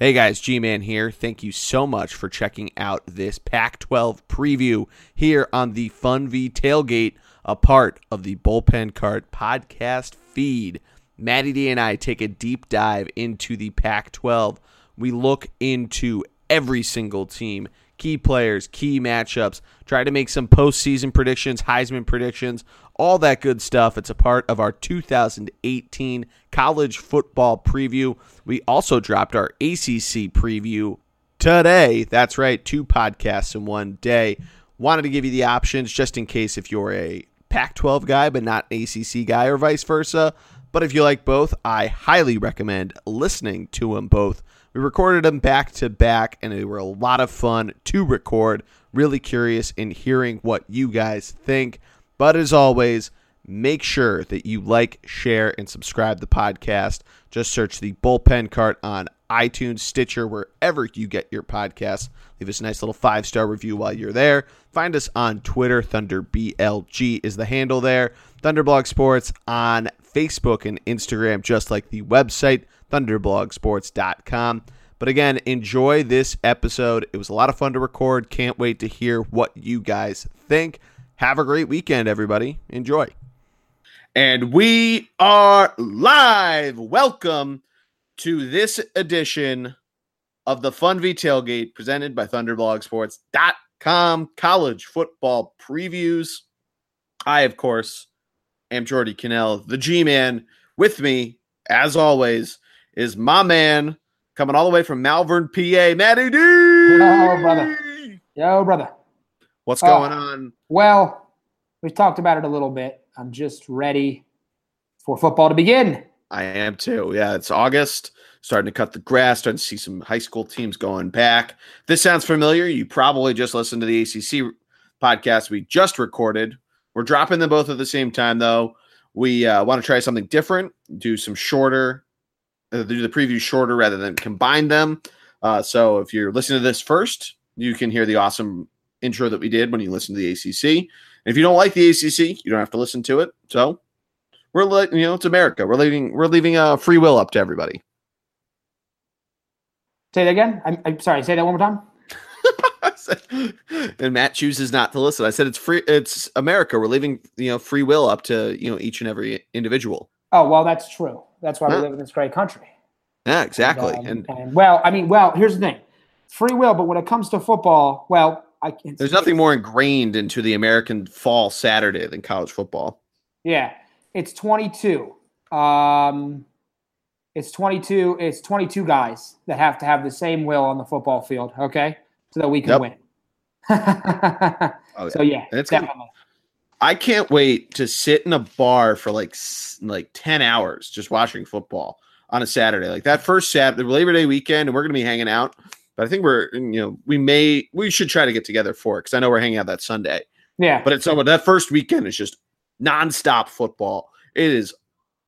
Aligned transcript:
Hey 0.00 0.12
guys, 0.12 0.38
G 0.38 0.60
Man 0.60 0.82
here. 0.82 1.10
Thank 1.10 1.42
you 1.42 1.50
so 1.50 1.84
much 1.84 2.14
for 2.14 2.28
checking 2.28 2.70
out 2.76 3.02
this 3.08 3.40
Pac 3.40 3.80
12 3.80 4.28
preview 4.28 4.86
here 5.12 5.48
on 5.52 5.72
the 5.72 5.90
Funvee 5.90 6.52
Tailgate, 6.52 7.16
a 7.44 7.56
part 7.56 7.98
of 8.08 8.22
the 8.22 8.36
Bullpen 8.36 8.94
Cart 8.94 9.32
podcast 9.32 10.14
feed. 10.14 10.80
Maddie 11.16 11.52
D 11.52 11.68
and 11.68 11.80
I 11.80 11.96
take 11.96 12.20
a 12.20 12.28
deep 12.28 12.68
dive 12.68 13.08
into 13.16 13.56
the 13.56 13.70
Pac 13.70 14.12
12. 14.12 14.60
We 14.96 15.10
look 15.10 15.48
into 15.58 16.22
every 16.48 16.84
single 16.84 17.26
team, 17.26 17.66
key 17.96 18.16
players, 18.16 18.68
key 18.68 19.00
matchups, 19.00 19.60
try 19.84 20.04
to 20.04 20.12
make 20.12 20.28
some 20.28 20.46
postseason 20.46 21.12
predictions, 21.12 21.62
Heisman 21.62 22.06
predictions, 22.06 22.64
all 22.98 23.18
that 23.20 23.40
good 23.40 23.62
stuff. 23.62 23.96
It's 23.96 24.10
a 24.10 24.14
part 24.14 24.44
of 24.48 24.60
our 24.60 24.72
2018 24.72 26.26
college 26.52 26.98
football 26.98 27.56
preview. 27.56 28.16
We 28.44 28.60
also 28.68 29.00
dropped 29.00 29.34
our 29.34 29.46
ACC 29.60 30.32
preview 30.32 30.98
today. 31.38 32.04
That's 32.04 32.36
right, 32.36 32.62
two 32.62 32.84
podcasts 32.84 33.54
in 33.54 33.64
one 33.64 33.98
day. 34.00 34.38
Wanted 34.76 35.02
to 35.02 35.10
give 35.10 35.24
you 35.24 35.30
the 35.30 35.44
options 35.44 35.92
just 35.92 36.18
in 36.18 36.26
case 36.26 36.58
if 36.58 36.70
you're 36.70 36.92
a 36.92 37.24
Pac 37.48 37.74
12 37.74 38.04
guy 38.04 38.28
but 38.28 38.42
not 38.42 38.66
ACC 38.70 39.26
guy 39.26 39.46
or 39.46 39.56
vice 39.56 39.84
versa. 39.84 40.34
But 40.70 40.82
if 40.82 40.92
you 40.92 41.02
like 41.02 41.24
both, 41.24 41.54
I 41.64 41.86
highly 41.86 42.36
recommend 42.36 42.92
listening 43.06 43.68
to 43.68 43.94
them 43.94 44.08
both. 44.08 44.42
We 44.74 44.80
recorded 44.82 45.24
them 45.24 45.38
back 45.38 45.72
to 45.72 45.88
back, 45.88 46.38
and 46.42 46.52
they 46.52 46.64
were 46.64 46.78
a 46.78 46.84
lot 46.84 47.20
of 47.20 47.30
fun 47.30 47.72
to 47.84 48.04
record. 48.04 48.62
Really 48.92 49.18
curious 49.18 49.72
in 49.72 49.90
hearing 49.90 50.38
what 50.42 50.64
you 50.68 50.90
guys 50.90 51.30
think. 51.30 51.80
But 52.18 52.36
as 52.36 52.52
always, 52.52 53.10
make 53.46 53.82
sure 53.82 54.24
that 54.24 54.44
you 54.44 54.60
like, 54.60 55.00
share, 55.06 55.54
and 55.56 55.68
subscribe 55.68 56.20
the 56.20 56.26
podcast. 56.26 57.00
Just 57.30 57.52
search 57.52 57.80
the 57.80 57.92
Bullpen 57.94 58.50
Cart 58.50 58.78
on 58.82 59.08
iTunes, 59.30 59.80
Stitcher, 59.80 60.26
wherever 60.26 60.86
you 60.94 61.06
get 61.06 61.28
your 61.30 61.42
podcasts. 61.42 62.08
Leave 62.40 62.48
us 62.48 62.60
a 62.60 62.62
nice 62.62 62.82
little 62.82 62.92
five 62.92 63.26
star 63.26 63.46
review 63.46 63.76
while 63.76 63.92
you're 63.92 64.12
there. 64.12 64.46
Find 64.72 64.96
us 64.96 65.08
on 65.14 65.40
Twitter. 65.40 65.82
Thunder 65.82 66.22
BLG 66.22 67.20
is 67.22 67.36
the 67.36 67.44
handle 67.44 67.80
there. 67.80 68.12
Thunderblog 68.42 68.86
Sports 68.86 69.32
on 69.46 69.88
Facebook 70.14 70.64
and 70.64 70.84
Instagram, 70.86 71.42
just 71.42 71.70
like 71.70 71.90
the 71.90 72.02
website, 72.02 72.64
thunderblogsports.com. 72.90 74.62
But 74.98 75.08
again, 75.08 75.38
enjoy 75.46 76.02
this 76.02 76.36
episode. 76.42 77.06
It 77.12 77.18
was 77.18 77.28
a 77.28 77.34
lot 77.34 77.48
of 77.48 77.58
fun 77.58 77.72
to 77.74 77.80
record. 77.80 78.30
Can't 78.30 78.58
wait 78.58 78.78
to 78.80 78.88
hear 78.88 79.20
what 79.22 79.56
you 79.56 79.80
guys 79.80 80.26
think. 80.48 80.80
Have 81.18 81.38
a 81.40 81.44
great 81.44 81.68
weekend, 81.68 82.06
everybody. 82.06 82.60
Enjoy. 82.68 83.08
And 84.14 84.52
we 84.52 85.10
are 85.18 85.74
live. 85.76 86.78
Welcome 86.78 87.64
to 88.18 88.48
this 88.48 88.78
edition 88.94 89.74
of 90.46 90.62
the 90.62 90.70
Funvee 90.70 91.16
Tailgate 91.16 91.74
presented 91.74 92.14
by 92.14 92.28
ThunderblogSports.com 92.28 94.30
college 94.36 94.84
football 94.84 95.56
previews. 95.60 96.42
I, 97.26 97.40
of 97.40 97.56
course, 97.56 98.06
am 98.70 98.84
Geordie 98.84 99.14
Connell, 99.14 99.58
the 99.58 99.76
G 99.76 100.04
Man. 100.04 100.46
With 100.76 101.00
me, 101.00 101.40
as 101.68 101.96
always, 101.96 102.60
is 102.94 103.16
my 103.16 103.42
man 103.42 103.96
coming 104.36 104.54
all 104.54 104.66
the 104.66 104.70
way 104.70 104.84
from 104.84 105.02
Malvern, 105.02 105.48
PA, 105.48 105.94
Matty 105.96 106.30
D. 106.30 106.38
Yo, 106.38 107.40
brother. 107.40 107.76
Yo, 108.36 108.64
brother. 108.64 108.88
What's 109.68 109.82
going 109.82 110.12
uh, 110.12 110.16
on? 110.16 110.52
Well, 110.70 111.30
we've 111.82 111.92
talked 111.92 112.18
about 112.18 112.38
it 112.38 112.44
a 112.44 112.48
little 112.48 112.70
bit. 112.70 113.02
I'm 113.18 113.30
just 113.30 113.68
ready 113.68 114.24
for 115.04 115.18
football 115.18 115.50
to 115.50 115.54
begin. 115.54 116.04
I 116.30 116.44
am 116.44 116.74
too. 116.74 117.12
Yeah, 117.14 117.34
it's 117.34 117.50
August. 117.50 118.12
Starting 118.40 118.64
to 118.64 118.72
cut 118.72 118.94
the 118.94 118.98
grass, 118.98 119.40
starting 119.40 119.58
to 119.58 119.62
see 119.62 119.76
some 119.76 120.00
high 120.00 120.20
school 120.20 120.46
teams 120.46 120.78
going 120.78 121.10
back. 121.10 121.54
This 121.86 122.00
sounds 122.00 122.24
familiar. 122.24 122.64
You 122.64 122.86
probably 122.86 123.34
just 123.34 123.52
listened 123.52 123.82
to 123.82 123.86
the 123.86 124.00
ACC 124.00 124.54
podcast 125.02 125.50
we 125.50 125.60
just 125.60 125.98
recorded. 125.98 126.56
We're 126.94 127.02
dropping 127.02 127.38
them 127.38 127.50
both 127.50 127.68
at 127.68 127.76
the 127.76 127.84
same 127.84 128.10
time, 128.10 128.38
though. 128.38 128.74
We 129.12 129.46
uh, 129.46 129.64
want 129.64 129.82
to 129.82 129.86
try 129.86 130.00
something 130.00 130.28
different, 130.28 130.72
do 130.96 131.18
some 131.18 131.34
shorter, 131.34 132.06
uh, 132.72 132.84
do 132.84 133.02
the 133.02 133.08
preview 133.10 133.38
shorter 133.38 133.76
rather 133.76 133.98
than 133.98 134.16
combine 134.16 134.68
them. 134.68 135.02
Uh, 135.42 135.60
so 135.60 135.98
if 135.98 136.14
you're 136.14 136.32
listening 136.32 136.60
to 136.60 136.64
this 136.64 136.80
first, 136.80 137.34
you 137.54 137.74
can 137.74 137.90
hear 137.90 138.06
the 138.06 138.16
awesome 138.16 138.66
intro 139.02 139.28
that 139.28 139.40
we 139.40 139.48
did 139.48 139.70
when 139.70 139.80
you 139.80 139.90
listen 139.90 140.14
to 140.14 140.20
the 140.20 140.32
ACC. 140.32 140.88
And 141.24 141.30
if 141.30 141.36
you 141.36 141.42
don't 141.42 141.56
like 141.56 141.74
the 141.74 141.90
ACC, 141.90 142.44
you 142.44 142.50
don't 142.50 142.60
have 142.60 142.70
to 142.70 142.78
listen 142.78 143.02
to 143.04 143.20
it. 143.20 143.30
So 143.48 143.80
we're 144.52 144.64
like, 144.64 144.92
you 144.92 145.02
know, 145.02 145.14
it's 145.14 145.24
America. 145.24 145.66
We're 145.66 145.76
leaving, 145.76 146.12
we're 146.12 146.26
leaving 146.26 146.56
a 146.56 146.74
uh, 146.74 146.76
free 146.76 146.98
will 146.98 147.18
up 147.18 147.30
to 147.32 147.38
everybody. 147.38 147.82
Say 150.14 150.24
that 150.24 150.30
again. 150.30 150.62
I'm, 150.64 150.78
I'm 150.84 151.00
sorry. 151.00 151.22
Say 151.22 151.34
that 151.36 151.44
one 151.44 151.56
more 151.56 151.68
time. 151.68 151.82
and 153.98 154.12
Matt 154.12 154.34
chooses 154.34 154.72
not 154.72 154.92
to 154.92 155.00
listen. 155.00 155.24
I 155.24 155.30
said 155.30 155.46
it's 155.46 155.58
free. 155.58 155.82
It's 155.86 156.30
America. 156.36 156.78
We're 156.78 156.86
leaving, 156.86 157.20
you 157.36 157.50
know, 157.50 157.58
free 157.58 157.82
will 157.82 158.08
up 158.08 158.22
to 158.22 158.56
you 158.62 158.70
know 158.70 158.78
each 158.80 159.00
and 159.00 159.08
every 159.08 159.44
individual. 159.54 160.10
Oh 160.32 160.48
well, 160.48 160.64
that's 160.64 160.94
true. 160.94 161.22
That's 161.42 161.60
why 161.60 161.68
we 161.68 161.76
live 161.76 161.92
in 161.92 161.98
this 161.98 162.12
great 162.12 162.32
country. 162.32 162.66
Yeah, 163.26 163.42
exactly. 163.42 163.94
And, 163.94 164.06
um, 164.06 164.06
and, 164.06 164.26
and, 164.28 164.54
well, 164.54 164.80
I 164.84 164.90
mean, 164.90 165.08
well, 165.08 165.32
here's 165.32 165.54
the 165.54 165.60
thing: 165.60 165.76
free 166.28 166.54
will. 166.54 166.74
But 166.74 166.84
when 166.84 166.98
it 166.98 167.06
comes 167.06 167.28
to 167.30 167.40
football, 167.40 168.06
well, 168.08 168.44
I 168.62 168.70
can't. 168.70 168.98
There's 168.98 169.12
nothing 169.12 169.36
more 169.36 169.52
ingrained 169.52 170.16
into 170.16 170.42
the 170.42 170.54
American 170.54 171.06
fall 171.06 171.50
Saturday 171.50 172.06
than 172.06 172.22
college 172.22 172.50
football. 172.50 173.00
Yeah, 173.44 173.72
it's 174.14 174.32
22. 174.32 175.14
Um, 175.52 176.44
it's 177.34 177.52
22. 177.52 178.16
It's 178.18 178.40
22 178.40 178.84
guys 178.84 179.36
that 179.46 179.58
have 179.58 179.78
to 179.78 179.86
have 179.86 180.02
the 180.02 180.10
same 180.10 180.44
will 180.44 180.64
on 180.64 180.78
the 180.78 180.84
football 180.84 181.20
field. 181.20 181.52
Okay, 181.58 181.96
so 182.30 182.40
that 182.40 182.48
we 182.48 182.60
can 182.60 182.70
yep. 182.70 182.80
win. 182.80 182.94
oh, 183.70 185.04
yeah. 185.04 185.08
So 185.10 185.22
yeah, 185.22 185.44
it's 185.52 185.70
definitely. 185.70 185.94
Gonna, 185.98 186.10
I 186.80 186.94
can't 186.94 187.30
wait 187.30 187.74
to 187.74 187.88
sit 187.88 188.24
in 188.24 188.32
a 188.32 188.38
bar 188.38 188.96
for 188.96 189.10
like 189.10 189.36
like 189.82 190.10
10 190.14 190.42
hours 190.42 190.90
just 190.90 191.10
watching 191.10 191.44
football 191.44 191.98
on 192.30 192.42
a 192.42 192.46
Saturday. 192.46 192.88
Like 192.88 193.04
that 193.04 193.22
first 193.22 193.50
Saturday, 193.50 193.82
Labor 193.82 194.12
Day 194.12 194.26
weekend, 194.26 194.68
and 194.68 194.74
we're 194.74 194.82
gonna 194.82 194.94
be 194.94 195.02
hanging 195.02 195.28
out. 195.28 195.56
But 195.98 196.06
I 196.06 196.10
think 196.10 196.22
we're 196.22 196.48
you 196.52 196.80
know, 196.80 196.98
we 197.06 197.18
may 197.18 197.68
we 197.72 197.90
should 197.90 198.08
try 198.08 198.24
to 198.24 198.32
get 198.32 198.44
together 198.44 198.72
for 198.72 198.98
it 198.98 199.02
because 199.02 199.14
I 199.14 199.18
know 199.18 199.30
we're 199.30 199.40
hanging 199.40 199.58
out 199.58 199.66
that 199.66 199.82
Sunday. 199.82 200.22
Yeah. 200.56 200.80
But 200.80 200.92
it's 200.92 201.04
so 201.04 201.20
that 201.20 201.44
first 201.44 201.72
weekend 201.72 202.06
is 202.06 202.16
just 202.16 202.36
nonstop 202.80 203.48
football. 203.48 204.08
It 204.36 204.44
is 204.44 204.72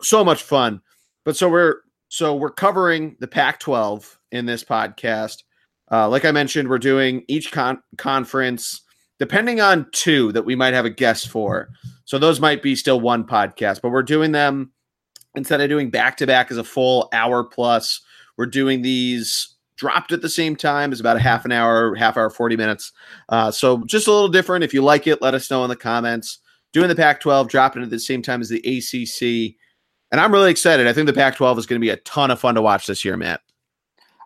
so 0.01 0.25
much 0.25 0.45
fun. 0.45 0.81
But 1.25 1.37
so 1.37 1.49
we're 1.49 1.79
so 2.07 2.37
we're 2.37 2.53
covering 2.53 3.17
the 3.19 3.27
Pac-12 3.27 4.17
in 4.31 4.47
this 4.47 4.63
podcast. 4.63 5.43
Uh, 5.91 6.09
like 6.09 6.25
I 6.25 6.31
mentioned, 6.31 6.69
we're 6.69 6.79
doing 6.79 7.25
each 7.27 7.51
con- 7.51 7.83
conference 7.99 8.83
depending 9.19 9.61
on 9.61 9.89
two 9.91 10.31
that 10.33 10.45
we 10.45 10.55
might 10.55 10.73
have 10.73 10.85
a 10.85 10.91
guest 10.91 11.29
for. 11.31 11.69
So 12.05 12.17
those 12.17 12.39
might 12.39 12.63
be 12.63 12.77
still 12.77 13.01
one 13.01 13.25
podcast, 13.25 13.83
but 13.83 13.91
we're 13.91 14.05
doing 14.05 14.31
them 14.31 14.71
instead 15.35 15.61
of 15.61 15.69
doing 15.69 15.91
back 15.91 16.17
to 16.19 16.29
back 16.29 16.53
as 16.53 16.59
a 16.59 16.65
full 16.65 17.09
hour 17.13 17.43
plus. 17.43 18.01
We're 18.39 18.47
doing 18.47 18.83
these 18.83 19.57
dropped 19.81 20.13
at 20.13 20.21
the 20.21 20.29
same 20.29 20.57
time 20.57 20.93
is 20.93 21.01
about 21.01 21.17
a 21.17 21.21
half 21.21 21.47
an 21.47 21.53
hour, 21.53 21.95
half 21.95 22.19
hour, 22.19 22.29
40 22.29 22.55
minutes. 22.55 22.93
Uh, 23.31 23.51
so 23.51 23.83
just 23.87 24.07
a 24.07 24.13
little 24.13 24.29
different. 24.29 24.63
If 24.63 24.75
you 24.75 24.83
like 24.83 25.07
it, 25.07 25.23
let 25.23 25.33
us 25.33 25.51
know 25.51 25.65
in 25.65 25.71
the 25.71 25.77
comments. 25.77 26.39
Doing 26.75 26.89
the 26.89 26.95
Pac 26.95 27.21
12, 27.21 27.49
dropping 27.49 27.83
at 27.83 27.89
the 27.89 27.99
same 27.99 28.21
time 28.21 28.43
as 28.43 28.51
the 28.51 28.59
ACC. 28.59 29.57
And 30.13 30.21
I'm 30.21 30.33
really 30.33 30.51
excited. 30.51 30.87
I 30.87 30.93
think 30.93 31.07
the 31.07 31.15
Pac 31.15 31.35
12 31.35 31.59
is 31.59 31.67
going 31.67 31.81
to 31.81 31.85
be 31.85 31.89
a 31.89 31.97
ton 31.97 32.31
of 32.31 32.39
fun 32.39 32.57
to 32.57 32.63
watch 32.63 32.87
this 32.87 33.07
year, 33.07 33.17
Matt. 33.17 33.41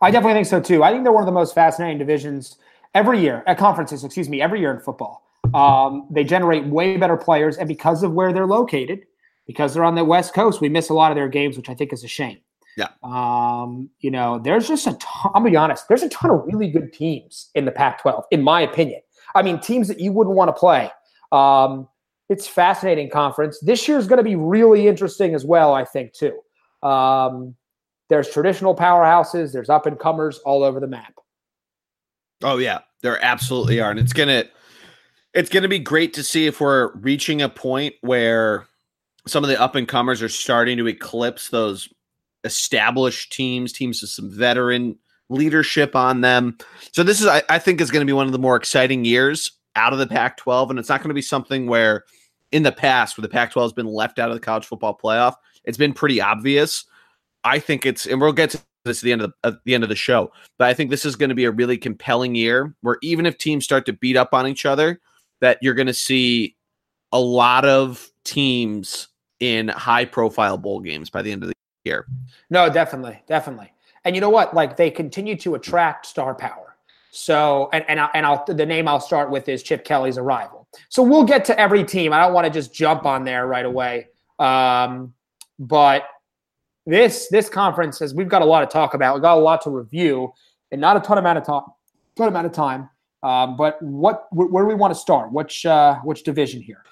I 0.02 0.10
definitely 0.10 0.34
think 0.34 0.48
so 0.48 0.60
too. 0.60 0.82
I 0.82 0.90
think 0.90 1.04
they're 1.04 1.12
one 1.12 1.22
of 1.22 1.26
the 1.26 1.32
most 1.32 1.54
fascinating 1.54 1.98
divisions 1.98 2.56
every 2.94 3.20
year 3.20 3.44
at 3.46 3.56
conferences, 3.56 4.02
excuse 4.02 4.28
me, 4.28 4.42
every 4.42 4.58
year 4.58 4.74
in 4.74 4.80
football. 4.80 5.24
Um, 5.54 6.08
they 6.10 6.24
generate 6.24 6.66
way 6.66 6.96
better 6.96 7.16
players, 7.16 7.58
and 7.58 7.68
because 7.68 8.02
of 8.02 8.12
where 8.12 8.32
they're 8.32 8.46
located, 8.46 9.06
because 9.46 9.72
they're 9.72 9.84
on 9.84 9.94
the 9.94 10.04
West 10.04 10.34
Coast, 10.34 10.60
we 10.60 10.68
miss 10.68 10.88
a 10.88 10.94
lot 10.94 11.12
of 11.12 11.16
their 11.16 11.28
games, 11.28 11.56
which 11.56 11.68
I 11.68 11.74
think 11.74 11.92
is 11.92 12.02
a 12.02 12.08
shame. 12.08 12.38
Yeah. 12.76 12.88
Um, 13.02 13.90
you 14.00 14.10
know, 14.10 14.38
there's 14.38 14.66
just 14.66 14.86
a 14.86 14.94
ton, 14.94 15.32
I'll 15.34 15.42
be 15.42 15.56
honest, 15.56 15.88
there's 15.88 16.02
a 16.02 16.08
ton 16.08 16.30
of 16.30 16.42
really 16.46 16.68
good 16.68 16.92
teams 16.92 17.50
in 17.54 17.64
the 17.64 17.72
Pac 17.72 18.02
12, 18.02 18.24
in 18.30 18.42
my 18.42 18.60
opinion. 18.60 19.00
I 19.34 19.42
mean, 19.42 19.60
teams 19.60 19.88
that 19.88 20.00
you 20.00 20.12
wouldn't 20.12 20.36
want 20.36 20.48
to 20.48 20.52
play. 20.52 20.90
Um, 21.32 21.88
it's 22.28 22.46
fascinating 22.46 23.10
conference. 23.10 23.58
This 23.60 23.86
year 23.86 23.98
is 23.98 24.06
going 24.06 24.18
to 24.18 24.24
be 24.24 24.36
really 24.36 24.88
interesting 24.88 25.34
as 25.34 25.44
well, 25.44 25.74
I 25.74 25.84
think, 25.84 26.12
too. 26.12 26.38
Um, 26.82 27.54
there's 28.08 28.30
traditional 28.30 28.74
powerhouses, 28.74 29.52
there's 29.52 29.70
up 29.70 29.86
and 29.86 29.98
comers 29.98 30.38
all 30.44 30.62
over 30.62 30.80
the 30.80 30.86
map. 30.86 31.14
Oh 32.42 32.58
yeah, 32.58 32.80
there 33.02 33.22
absolutely 33.24 33.80
are, 33.80 33.90
and 33.90 33.98
it's 33.98 34.12
gonna 34.12 34.44
it's 35.32 35.48
gonna 35.48 35.68
be 35.68 35.78
great 35.78 36.12
to 36.14 36.22
see 36.22 36.46
if 36.46 36.60
we're 36.60 36.92
reaching 36.96 37.40
a 37.40 37.48
point 37.48 37.94
where 38.02 38.66
some 39.26 39.42
of 39.42 39.48
the 39.48 39.58
up 39.58 39.74
and 39.74 39.88
comers 39.88 40.20
are 40.20 40.28
starting 40.28 40.76
to 40.76 40.86
eclipse 40.86 41.48
those 41.48 41.88
established 42.44 43.32
teams, 43.32 43.72
teams 43.72 44.00
with 44.00 44.10
some 44.10 44.30
veteran 44.30 44.98
leadership 45.30 45.96
on 45.96 46.20
them. 46.20 46.56
So 46.92 47.02
this 47.02 47.20
is, 47.20 47.26
I, 47.26 47.42
I 47.48 47.58
think, 47.58 47.80
is 47.80 47.90
going 47.90 48.02
to 48.02 48.10
be 48.10 48.12
one 48.12 48.26
of 48.26 48.32
the 48.32 48.38
more 48.38 48.56
exciting 48.56 49.04
years 49.04 49.52
out 49.76 49.92
of 49.92 49.98
the 49.98 50.06
Pac-12, 50.06 50.70
and 50.70 50.78
it's 50.78 50.88
not 50.88 51.00
going 51.00 51.08
to 51.08 51.14
be 51.14 51.22
something 51.22 51.66
where 51.66 52.04
in 52.52 52.62
the 52.62 52.72
past, 52.72 53.16
where 53.16 53.22
the 53.22 53.28
Pac-12 53.28 53.62
has 53.62 53.72
been 53.72 53.86
left 53.86 54.18
out 54.18 54.30
of 54.30 54.36
the 54.36 54.40
college 54.40 54.66
football 54.66 54.96
playoff, 54.96 55.34
it's 55.64 55.78
been 55.78 55.92
pretty 55.92 56.20
obvious. 56.20 56.84
I 57.42 57.58
think 57.58 57.84
it's, 57.84 58.06
and 58.06 58.20
we'll 58.20 58.32
get 58.32 58.50
to 58.50 58.62
this 58.84 59.00
at 59.00 59.04
the 59.04 59.12
end 59.12 59.22
of 59.22 59.32
the, 59.42 59.60
the 59.64 59.74
end 59.74 59.82
of 59.82 59.88
the 59.88 59.96
show. 59.96 60.30
But 60.58 60.68
I 60.68 60.74
think 60.74 60.90
this 60.90 61.04
is 61.04 61.16
going 61.16 61.30
to 61.30 61.34
be 61.34 61.44
a 61.44 61.50
really 61.50 61.78
compelling 61.78 62.34
year 62.34 62.74
where 62.82 62.98
even 63.02 63.26
if 63.26 63.38
teams 63.38 63.64
start 63.64 63.86
to 63.86 63.92
beat 63.92 64.16
up 64.16 64.32
on 64.32 64.46
each 64.46 64.66
other, 64.66 65.00
that 65.40 65.58
you're 65.62 65.74
going 65.74 65.86
to 65.86 65.94
see 65.94 66.56
a 67.12 67.20
lot 67.20 67.64
of 67.64 68.08
teams 68.24 69.08
in 69.40 69.68
high 69.68 70.04
profile 70.04 70.58
bowl 70.58 70.80
games 70.80 71.10
by 71.10 71.22
the 71.22 71.32
end 71.32 71.42
of 71.42 71.48
the 71.48 71.54
year. 71.84 72.06
No, 72.50 72.68
definitely, 72.70 73.22
definitely. 73.26 73.72
And 74.04 74.14
you 74.14 74.20
know 74.20 74.30
what? 74.30 74.54
Like 74.54 74.76
they 74.76 74.90
continue 74.90 75.36
to 75.36 75.54
attract 75.54 76.06
star 76.06 76.34
power. 76.34 76.76
So, 77.10 77.68
and 77.72 77.84
and, 77.88 78.00
I, 78.00 78.10
and 78.14 78.26
I'll 78.26 78.44
the 78.44 78.66
name 78.66 78.88
I'll 78.88 79.00
start 79.00 79.30
with 79.30 79.48
is 79.48 79.62
Chip 79.62 79.84
Kelly's 79.84 80.18
arrival. 80.18 80.66
So 80.88 81.02
we'll 81.02 81.24
get 81.24 81.44
to 81.46 81.58
every 81.58 81.84
team. 81.84 82.12
I 82.12 82.18
don't 82.18 82.34
want 82.34 82.46
to 82.46 82.52
just 82.52 82.74
jump 82.74 83.06
on 83.06 83.24
there 83.24 83.46
right 83.46 83.64
away. 83.64 84.08
Um, 84.38 85.14
but 85.58 86.04
this 86.86 87.28
this 87.28 87.48
conference 87.48 88.02
is 88.02 88.14
we've 88.14 88.28
got 88.28 88.42
a 88.42 88.44
lot 88.44 88.60
to 88.60 88.66
talk 88.66 88.94
about. 88.94 89.14
We've 89.14 89.22
got 89.22 89.38
a 89.38 89.40
lot 89.40 89.62
to 89.62 89.70
review, 89.70 90.32
and 90.72 90.80
not 90.80 90.96
a 90.96 91.00
ton 91.00 91.18
amount 91.18 91.38
of 91.38 91.46
time. 91.46 91.62
Ton 92.16 92.28
amount 92.28 92.46
of 92.46 92.52
time. 92.52 92.90
Um, 93.22 93.56
but 93.56 93.80
what 93.80 94.26
where 94.32 94.64
do 94.64 94.68
we 94.68 94.74
want 94.74 94.92
to 94.92 94.98
start? 94.98 95.32
Which 95.32 95.64
uh, 95.64 95.96
which 96.00 96.24
division 96.24 96.60
here? 96.60 96.84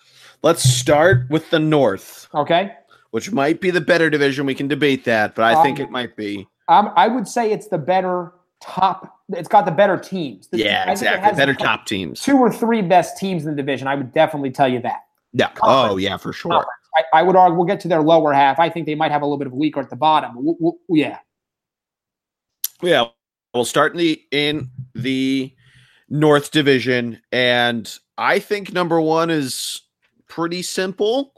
Let's 0.42 0.62
start 0.62 1.28
with 1.30 1.50
the 1.50 1.58
North. 1.58 2.28
Okay. 2.34 2.72
Which 3.12 3.30
might 3.30 3.60
be 3.60 3.70
the 3.70 3.80
better 3.80 4.10
division. 4.10 4.46
We 4.46 4.54
can 4.54 4.68
debate 4.68 5.04
that, 5.04 5.34
but 5.34 5.44
I 5.44 5.54
um, 5.54 5.62
think 5.62 5.78
it 5.78 5.90
might 5.90 6.16
be. 6.16 6.46
Um, 6.68 6.90
I 6.96 7.08
would 7.08 7.28
say 7.28 7.52
it's 7.52 7.68
the 7.68 7.78
better 7.78 8.32
top. 8.60 9.18
It's 9.30 9.48
got 9.48 9.64
the 9.64 9.70
better 9.70 9.98
teams. 9.98 10.48
The, 10.48 10.58
yeah, 10.58 10.90
exactly. 10.90 11.36
Better 11.36 11.54
top 11.54 11.86
teams. 11.86 12.20
Two 12.20 12.38
or 12.38 12.50
three 12.50 12.82
best 12.82 13.18
teams 13.18 13.44
in 13.44 13.50
the 13.50 13.56
division. 13.56 13.86
I 13.86 13.94
would 13.94 14.12
definitely 14.12 14.50
tell 14.50 14.68
you 14.68 14.80
that. 14.80 15.00
Yeah. 15.32 15.48
Conference. 15.48 15.92
Oh, 15.92 15.96
yeah, 15.98 16.16
for 16.16 16.32
sure. 16.32 16.66
I, 16.96 17.20
I, 17.20 17.22
would 17.22 17.36
argue 17.36 17.56
we'll 17.56 17.66
get 17.66 17.80
to 17.80 17.88
their 17.88 18.02
lower 18.02 18.32
half. 18.32 18.58
I 18.58 18.68
think 18.68 18.86
they 18.86 18.94
might 18.94 19.10
have 19.10 19.22
a 19.22 19.24
little 19.24 19.38
bit 19.38 19.46
of 19.46 19.52
a 19.52 19.56
weaker 19.56 19.80
at 19.80 19.90
the 19.90 19.96
bottom. 19.96 20.32
We'll, 20.34 20.56
we'll, 20.60 20.78
yeah. 20.88 21.18
Yeah. 22.82 23.06
We'll 23.54 23.64
start 23.66 23.92
in 23.92 23.98
the 23.98 24.22
in 24.30 24.70
the 24.94 25.54
North 26.08 26.52
Division, 26.52 27.20
and 27.30 27.98
I 28.16 28.38
think 28.38 28.72
number 28.72 28.98
one 28.98 29.28
is 29.28 29.82
pretty 30.26 30.62
simple 30.62 31.31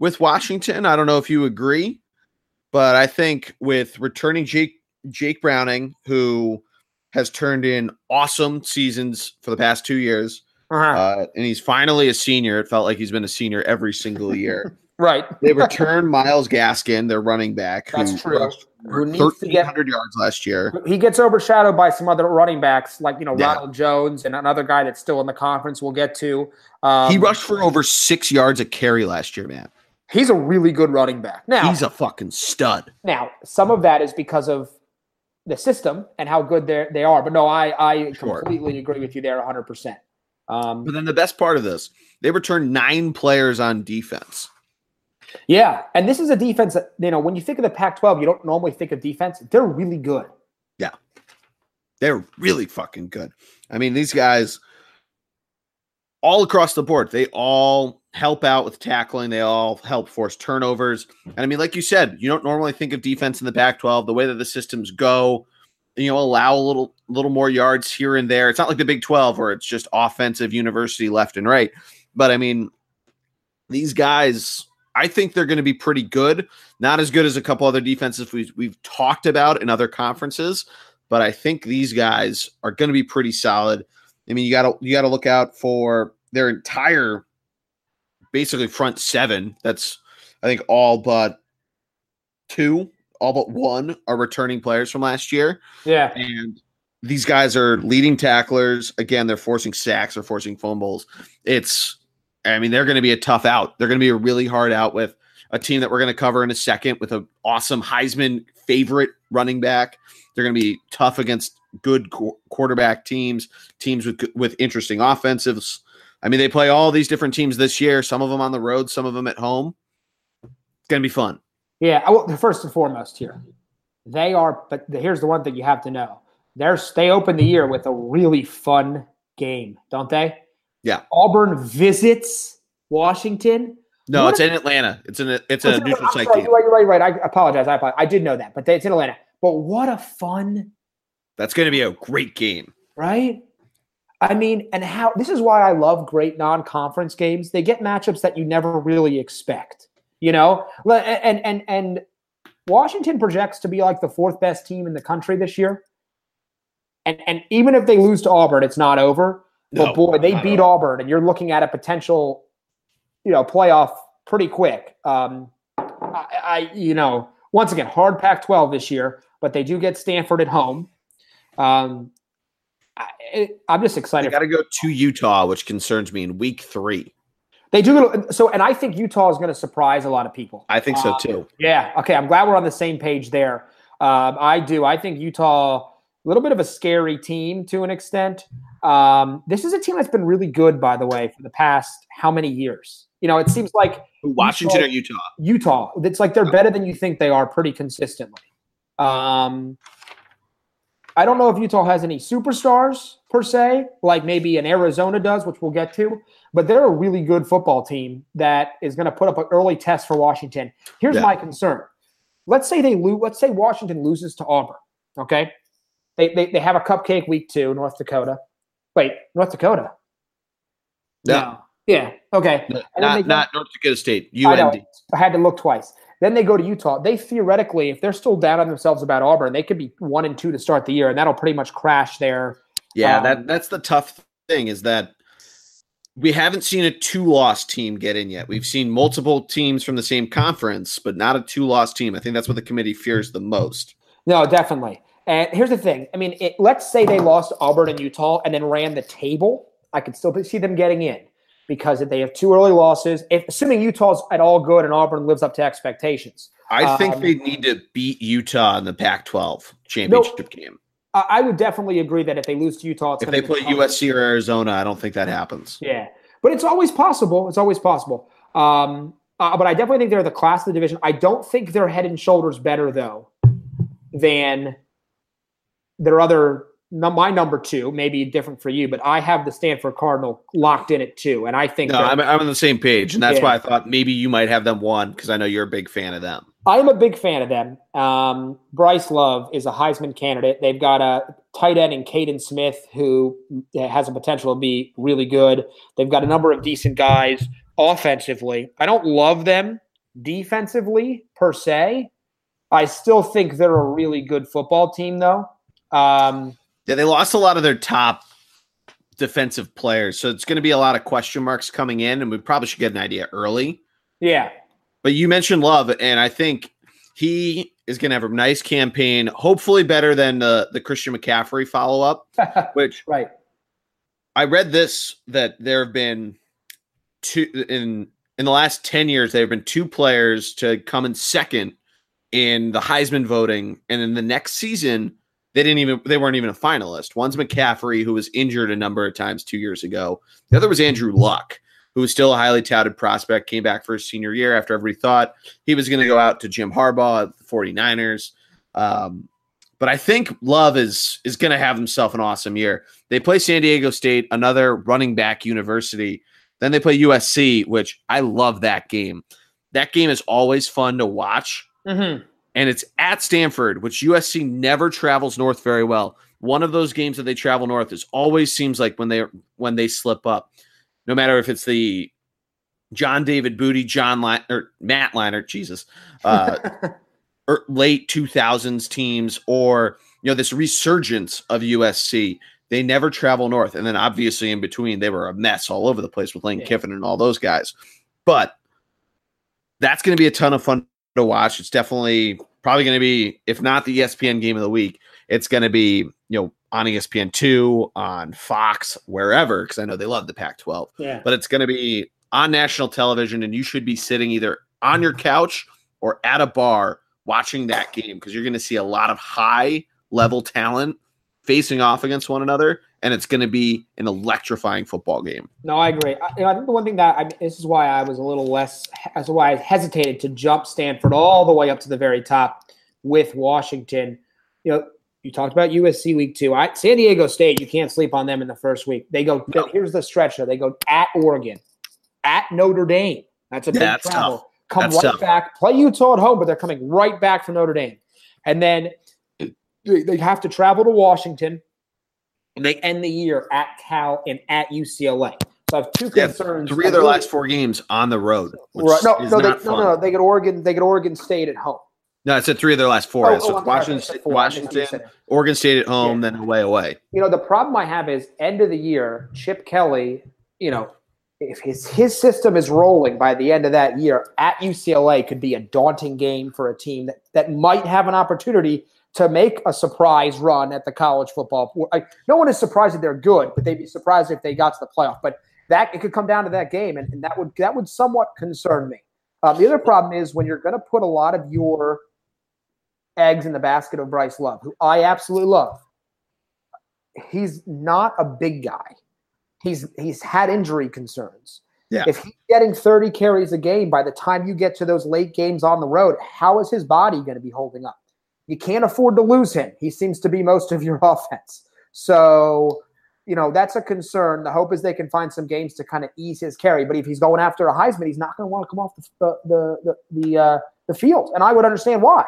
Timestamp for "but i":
2.72-3.06, 72.14-72.36, 81.08-81.30, 269.56-269.74, 278.88-279.20, 349.80-349.96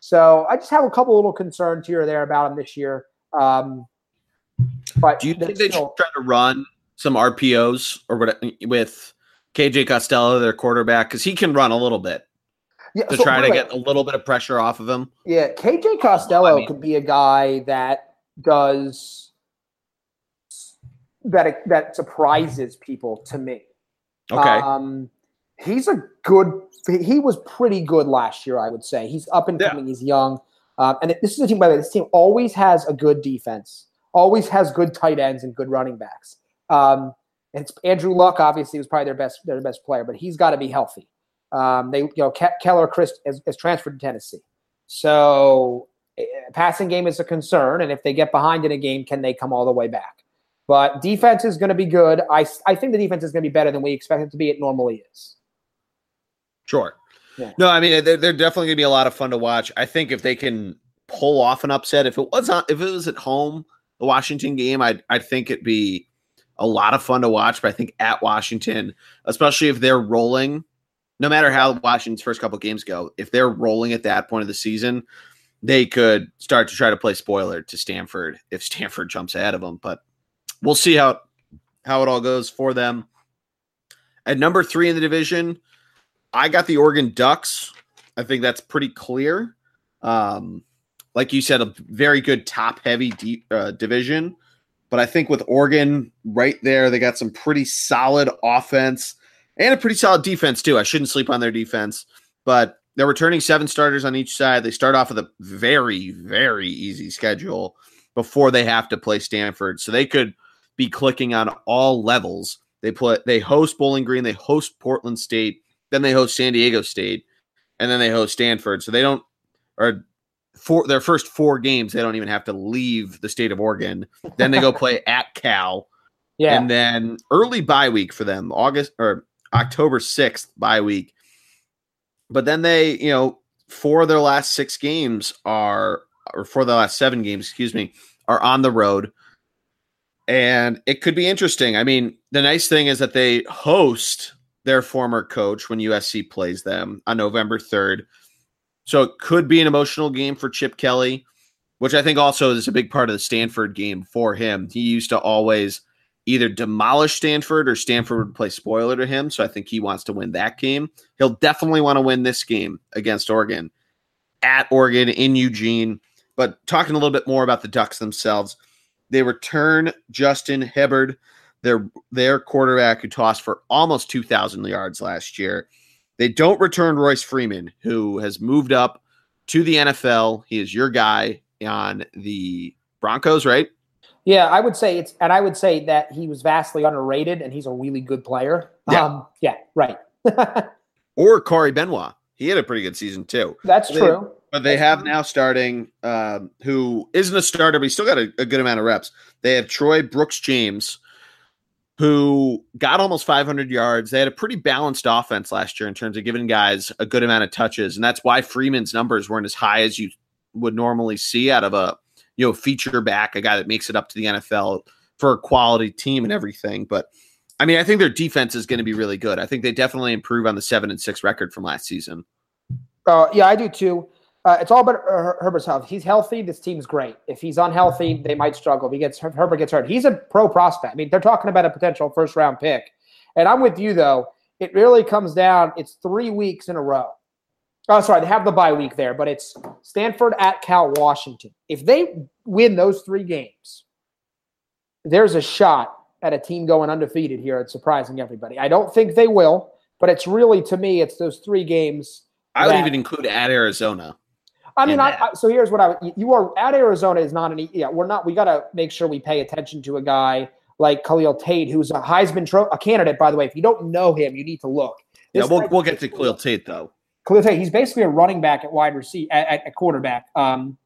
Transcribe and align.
So 0.00 0.46
I 0.48 0.56
just 0.56 0.70
have 0.70 0.84
a 0.84 0.90
couple 0.90 1.16
little 1.16 1.32
concerns 1.32 1.86
here 1.86 2.02
or 2.02 2.06
there 2.06 2.22
about 2.22 2.50
him 2.50 2.56
this 2.56 2.76
year. 2.76 3.06
Um, 3.38 3.86
but 4.98 5.20
do 5.20 5.28
you 5.28 5.34
think 5.34 5.58
they 5.58 5.70
should 5.70 5.88
try 5.96 6.06
to 6.14 6.20
run 6.22 6.64
some 6.96 7.14
RPOs 7.14 8.00
or 8.08 8.16
what 8.18 8.42
with 8.66 9.12
KJ 9.54 9.86
Costello, 9.86 10.38
their 10.38 10.52
quarterback, 10.52 11.08
because 11.08 11.22
he 11.22 11.34
can 11.34 11.52
run 11.52 11.70
a 11.70 11.76
little 11.76 11.98
bit? 11.98 12.26
Yeah, 12.94 13.04
to 13.06 13.16
so, 13.16 13.24
try 13.24 13.42
to 13.46 13.52
get 13.52 13.70
a 13.72 13.76
little 13.76 14.04
bit 14.04 14.14
of 14.14 14.24
pressure 14.24 14.58
off 14.58 14.80
of 14.80 14.88
him. 14.88 15.10
Yeah, 15.26 15.52
KJ 15.52 16.00
Costello 16.00 16.54
I 16.54 16.56
mean- 16.56 16.66
could 16.66 16.80
be 16.80 16.94
a 16.96 17.00
guy 17.00 17.60
that 17.60 18.14
does 18.40 19.32
that 21.24 21.62
that 21.66 21.96
surprises 21.96 22.76
people 22.76 23.18
to 23.18 23.38
me. 23.38 23.62
Okay. 24.30 24.48
Um, 24.48 25.10
he's 25.58 25.88
a 25.88 26.02
good. 26.24 26.50
He 27.02 27.18
was 27.18 27.36
pretty 27.46 27.80
good 27.80 28.06
last 28.06 28.46
year, 28.46 28.58
I 28.58 28.70
would 28.70 28.84
say. 28.84 29.08
He's 29.08 29.28
up 29.32 29.48
and 29.48 29.60
Yeah. 29.60 29.70
coming. 29.70 29.86
He's 29.86 30.02
young, 30.02 30.38
um, 30.78 30.96
and 31.02 31.16
this 31.20 31.32
is 31.32 31.40
a 31.40 31.46
team. 31.48 31.58
By 31.58 31.68
the 31.68 31.74
way, 31.74 31.78
this 31.78 31.90
team 31.90 32.06
always 32.12 32.54
has 32.54 32.86
a 32.86 32.92
good 32.92 33.22
defense, 33.22 33.86
always 34.12 34.48
has 34.48 34.70
good 34.72 34.94
tight 34.94 35.18
ends 35.18 35.42
and 35.44 35.54
good 35.54 35.68
running 35.68 35.96
backs. 35.96 36.36
Um, 36.70 37.12
and 37.54 37.62
it's 37.62 37.72
Andrew 37.84 38.14
Luck, 38.14 38.40
obviously, 38.40 38.78
was 38.78 38.86
probably 38.86 39.06
their 39.06 39.14
best 39.14 39.40
their 39.44 39.60
best 39.60 39.84
player, 39.84 40.04
but 40.04 40.16
he's 40.16 40.36
got 40.36 40.50
to 40.50 40.56
be 40.56 40.68
healthy. 40.68 41.08
Um, 41.52 41.90
they, 41.90 42.00
you 42.00 42.12
know, 42.18 42.30
Ke- 42.30 42.60
Keller 42.60 42.88
Chryst 42.88 43.12
is, 43.24 43.40
is 43.46 43.56
transferred 43.56 43.98
to 43.98 44.06
Tennessee, 44.06 44.42
so 44.86 45.88
eh, 46.18 46.24
passing 46.52 46.88
game 46.88 47.06
is 47.06 47.18
a 47.20 47.24
concern. 47.24 47.80
And 47.80 47.90
if 47.90 48.02
they 48.02 48.12
get 48.12 48.32
behind 48.32 48.64
in 48.64 48.72
a 48.72 48.76
game, 48.76 49.04
can 49.04 49.22
they 49.22 49.32
come 49.32 49.52
all 49.52 49.64
the 49.64 49.72
way 49.72 49.88
back? 49.88 50.24
But 50.68 51.00
defense 51.00 51.44
is 51.44 51.56
going 51.56 51.68
to 51.68 51.74
be 51.74 51.86
good. 51.86 52.22
I, 52.30 52.44
I 52.66 52.74
think 52.74 52.92
the 52.92 52.98
defense 52.98 53.22
is 53.22 53.30
going 53.30 53.44
to 53.44 53.48
be 53.48 53.52
better 53.52 53.70
than 53.70 53.82
we 53.82 53.92
expect 53.92 54.22
it 54.22 54.30
to 54.32 54.36
be. 54.36 54.50
It 54.50 54.58
normally 54.58 55.04
is. 55.12 55.36
Sure. 56.64 56.96
Yeah. 57.38 57.52
No, 57.58 57.68
I 57.68 57.80
mean 57.80 58.02
they're, 58.04 58.16
they're 58.16 58.32
definitely 58.32 58.66
going 58.66 58.76
to 58.76 58.80
be 58.80 58.82
a 58.82 58.90
lot 58.90 59.06
of 59.06 59.14
fun 59.14 59.30
to 59.30 59.38
watch. 59.38 59.70
I 59.76 59.86
think 59.86 60.10
if 60.10 60.22
they 60.22 60.34
can 60.34 60.76
pull 61.06 61.40
off 61.40 61.64
an 61.64 61.70
upset, 61.70 62.06
if 62.06 62.18
it 62.18 62.28
was 62.32 62.50
on, 62.50 62.64
if 62.68 62.80
it 62.80 62.90
was 62.90 63.06
at 63.06 63.16
home, 63.16 63.64
the 64.00 64.06
Washington 64.06 64.56
game, 64.56 64.82
I 64.82 65.00
I 65.08 65.18
think 65.18 65.50
it'd 65.50 65.64
be 65.64 66.08
a 66.58 66.66
lot 66.66 66.94
of 66.94 67.02
fun 67.02 67.22
to 67.22 67.28
watch. 67.28 67.62
But 67.62 67.68
I 67.68 67.72
think 67.72 67.94
at 67.98 68.22
Washington, 68.22 68.94
especially 69.24 69.68
if 69.68 69.80
they're 69.80 70.00
rolling, 70.00 70.64
no 71.18 71.28
matter 71.28 71.50
how 71.50 71.72
Washington's 71.72 72.22
first 72.22 72.40
couple 72.40 72.58
games 72.58 72.84
go, 72.84 73.10
if 73.16 73.30
they're 73.30 73.48
rolling 73.48 73.92
at 73.92 74.02
that 74.04 74.28
point 74.28 74.42
of 74.42 74.48
the 74.48 74.54
season, 74.54 75.04
they 75.62 75.86
could 75.86 76.30
start 76.38 76.68
to 76.68 76.76
try 76.76 76.90
to 76.90 76.96
play 76.96 77.14
spoiler 77.14 77.62
to 77.62 77.76
Stanford 77.76 78.38
if 78.50 78.62
Stanford 78.62 79.08
jumps 79.08 79.34
ahead 79.34 79.54
of 79.54 79.60
them. 79.60 79.78
But 79.82 80.00
we'll 80.62 80.74
see 80.74 80.94
how 80.94 81.20
how 81.84 82.02
it 82.02 82.08
all 82.08 82.20
goes 82.20 82.50
for 82.50 82.74
them. 82.74 83.06
At 84.24 84.38
number 84.38 84.64
three 84.64 84.88
in 84.88 84.96
the 84.96 85.00
division, 85.00 85.60
I 86.32 86.48
got 86.48 86.66
the 86.66 86.78
Oregon 86.78 87.12
Ducks. 87.14 87.72
I 88.16 88.24
think 88.24 88.42
that's 88.42 88.60
pretty 88.60 88.88
clear. 88.88 89.56
Um, 90.02 90.64
like 91.14 91.32
you 91.32 91.40
said, 91.40 91.60
a 91.60 91.72
very 91.78 92.20
good 92.20 92.46
top 92.46 92.80
heavy 92.84 93.10
deep, 93.10 93.46
uh, 93.50 93.70
division. 93.70 94.36
But 94.90 95.00
I 95.00 95.06
think 95.06 95.28
with 95.28 95.42
Oregon 95.46 96.12
right 96.24 96.56
there, 96.62 96.90
they 96.90 96.98
got 96.98 97.18
some 97.18 97.30
pretty 97.30 97.64
solid 97.64 98.30
offense 98.42 99.14
and 99.56 99.74
a 99.74 99.76
pretty 99.76 99.96
solid 99.96 100.22
defense, 100.22 100.62
too. 100.62 100.78
I 100.78 100.82
shouldn't 100.82 101.10
sleep 101.10 101.30
on 101.30 101.40
their 101.40 101.50
defense, 101.50 102.06
but 102.44 102.78
they're 102.94 103.06
returning 103.06 103.40
seven 103.40 103.68
starters 103.68 104.04
on 104.04 104.16
each 104.16 104.36
side. 104.36 104.62
They 104.62 104.70
start 104.70 104.94
off 104.94 105.08
with 105.08 105.18
a 105.18 105.30
very, 105.40 106.10
very 106.10 106.68
easy 106.68 107.10
schedule 107.10 107.76
before 108.14 108.50
they 108.50 108.64
have 108.64 108.88
to 108.88 108.96
play 108.96 109.18
Stanford. 109.18 109.80
So 109.80 109.92
they 109.92 110.06
could 110.06 110.34
be 110.76 110.88
clicking 110.88 111.34
on 111.34 111.48
all 111.66 112.02
levels. 112.02 112.58
They 112.82 112.92
play 112.92 113.18
they 113.26 113.38
host 113.38 113.78
Bowling 113.78 114.04
Green, 114.04 114.24
they 114.24 114.32
host 114.32 114.78
Portland 114.78 115.18
State, 115.18 115.62
then 115.90 116.02
they 116.02 116.12
host 116.12 116.36
San 116.36 116.52
Diego 116.52 116.82
State, 116.82 117.24
and 117.80 117.90
then 117.90 117.98
they 117.98 118.10
host 118.10 118.34
Stanford. 118.34 118.82
So 118.82 118.92
they 118.92 119.02
don't 119.02 119.22
or 119.78 120.04
for 120.56 120.86
their 120.86 121.00
first 121.00 121.26
four 121.28 121.58
games, 121.58 121.92
they 121.92 122.00
don't 122.02 122.16
even 122.16 122.28
have 122.28 122.44
to 122.44 122.52
leave 122.52 123.20
the 123.20 123.28
state 123.28 123.52
of 123.52 123.60
Oregon. 123.60 124.06
Then 124.36 124.50
they 124.50 124.60
go 124.60 124.72
play 124.82 125.02
at 125.06 125.34
Cal, 125.34 125.88
Yeah. 126.38 126.56
and 126.58 126.70
then 126.70 127.18
early 127.30 127.60
bye 127.60 127.88
week 127.88 128.12
for 128.12 128.24
them, 128.24 128.52
August 128.52 128.92
or 128.98 129.26
October 129.54 130.00
sixth 130.00 130.50
bye 130.56 130.80
week. 130.80 131.12
But 132.30 132.44
then 132.44 132.62
they, 132.62 132.98
you 132.98 133.10
know, 133.10 133.38
four 133.68 134.02
of 134.02 134.08
their 134.08 134.20
last 134.20 134.52
six 134.54 134.76
games 134.76 135.34
are, 135.44 136.02
or 136.34 136.44
for 136.44 136.64
the 136.64 136.74
last 136.74 136.96
seven 136.96 137.22
games, 137.22 137.46
excuse 137.46 137.74
me, 137.74 137.92
are 138.28 138.40
on 138.42 138.62
the 138.62 138.72
road. 138.72 139.12
And 140.28 140.82
it 140.86 141.02
could 141.02 141.14
be 141.14 141.28
interesting. 141.28 141.76
I 141.76 141.84
mean, 141.84 142.16
the 142.32 142.42
nice 142.42 142.66
thing 142.66 142.88
is 142.88 142.98
that 142.98 143.12
they 143.12 143.44
host 143.48 144.32
their 144.64 144.82
former 144.82 145.22
coach 145.22 145.68
when 145.70 145.78
USC 145.78 146.28
plays 146.28 146.64
them 146.64 147.00
on 147.06 147.16
November 147.16 147.58
3rd. 147.60 148.02
So 148.86 149.02
it 149.02 149.18
could 149.18 149.46
be 149.48 149.60
an 149.60 149.66
emotional 149.66 150.10
game 150.10 150.34
for 150.36 150.48
Chip 150.48 150.76
Kelly, 150.78 151.26
which 151.78 151.92
I 151.92 152.02
think 152.02 152.18
also 152.18 152.52
is 152.52 152.66
a 152.66 152.72
big 152.72 152.90
part 152.90 153.10
of 153.10 153.14
the 153.14 153.20
Stanford 153.20 153.74
game 153.74 154.02
for 154.02 154.34
him. 154.34 154.68
He 154.70 154.80
used 154.80 155.10
to 155.10 155.18
always 155.18 155.82
either 156.24 156.48
demolish 156.48 157.14
Stanford 157.14 157.68
or 157.68 157.76
Stanford 157.76 158.26
would 158.26 158.34
play 158.34 158.48
spoiler 158.48 158.96
to 158.96 159.06
him. 159.06 159.30
So 159.30 159.44
I 159.44 159.48
think 159.48 159.68
he 159.68 159.80
wants 159.80 160.04
to 160.04 160.12
win 160.12 160.32
that 160.32 160.58
game. 160.58 160.90
He'll 161.18 161.30
definitely 161.30 161.80
want 161.80 161.96
to 161.96 162.00
win 162.00 162.22
this 162.22 162.42
game 162.42 162.80
against 162.94 163.28
Oregon 163.28 163.70
at 164.42 164.66
Oregon 164.70 165.08
in 165.08 165.36
Eugene. 165.36 166.00
But 166.36 166.64
talking 166.66 166.92
a 166.92 166.98
little 166.98 167.10
bit 167.10 167.26
more 167.26 167.44
about 167.44 167.62
the 167.62 167.68
Ducks 167.68 167.98
themselves, 167.98 168.56
they 169.10 169.22
return 169.22 169.92
Justin 170.10 170.62
Herbert, 170.62 171.18
their 171.62 171.88
their 172.12 172.38
quarterback 172.38 173.02
who 173.02 173.08
tossed 173.08 173.42
for 173.42 173.62
almost 173.70 174.10
2,000 174.10 174.64
yards 174.64 175.00
last 175.00 175.38
year. 175.38 175.68
They 176.18 176.28
don't 176.28 176.60
return 176.60 176.96
Royce 176.96 177.22
Freeman, 177.22 177.72
who 177.80 178.18
has 178.18 178.40
moved 178.40 178.72
up 178.72 179.02
to 179.48 179.62
the 179.62 179.74
NFL. 179.76 180.44
He 180.46 180.58
is 180.58 180.74
your 180.74 180.90
guy 180.90 181.40
on 181.64 182.04
the 182.14 182.74
Broncos, 183.00 183.44
right? 183.46 183.68
Yeah, 184.24 184.46
I 184.46 184.60
would 184.60 184.76
say 184.76 184.98
it's, 184.98 185.14
and 185.20 185.32
I 185.32 185.40
would 185.40 185.56
say 185.56 185.84
that 185.86 186.10
he 186.12 186.26
was 186.26 186.42
vastly 186.42 186.82
underrated, 186.84 187.42
and 187.42 187.52
he's 187.52 187.66
a 187.66 187.70
really 187.70 188.00
good 188.00 188.24
player. 188.24 188.70
Yeah. 188.90 189.04
Um, 189.04 189.26
yeah, 189.40 189.54
right. 189.74 189.98
Or 191.18 191.40
Corey 191.40 191.72
Benoit. 191.72 192.12
He 192.34 192.48
had 192.48 192.58
a 192.58 192.62
pretty 192.62 192.82
good 192.82 192.96
season 192.96 193.24
too. 193.24 193.56
That's 193.64 193.88
They- 193.88 193.98
true. 194.00 194.32
But 194.52 194.62
they 194.62 194.76
have 194.76 195.02
now 195.04 195.22
starting 195.22 195.88
um, 196.02 196.50
who 196.62 197.08
isn't 197.12 197.36
a 197.36 197.42
starter, 197.42 197.78
but 197.78 197.84
he 197.84 197.88
still 197.88 198.06
got 198.06 198.16
a, 198.16 198.32
a 198.38 198.46
good 198.46 198.60
amount 198.60 198.78
of 198.78 198.86
reps. 198.86 199.10
They 199.42 199.54
have 199.54 199.66
Troy 199.66 200.02
Brooks 200.02 200.38
James, 200.40 200.98
who 201.98 202.62
got 202.76 203.00
almost 203.00 203.24
500 203.24 203.70
yards. 203.70 204.10
They 204.10 204.18
had 204.18 204.28
a 204.28 204.32
pretty 204.32 204.56
balanced 204.56 205.06
offense 205.08 205.50
last 205.50 205.80
year 205.80 205.88
in 205.88 205.94
terms 205.94 206.16
of 206.16 206.24
giving 206.24 206.46
guys 206.46 206.92
a 206.98 207.06
good 207.06 207.22
amount 207.22 207.44
of 207.44 207.50
touches, 207.50 207.96
and 207.96 208.04
that's 208.04 208.22
why 208.22 208.42
Freeman's 208.42 208.92
numbers 208.92 209.28
weren't 209.28 209.46
as 209.46 209.54
high 209.54 209.82
as 209.82 209.98
you 209.98 210.10
would 210.54 210.74
normally 210.74 211.16
see 211.16 211.50
out 211.50 211.64
of 211.64 211.74
a 211.74 211.96
you 212.36 212.46
know 212.46 212.52
feature 212.52 213.00
back, 213.00 213.34
a 213.34 213.40
guy 213.40 213.56
that 213.56 213.68
makes 213.68 213.88
it 213.90 213.96
up 213.96 214.08
to 214.10 214.14
the 214.14 214.24
NFL 214.24 214.82
for 215.18 215.32
a 215.32 215.38
quality 215.38 215.90
team 215.90 216.24
and 216.24 216.32
everything. 216.32 216.84
But 216.84 217.08
I 217.58 217.64
mean, 217.64 217.78
I 217.78 217.84
think 217.84 217.98
their 217.98 218.10
defense 218.10 218.54
is 218.54 218.66
going 218.66 218.78
to 218.78 218.84
be 218.84 218.92
really 218.92 219.16
good. 219.16 219.38
I 219.38 219.46
think 219.46 219.62
they 219.62 219.72
definitely 219.72 220.12
improve 220.12 220.46
on 220.46 220.54
the 220.54 220.62
seven 220.62 220.90
and 220.90 221.00
six 221.00 221.24
record 221.24 221.52
from 221.52 221.64
last 221.64 221.86
season. 221.86 222.24
Uh, 223.06 223.28
yeah, 223.32 223.46
I 223.46 223.56
do 223.56 223.68
too. 223.68 224.08
Uh, 224.46 224.56
it's 224.60 224.70
all 224.70 224.80
about 224.80 225.02
Her- 225.02 225.36
Herbert's 225.40 225.66
health. 225.66 225.88
He's 225.88 226.04
healthy, 226.04 226.40
this 226.40 226.60
team's 226.60 226.86
great. 226.86 227.16
If 227.26 227.40
he's 227.40 227.58
unhealthy, 227.58 228.22
they 228.24 228.36
might 228.36 228.54
struggle. 228.54 228.86
If 228.88 228.92
he 228.92 228.98
gets 229.00 229.18
Herbert 229.18 229.56
gets 229.56 229.72
hurt, 229.72 229.90
he's 229.90 230.04
a 230.04 230.12
pro 230.12 230.48
prospect. 230.48 230.92
I 230.92 230.96
mean, 230.96 231.10
they're 231.10 231.18
talking 231.18 231.50
about 231.50 231.64
a 231.64 231.70
potential 231.70 232.10
first 232.10 232.36
round 232.36 232.60
pick. 232.60 232.88
And 233.34 233.48
I'm 233.48 233.60
with 233.60 233.76
you 233.76 233.92
though. 233.92 234.28
It 234.60 234.72
really 234.72 235.02
comes 235.02 235.34
down. 235.34 235.72
It's 235.76 235.94
three 236.00 236.30
weeks 236.30 236.68
in 236.68 236.76
a 236.76 236.80
row. 236.80 237.10
Oh, 237.88 238.00
sorry, 238.00 238.20
they 238.20 238.28
have 238.28 238.44
the 238.44 238.52
bye 238.52 238.72
week 238.72 238.96
there, 238.96 239.14
but 239.14 239.26
it's 239.26 239.54
Stanford 239.82 240.34
at 240.38 240.62
Cal 240.62 240.92
Washington. 240.92 241.50
If 241.68 241.84
they 241.84 242.14
win 242.44 242.76
those 242.76 243.02
three 243.02 243.24
games, 243.24 243.84
there's 245.04 245.34
a 245.34 245.42
shot 245.42 245.92
at 246.22 246.32
a 246.32 246.38
team 246.38 246.66
going 246.66 246.88
undefeated 246.88 247.40
here 247.40 247.58
and 247.58 247.68
surprising 247.68 248.20
everybody. 248.20 248.60
I 248.60 248.68
don't 248.68 248.94
think 248.94 249.16
they 249.16 249.26
will, 249.26 249.72
but 249.98 250.08
it's 250.08 250.28
really 250.28 250.62
to 250.62 250.76
me, 250.76 251.00
it's 251.00 251.16
those 251.16 251.40
three 251.44 251.64
games. 251.64 252.22
I 252.54 252.68
would 252.68 252.76
even 252.76 252.94
include 252.94 253.26
at 253.26 253.50
Arizona. 253.50 254.16
I 254.76 254.86
mean, 254.86 255.00
I. 255.00 255.10
I, 255.12 255.28
so 255.34 255.48
here's 255.48 255.70
what 255.70 255.80
I 255.80 255.88
would. 255.88 256.12
You 256.16 256.32
are 256.34 256.56
at 256.58 256.74
Arizona 256.74 257.20
is 257.20 257.32
not 257.32 257.52
an. 257.52 257.68
Yeah, 257.72 257.88
we're 257.88 258.06
not. 258.06 258.26
We 258.26 258.34
got 258.34 258.44
to 258.44 258.64
make 258.74 258.92
sure 258.92 259.08
we 259.08 259.18
pay 259.18 259.40
attention 259.40 259.82
to 259.82 259.96
a 259.96 260.02
guy 260.02 260.48
like 260.78 261.04
Khalil 261.04 261.34
Tate, 261.34 261.70
who's 261.70 261.90
a 261.90 262.00
Heisman 262.00 262.46
tro- 262.46 262.68
a 262.68 262.78
candidate. 262.78 263.18
By 263.18 263.30
the 263.30 263.36
way, 263.36 263.46
if 263.46 263.56
you 263.56 263.62
don't 263.62 263.90
know 263.90 264.14
him, 264.14 264.36
you 264.36 264.44
need 264.44 264.60
to 264.60 264.68
look. 264.68 264.96
Yeah, 265.32 265.44
we'll, 265.44 265.66
we'll 265.68 265.82
get 265.82 265.98
to 266.00 266.08
Khalil 266.08 266.34
Tate 266.34 266.66
though. 266.66 266.92
Khalil 267.26 267.42
Tate. 267.42 267.58
He's 267.58 267.70
basically 267.70 268.02
a 268.02 268.08
running 268.08 268.40
back 268.40 268.64
at 268.64 268.72
wide 268.72 268.94
receiver 268.94 269.32
at, 269.32 269.46
at, 269.48 269.66
at 269.66 269.74
quarterback. 269.74 270.26
Um, 270.34 270.76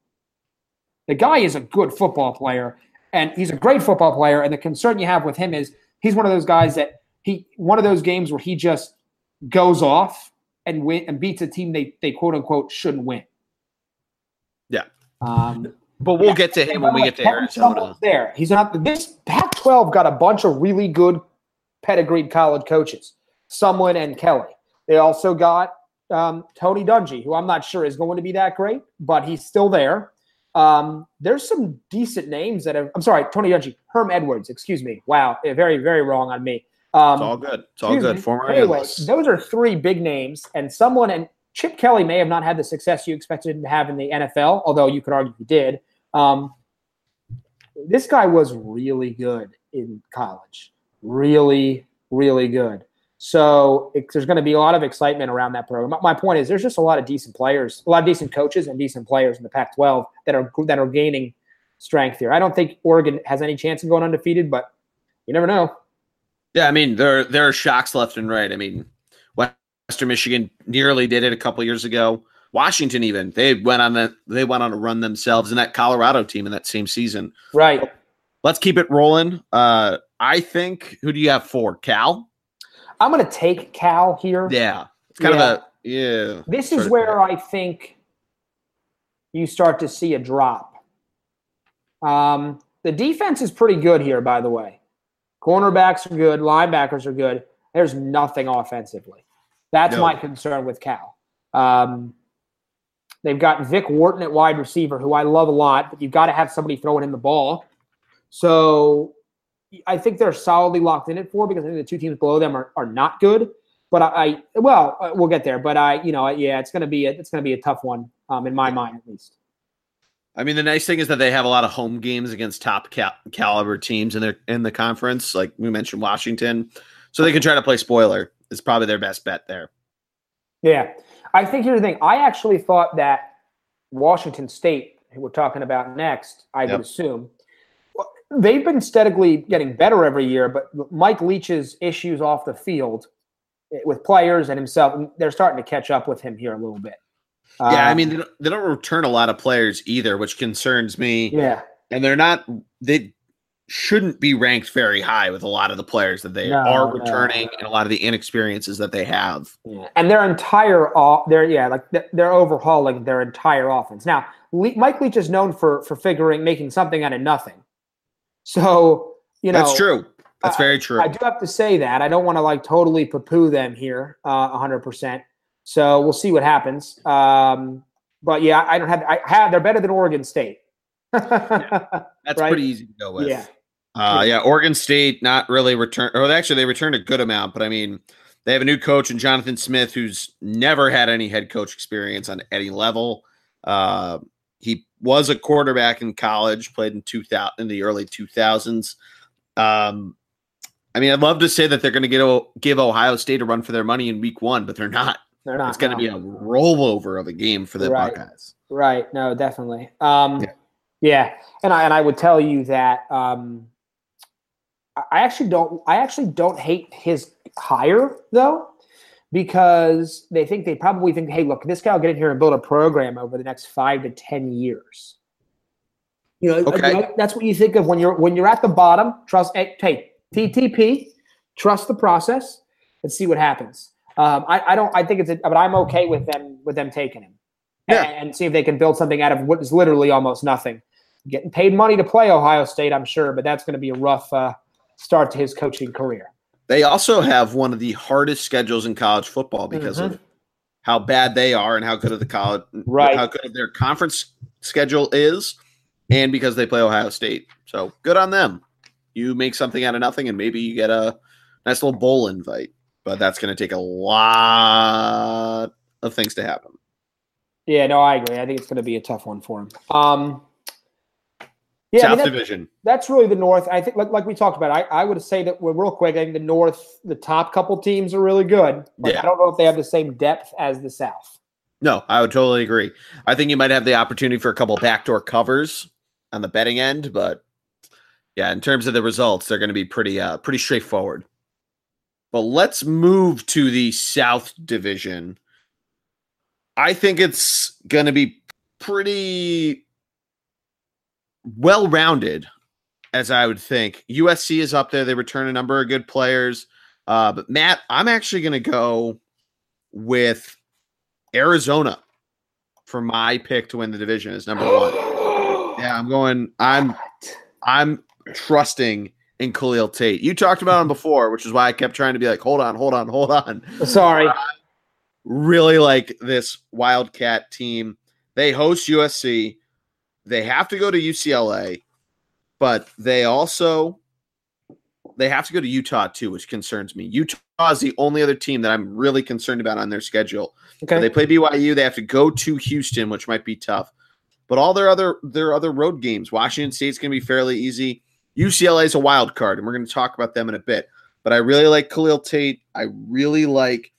the 1.08 1.14
guy 1.14 1.38
is 1.38 1.56
a 1.56 1.60
good 1.60 1.92
football 1.92 2.32
player, 2.32 2.78
and 3.12 3.32
he's 3.32 3.50
a 3.50 3.56
great 3.56 3.82
football 3.82 4.14
player. 4.14 4.42
And 4.42 4.52
the 4.52 4.58
concern 4.58 5.00
you 5.00 5.06
have 5.06 5.24
with 5.24 5.36
him 5.36 5.52
is 5.52 5.74
he's 5.98 6.14
one 6.14 6.26
of 6.26 6.32
those 6.32 6.44
guys 6.44 6.76
that 6.76 7.02
he 7.22 7.46
one 7.56 7.78
of 7.78 7.84
those 7.84 8.02
games 8.02 8.30
where 8.30 8.38
he 8.38 8.54
just 8.54 8.94
goes 9.48 9.82
off 9.82 10.30
and 10.66 10.84
win 10.84 11.04
and 11.08 11.18
beats 11.18 11.42
a 11.42 11.46
team 11.46 11.72
they 11.72 11.94
they 12.02 12.12
quote 12.12 12.36
unquote 12.36 12.70
shouldn't 12.70 13.04
win. 13.04 13.24
Yeah. 15.22 15.28
Um, 15.28 15.74
But 16.02 16.14
we'll 16.14 16.34
get 16.34 16.54
to 16.54 16.64
him 16.64 16.80
when 16.82 16.94
we 16.94 17.02
get 17.02 17.16
to 17.16 17.26
Arizona. 17.26 17.94
There, 18.00 18.32
he's 18.34 18.50
not. 18.50 18.82
This 18.84 19.18
Pac-12 19.26 19.92
got 19.92 20.06
a 20.06 20.10
bunch 20.10 20.44
of 20.46 20.56
really 20.56 20.88
good 20.88 21.20
pedigreed 21.82 22.30
college 22.30 22.62
coaches, 22.66 23.14
Sumlin 23.50 23.96
and 23.96 24.16
Kelly. 24.16 24.48
They 24.88 24.96
also 24.96 25.34
got 25.34 25.74
um, 26.10 26.44
Tony 26.54 26.84
Dungy, 26.84 27.22
who 27.22 27.34
I'm 27.34 27.46
not 27.46 27.64
sure 27.64 27.84
is 27.84 27.96
going 27.98 28.16
to 28.16 28.22
be 28.22 28.32
that 28.32 28.56
great, 28.56 28.80
but 28.98 29.24
he's 29.24 29.44
still 29.44 29.68
there. 29.68 30.12
Um, 30.54 31.06
there's 31.20 31.46
some 31.46 31.78
decent 31.90 32.28
names 32.28 32.64
that 32.64 32.74
have. 32.76 32.88
I'm 32.94 33.02
sorry, 33.02 33.24
Tony 33.32 33.50
Dungy, 33.50 33.76
Herm 33.92 34.10
Edwards. 34.10 34.48
Excuse 34.48 34.82
me. 34.82 35.02
Wow, 35.06 35.36
eh, 35.44 35.52
very 35.52 35.76
very 35.78 36.00
wrong 36.02 36.30
on 36.30 36.42
me. 36.42 36.64
Um, 36.94 37.12
It's 37.14 37.22
all 37.22 37.36
good. 37.36 37.64
It's 37.74 37.82
all 37.82 37.96
good. 38.00 38.16
me. 38.16 38.22
Former 38.22 38.48
Anyway, 38.50 38.62
analyst. 38.78 39.06
those 39.06 39.26
are 39.28 39.38
three 39.38 39.76
big 39.76 40.00
names, 40.00 40.44
and 40.54 40.68
Sumlin 40.70 41.10
and 41.14 41.28
Chip 41.52 41.78
Kelly 41.78 42.04
may 42.04 42.18
have 42.18 42.28
not 42.28 42.42
had 42.44 42.56
the 42.56 42.64
success 42.64 43.06
you 43.06 43.14
expected 43.14 43.56
him 43.56 43.62
to 43.62 43.68
have 43.68 43.90
in 43.90 43.96
the 43.96 44.10
NFL, 44.10 44.62
although 44.64 44.86
you 44.86 45.02
could 45.02 45.12
argue 45.12 45.34
he 45.38 45.44
did. 45.44 45.80
Um, 46.14 46.54
this 47.88 48.06
guy 48.06 48.26
was 48.26 48.54
really 48.54 49.10
good 49.10 49.50
in 49.72 50.02
college, 50.12 50.72
really, 51.02 51.86
really 52.10 52.48
good. 52.48 52.84
So 53.18 53.92
it, 53.94 54.06
there's 54.12 54.24
going 54.24 54.36
to 54.36 54.42
be 54.42 54.54
a 54.54 54.58
lot 54.58 54.74
of 54.74 54.82
excitement 54.82 55.30
around 55.30 55.52
that 55.52 55.68
program. 55.68 55.90
My, 55.90 56.14
my 56.14 56.18
point 56.18 56.38
is, 56.38 56.48
there's 56.48 56.62
just 56.62 56.78
a 56.78 56.80
lot 56.80 56.98
of 56.98 57.04
decent 57.04 57.36
players, 57.36 57.82
a 57.86 57.90
lot 57.90 58.02
of 58.02 58.06
decent 58.06 58.32
coaches, 58.32 58.66
and 58.66 58.78
decent 58.78 59.06
players 59.06 59.36
in 59.36 59.42
the 59.42 59.50
Pac-12 59.50 60.06
that 60.24 60.34
are 60.34 60.50
that 60.66 60.78
are 60.78 60.86
gaining 60.86 61.34
strength 61.76 62.18
here. 62.18 62.32
I 62.32 62.38
don't 62.38 62.54
think 62.54 62.78
Oregon 62.82 63.20
has 63.26 63.42
any 63.42 63.56
chance 63.56 63.82
of 63.82 63.90
going 63.90 64.02
undefeated, 64.02 64.50
but 64.50 64.72
you 65.26 65.34
never 65.34 65.46
know. 65.46 65.76
Yeah, 66.54 66.66
I 66.66 66.70
mean 66.70 66.96
there 66.96 67.24
there 67.24 67.46
are 67.46 67.52
shocks 67.52 67.94
left 67.94 68.16
and 68.16 68.28
right. 68.28 68.50
I 68.50 68.56
mean, 68.56 68.86
Western 69.90 70.06
Michigan 70.06 70.48
nearly 70.68 71.08
did 71.08 71.24
it 71.24 71.32
a 71.32 71.36
couple 71.36 71.64
years 71.64 71.84
ago. 71.84 72.22
Washington 72.52 73.02
even 73.02 73.32
they 73.32 73.54
went 73.54 73.82
on 73.82 73.92
the 73.94 74.14
they 74.28 74.44
went 74.44 74.62
on 74.62 74.72
a 74.72 74.76
run 74.76 75.00
themselves, 75.00 75.50
and 75.50 75.58
that 75.58 75.74
Colorado 75.74 76.22
team 76.22 76.46
in 76.46 76.52
that 76.52 76.64
same 76.64 76.86
season. 76.86 77.32
Right. 77.52 77.90
Let's 78.44 78.60
keep 78.60 78.78
it 78.78 78.88
rolling. 78.88 79.42
Uh, 79.50 79.98
I 80.20 80.38
think 80.38 80.96
who 81.02 81.12
do 81.12 81.18
you 81.18 81.30
have 81.30 81.42
for 81.42 81.74
Cal? 81.74 82.28
I'm 83.00 83.10
going 83.10 83.24
to 83.24 83.30
take 83.32 83.72
Cal 83.72 84.16
here. 84.22 84.46
Yeah, 84.48 84.86
it's 85.10 85.18
kind 85.18 85.34
Yeah. 85.34 85.54
of 85.54 85.58
a 85.58 85.66
yeah. 85.82 86.42
This 86.46 86.70
is 86.70 86.88
where 86.88 87.20
I 87.20 87.34
think 87.34 87.96
you 89.32 89.48
start 89.48 89.80
to 89.80 89.88
see 89.88 90.14
a 90.14 90.20
drop. 90.20 90.72
Um, 92.00 92.60
the 92.84 92.92
defense 92.92 93.42
is 93.42 93.50
pretty 93.50 93.80
good 93.80 94.02
here, 94.02 94.20
by 94.20 94.40
the 94.40 94.50
way. 94.50 94.78
Cornerbacks 95.42 96.08
are 96.08 96.14
good, 96.16 96.38
linebackers 96.38 97.06
are 97.06 97.12
good. 97.12 97.42
There's 97.74 97.92
nothing 97.92 98.46
offensively. 98.46 99.24
That's 99.72 99.96
No. 99.96 100.02
my 100.02 100.14
concern 100.14 100.64
with 100.64 100.80
Cal. 100.80 101.16
Um, 101.52 102.14
they've 103.22 103.38
got 103.38 103.66
Vic 103.66 103.88
Wharton 103.88 104.22
at 104.22 104.32
wide 104.32 104.58
receiver, 104.58 104.98
who 104.98 105.12
I 105.12 105.22
love 105.22 105.48
a 105.48 105.52
lot, 105.52 105.90
but 105.90 106.02
you've 106.02 106.10
got 106.10 106.26
to 106.26 106.32
have 106.32 106.50
somebody 106.50 106.76
throwing 106.76 107.04
him 107.04 107.12
the 107.12 107.18
ball. 107.18 107.64
So 108.30 109.14
I 109.86 109.98
think 109.98 110.18
they're 110.18 110.32
solidly 110.32 110.80
locked 110.80 111.08
in 111.08 111.18
at 111.18 111.30
four 111.30 111.46
because 111.46 111.64
I 111.64 111.68
think 111.68 111.78
the 111.78 111.84
two 111.84 111.98
teams 111.98 112.18
below 112.18 112.38
them 112.38 112.56
are, 112.56 112.72
are 112.76 112.86
not 112.86 113.20
good. 113.20 113.50
But 113.90 114.02
I, 114.02 114.08
I 114.08 114.42
well, 114.60 114.96
uh, 115.00 115.10
we'll 115.14 115.28
get 115.28 115.42
there. 115.42 115.58
But 115.58 115.76
I, 115.76 116.00
you 116.02 116.12
know, 116.12 116.28
yeah, 116.28 116.60
it's 116.60 116.70
gonna 116.70 116.86
be 116.86 117.06
a, 117.06 117.10
it's 117.10 117.30
gonna 117.30 117.42
be 117.42 117.52
a 117.54 117.60
tough 117.60 117.82
one 117.82 118.10
um, 118.28 118.46
in 118.46 118.54
my 118.54 118.70
mind 118.70 118.96
at 118.96 119.08
least. 119.10 119.36
I 120.36 120.44
mean, 120.44 120.54
the 120.54 120.62
nice 120.62 120.86
thing 120.86 121.00
is 121.00 121.08
that 121.08 121.18
they 121.18 121.32
have 121.32 121.44
a 121.44 121.48
lot 121.48 121.64
of 121.64 121.72
home 121.72 121.98
games 121.98 122.30
against 122.30 122.62
top 122.62 122.90
cal- 122.90 123.16
caliber 123.32 123.76
teams 123.76 124.14
in 124.14 124.22
their 124.22 124.38
in 124.46 124.62
the 124.62 124.70
conference. 124.70 125.34
Like 125.34 125.52
we 125.58 125.70
mentioned, 125.70 126.00
Washington, 126.00 126.70
so 127.10 127.24
they 127.24 127.32
can 127.32 127.42
try 127.42 127.56
to 127.56 127.62
play 127.62 127.76
spoiler. 127.76 128.30
It's 128.50 128.60
probably 128.60 128.86
their 128.86 128.98
best 128.98 129.24
bet 129.24 129.46
there. 129.46 129.70
Yeah, 130.62 130.92
I 131.32 131.44
think 131.44 131.64
here's 131.64 131.80
the 131.80 131.86
thing. 131.86 131.98
I 132.02 132.16
actually 132.16 132.58
thought 132.58 132.96
that 132.96 133.34
Washington 133.90 134.48
State, 134.48 134.98
who 135.12 135.20
we're 135.20 135.30
talking 135.30 135.62
about 135.62 135.96
next, 135.96 136.44
I 136.54 136.64
Yep. 136.64 136.70
would 136.72 136.80
assume, 136.82 137.30
they've 138.38 138.64
been 138.64 138.80
steadily 138.80 139.38
getting 139.38 139.72
better 139.74 140.04
every 140.04 140.24
year. 140.26 140.48
But 140.48 140.68
Mike 140.92 141.20
Leach's 141.20 141.76
issues 141.80 142.20
off 142.20 142.44
the 142.44 142.54
field 142.54 143.06
eh, 143.72 143.78
with 143.84 144.04
players 144.04 144.48
and 144.50 144.58
himself, 144.58 145.10
they're 145.18 145.30
starting 145.30 145.62
to 145.62 145.68
catch 145.68 145.90
up 145.90 146.06
with 146.06 146.20
him 146.20 146.36
here 146.36 146.52
a 146.52 146.56
little 146.58 146.78
bit. 146.78 146.94
yeah, 147.60 147.86
I 147.86 147.90
Um, 147.92 147.96
mean, 147.96 148.08
they 148.10 148.16
don't, 148.16 148.28
they 148.40 148.50
don't 148.50 148.68
return 148.68 149.04
a 149.04 149.08
lot 149.08 149.28
of 149.28 149.38
players 149.38 149.82
either, 149.86 150.18
which 150.18 150.38
concerns 150.38 150.98
me. 150.98 151.28
yeah, 151.30 151.62
And 151.90 152.04
they're 152.04 152.16
not 152.16 152.44
they 152.82 153.14
shouldn't 153.72 154.18
be 154.18 154.34
ranked 154.34 154.70
very 154.70 155.00
high 155.00 155.30
with 155.30 155.44
a 155.44 155.48
lot 155.48 155.70
of 155.70 155.76
the 155.76 155.84
players 155.84 156.22
that 156.22 156.34
they 156.34 156.50
No, 156.50 156.58
are 156.58 156.92
returning 156.92 157.46
no. 157.46 157.58
and 157.60 157.68
a 157.68 157.70
lot 157.70 157.86
of 157.86 157.90
the 157.90 158.02
inexperiences 158.02 158.78
that 158.78 158.90
they 158.90 159.04
have. 159.04 159.56
Yeah. 159.64 159.86
And 159.94 160.10
their 160.10 160.28
entire, 160.28 160.88
off, 160.98 161.28
they're 161.30 161.44
yeah, 161.44 161.68
like 161.68 161.84
they're 162.12 162.32
overhauling 162.32 163.04
their 163.04 163.22
entire 163.22 163.68
offense. 163.68 164.04
Now, 164.04 164.26
Le- 164.50 164.74
Mike 164.76 165.00
Leach 165.00 165.16
is 165.16 165.30
known 165.30 165.52
for 165.52 165.82
for 165.84 165.94
figuring 165.94 166.42
making 166.42 166.72
something 166.72 167.04
out 167.04 167.12
of 167.12 167.20
nothing. 167.20 167.62
So 168.42 169.14
you 169.42 169.52
know 169.52 169.60
That's 169.60 169.76
true. 169.76 170.04
That's 170.42 170.56
very 170.56 170.80
true. 170.80 171.00
I 171.00 171.06
do 171.06 171.18
have 171.22 171.38
to 171.38 171.46
say 171.46 171.78
that 171.78 172.02
I 172.02 172.08
don't 172.08 172.24
want 172.24 172.38
to 172.38 172.42
like 172.42 172.64
totally 172.64 173.04
poo-poo 173.04 173.50
them 173.50 173.76
here, 173.76 174.18
uh, 174.24 174.58
hundred 174.58 174.80
percent. 174.80 175.22
So 175.62 176.00
we'll 176.00 176.12
see 176.12 176.32
what 176.32 176.42
happens. 176.42 176.98
Um, 177.06 177.84
but 178.20 178.42
yeah, 178.42 178.64
I 178.66 178.80
don't 178.80 178.88
have. 178.88 179.04
I 179.04 179.20
have. 179.26 179.52
They're 179.52 179.60
better 179.60 179.78
than 179.78 179.90
Oregon 179.90 180.24
State. 180.24 180.58
That's 181.12 181.30
right? 182.36 182.50
pretty 182.50 182.64
easy 182.64 182.86
to 182.86 182.92
go 182.98 183.12
with. 183.12 183.28
Yeah. 183.28 183.46
Uh, 183.94 184.24
yeah, 184.26 184.38
Oregon 184.38 184.74
State 184.74 185.22
not 185.22 185.48
really 185.48 185.74
return. 185.74 186.10
Or 186.14 186.30
actually, 186.30 186.56
they 186.56 186.64
returned 186.64 186.94
a 186.94 187.00
good 187.00 187.20
amount, 187.20 187.54
but 187.54 187.62
I 187.62 187.68
mean, 187.68 188.00
they 188.44 188.52
have 188.52 188.62
a 188.62 188.64
new 188.64 188.78
coach 188.78 189.10
and 189.10 189.18
Jonathan 189.18 189.56
Smith, 189.56 189.92
who's 189.92 190.34
never 190.40 190.90
had 190.90 191.08
any 191.08 191.28
head 191.28 191.50
coach 191.50 191.74
experience 191.74 192.28
on 192.28 192.42
any 192.52 192.70
level. 192.70 193.24
Uh, 193.64 194.18
he 194.60 194.86
was 195.00 195.28
a 195.28 195.38
quarterback 195.38 196.02
in 196.02 196.14
college, 196.14 196.72
played 196.74 196.92
in 196.92 197.02
two 197.02 197.24
thousand 197.24 197.54
in 197.58 197.68
the 197.68 197.82
early 197.82 198.04
two 198.04 198.26
thousands. 198.26 198.96
Um, 199.56 200.16
I 200.94 201.00
mean, 201.00 201.12
I'd 201.12 201.20
love 201.20 201.38
to 201.40 201.48
say 201.48 201.66
that 201.66 201.82
they're 201.82 201.90
going 201.90 202.02
to 202.02 202.08
get 202.08 202.60
give 202.60 202.78
Ohio 202.78 203.16
State 203.16 203.42
a 203.42 203.44
run 203.44 203.62
for 203.62 203.72
their 203.72 203.84
money 203.84 204.08
in 204.08 204.20
Week 204.20 204.42
One, 204.42 204.66
but 204.66 204.76
they're 204.76 204.88
not. 204.88 205.18
They're 205.44 205.58
not. 205.58 205.68
It's 205.68 205.78
going 205.78 205.96
to 205.96 206.02
no. 206.04 206.18
be 206.18 206.26
a 206.26 206.30
rollover 206.30 207.18
of 207.20 207.26
a 207.26 207.32
game 207.32 207.64
for 207.64 207.78
the 207.78 207.90
Right. 207.90 208.14
Buckeyes. 208.14 208.54
Right. 208.68 209.12
No, 209.14 209.34
definitely. 209.34 209.90
Um, 210.00 210.42
Yeah. 210.42 210.52
yeah. 211.00 211.34
And 211.62 211.72
I 211.72 211.84
and 211.84 211.94
I 211.94 212.00
would 212.00 212.16
tell 212.18 212.40
you 212.40 212.64
that 212.64 213.10
um, 213.10 213.66
I- 215.10 215.20
actually 215.20 215.48
don't. 215.50 215.82
I 215.86 215.96
actually 215.96 216.28
don't 216.28 216.58
hate 216.58 216.92
his 216.92 217.32
hire 217.58 218.16
though, 218.32 218.68
because 219.32 220.26
they 220.30 220.44
think 220.46 220.64
they 220.64 220.74
probably 220.74 221.12
think, 221.12 221.30
hey, 221.30 221.44
look, 221.44 221.64
this 221.64 221.80
guy 221.80 221.92
will 221.92 222.00
get 222.00 222.10
in 222.10 222.16
here 222.16 222.30
and 222.30 222.38
build 222.40 222.52
a 222.52 222.58
program 222.58 223.18
over 223.18 223.38
the 223.38 223.44
next 223.44 223.66
five 223.66 224.02
to 224.02 224.10
ten 224.10 224.52
years. 224.52 225.16
You 226.40 226.50
know, 226.50 226.58
Okay. 226.68 226.92
that- 226.94 227.16
that's 227.16 227.34
what 227.36 227.44
you 227.44 227.54
think 227.54 227.76
of 227.76 227.86
when 227.86 227.98
you're 227.98 228.14
when 228.14 228.34
you're 228.36 228.46
at 228.48 228.62
the 228.62 228.68
bottom. 228.68 229.14
Trust, 229.26 229.54
hey, 229.54 229.76
hey, 229.80 230.12
TTP, 230.34 231.08
trust 231.56 231.86
the 231.88 231.94
process, 231.94 232.62
and 233.02 233.12
see 233.12 233.26
what 233.26 233.36
happens. 233.38 233.92
Um, 234.16 234.44
I, 234.48 234.60
I 234.68 234.74
don't. 234.76 234.90
I 234.94 235.04
think 235.04 235.20
it's, 235.20 235.30
a, 235.30 235.36
but 235.36 235.56
I'm 235.56 235.74
okay 235.74 236.06
with 236.06 236.26
them 236.26 236.58
with 236.64 236.76
them 236.76 236.90
taking 236.90 237.22
him 237.22 237.34
Yeah. 237.88 238.02
and, 238.04 238.28
and 238.28 238.36
see 238.36 238.44
if 238.46 238.52
they 238.52 238.62
can 238.62 238.76
build 238.78 238.96
something 238.96 239.22
out 239.22 239.32
of 239.32 239.40
what 239.42 239.60
is 239.60 239.72
literally 239.72 240.10
almost 240.10 240.42
nothing. 240.44 240.82
Getting 241.28 241.50
paid 241.50 241.74
money 241.74 241.96
to 241.96 242.04
play 242.04 242.30
Ohio 242.30 242.64
State, 242.64 242.92
I'm 242.92 243.04
sure, 243.04 243.32
but 243.32 243.44
that's 243.44 243.62
going 243.64 243.74
to 243.74 243.78
be 243.78 243.90
a 243.90 243.94
rough 243.94 244.32
uh, 244.32 244.54
start 245.00 245.30
to 245.30 245.38
his 245.38 245.54
coaching 245.54 245.92
career. 245.92 246.30
They 246.66 246.82
also 246.82 247.22
have 247.22 247.54
one 247.54 247.72
of 247.72 247.78
the 247.78 247.92
hardest 247.92 248.44
schedules 248.44 248.84
in 248.84 248.94
college 248.94 249.28
football 249.28 249.66
because 249.66 249.98
Mhm. 249.98 250.04
of 250.12 250.18
how 250.82 250.98
bad 250.98 251.34
they 251.34 251.54
are 251.54 251.76
and 251.76 251.84
how 251.84 251.96
good 251.96 252.12
of 252.12 252.20
the 252.20 252.26
college, 252.26 252.62
Right. 252.86 253.16
how 253.16 253.26
good 253.26 253.44
of 253.46 253.54
their 253.54 253.68
conference 253.68 254.26
schedule 254.60 255.08
is, 255.12 255.56
and 256.10 256.30
because 256.30 256.54
they 256.54 256.66
play 256.66 256.80
Ohio 256.82 257.08
State. 257.08 257.46
So 257.64 257.92
good 258.02 258.18
on 258.18 258.30
them. 258.30 258.62
You 259.14 259.34
make 259.34 259.54
something 259.54 259.84
out 259.84 259.94
of 259.94 260.00
nothing, 260.00 260.28
and 260.28 260.36
maybe 260.36 260.60
you 260.60 260.74
get 260.74 260.90
a 260.90 261.18
nice 261.64 261.82
little 261.82 261.98
bowl 261.98 262.28
invite. 262.28 262.70
But 263.04 263.18
that's 263.18 263.38
going 263.38 263.54
to 263.54 263.64
take 263.64 263.72
a 263.72 263.78
lot 263.78 265.72
of 266.02 266.14
things 266.14 266.34
to 266.34 266.42
happen. 266.44 266.72
Yeah, 267.66 267.86
no, 267.86 268.00
I 268.00 268.16
agree. 268.16 268.38
I 268.38 268.44
think 268.46 268.58
it's 268.58 268.68
going 268.68 268.76
to 268.76 268.82
be 268.82 268.96
a 268.96 269.00
tough 269.00 269.24
one 269.26 269.40
for 269.40 269.60
him. 269.60 269.68
Um, 269.90 270.42
yeah, 271.92 272.00
I 272.00 272.02
South 272.02 272.10
mean, 272.10 272.18
that- 272.26 272.30
Division. 272.32 272.68
that's 272.84 273.10
really 273.10 273.26
the 273.26 273.34
North. 273.36 273.68
I 273.70 273.80
think, 273.80 273.96
like, 273.96 274.10
like 274.10 274.26
we 274.26 274.34
talked 274.34 274.56
about, 274.56 274.70
I, 274.70 274.82
I 274.82 275.04
would 275.04 275.20
say 275.22 275.42
that 275.44 275.60
we're 275.60 275.72
real 275.72 275.90
quick. 275.90 276.16
I 276.16 276.24
think 276.24 276.32
the 276.34 276.38
North, 276.38 277.00
the 277.04 277.14
top 277.14 277.52
couple 277.52 277.76
teams 277.78 278.14
are 278.14 278.20
really 278.22 278.44
good. 278.44 278.84
But 278.98 279.14
Yeah. 279.14 279.20
I 279.20 279.22
don't 279.22 279.38
know 279.38 279.48
if 279.48 279.56
they 279.56 279.64
have 279.64 279.76
the 279.76 279.84
same 279.84 280.14
depth 280.14 280.52
as 280.58 280.80
the 280.80 280.90
South. 280.90 281.38
No, 281.82 282.04
I 282.08 282.20
would 282.20 282.30
totally 282.30 282.62
agree. 282.62 282.90
I 283.26 283.34
think 283.34 283.50
you 283.50 283.56
might 283.56 283.70
have 283.70 283.84
the 283.86 283.94
opportunity 283.94 284.38
for 284.38 284.50
a 284.50 284.54
couple 284.54 284.76
backdoor 284.76 285.20
covers 285.22 285.88
on 286.32 286.42
the 286.42 286.48
betting 286.48 286.78
end, 286.78 287.12
but 287.12 287.42
yeah, 288.36 288.52
in 288.52 288.60
terms 288.60 288.86
of 288.86 288.94
the 288.94 289.02
results, 289.02 289.48
they're 289.48 289.58
going 289.58 289.68
to 289.70 289.74
be 289.74 289.84
pretty 289.84 290.20
uh 290.20 290.36
pretty 290.36 290.58
straightforward. 290.58 291.24
But 292.32 292.42
let's 292.42 292.84
move 292.84 293.44
to 293.46 293.70
the 293.70 293.90
South 293.92 294.52
Division. 294.64 295.38
I 296.76 296.92
think 296.94 297.18
it's 297.18 297.72
going 297.88 298.06
to 298.06 298.12
be 298.12 298.40
pretty 298.78 299.84
well 301.44 301.88
rounded, 301.88 302.46
as 303.12 303.30
I 303.30 303.46
would 303.46 303.58
think. 303.58 304.04
USC 304.10 304.58
is 304.58 304.74
up 304.74 304.90
there; 304.90 305.04
they 305.04 305.14
return 305.14 305.48
a 305.48 305.52
number 305.52 305.80
of 305.80 305.88
good 305.88 306.06
players. 306.06 306.66
Uh, 307.06 307.32
but 307.32 307.50
Matt, 307.50 307.80
I'm 307.88 308.08
actually 308.08 308.42
going 308.42 308.62
to 308.62 308.70
go 308.70 309.20
with 309.92 310.56
Arizona 311.34 311.98
for 312.86 313.00
my 313.00 313.38
pick 313.38 313.68
to 313.70 313.78
win 313.78 313.90
the 313.90 313.98
division 313.98 314.32
is 314.32 314.46
number 314.46 314.64
one. 314.64 314.92
Yeah, 315.78 315.98
I'm 315.98 316.10
going. 316.10 316.52
I'm 316.58 316.94
I'm 317.62 318.04
trusting 318.34 319.10
in 319.38 319.52
Khalil 319.54 319.88
Tate. 319.88 320.20
You 320.20 320.34
talked 320.34 320.60
about 320.60 320.82
him 320.82 320.88
before, 320.98 321.30
which 321.30 321.46
is 321.46 321.52
why 321.52 321.68
I 321.68 321.72
kept 321.72 321.96
trying 321.96 322.12
to 322.12 322.20
be 322.20 322.28
like, 322.28 322.40
hold 322.40 322.60
on, 322.60 322.76
hold 322.76 322.92
on, 322.92 323.08
hold 323.08 323.30
on. 323.30 323.62
Sorry. 323.86 324.28
Really 325.24 325.78
like 325.78 326.18
this 326.20 326.58
Wildcat 326.70 327.50
team. 327.50 327.96
They 328.34 328.52
host 328.52 328.88
USC. 328.88 329.56
They 330.26 330.42
have 330.44 330.68
to 330.68 330.78
go 330.78 330.90
to 330.90 330.98
UCLA, 330.98 331.82
but 332.58 332.88
they 332.98 333.24
also 333.24 333.98
they 335.16 335.28
have 335.28 335.46
to 335.46 335.52
go 335.52 335.60
to 335.60 335.68
Utah 335.68 336.08
too, 336.08 336.30
which 336.30 336.48
concerns 336.48 336.96
me. 336.96 337.04
Utah 337.04 337.38
is 337.70 337.80
the 337.80 337.94
only 337.98 338.22
other 338.22 338.34
team 338.34 338.62
that 338.62 338.72
I'm 338.72 338.96
really 338.96 339.22
concerned 339.22 339.60
about 339.60 339.78
on 339.78 339.90
their 339.90 340.00
schedule. 340.00 340.54
Okay. 340.82 340.98
They 340.98 341.10
play 341.10 341.26
BYU. 341.26 341.74
They 341.74 341.82
have 341.82 341.94
to 341.96 342.02
go 342.02 342.30
to 342.30 342.56
Houston, 342.56 343.10
which 343.10 343.28
might 343.28 343.44
be 343.44 343.56
tough. 343.56 343.92
But 344.48 344.58
all 344.58 344.74
their 344.74 344.88
other 344.88 345.18
their 345.22 345.54
other 345.54 345.72
road 345.72 346.00
games, 346.00 346.32
Washington 346.32 346.72
State's 346.72 346.98
going 346.98 347.10
to 347.10 347.20
be 347.20 347.24
fairly 347.24 347.58
easy. 347.58 348.02
UCLA 348.36 348.84
is 348.84 348.94
a 348.94 348.98
wild 348.98 349.34
card, 349.34 349.58
and 349.58 349.66
we're 349.66 349.74
going 349.74 349.86
to 349.86 349.92
talk 349.92 350.14
about 350.14 350.34
them 350.34 350.48
in 350.48 350.54
a 350.54 350.60
bit. 350.60 350.88
But 351.22 351.32
I 351.32 351.36
really 351.36 351.66
like 351.66 351.90
Khalil 351.90 352.18
Tate. 352.18 352.62
I 352.74 352.86
really 353.08 353.46
like 353.46 353.92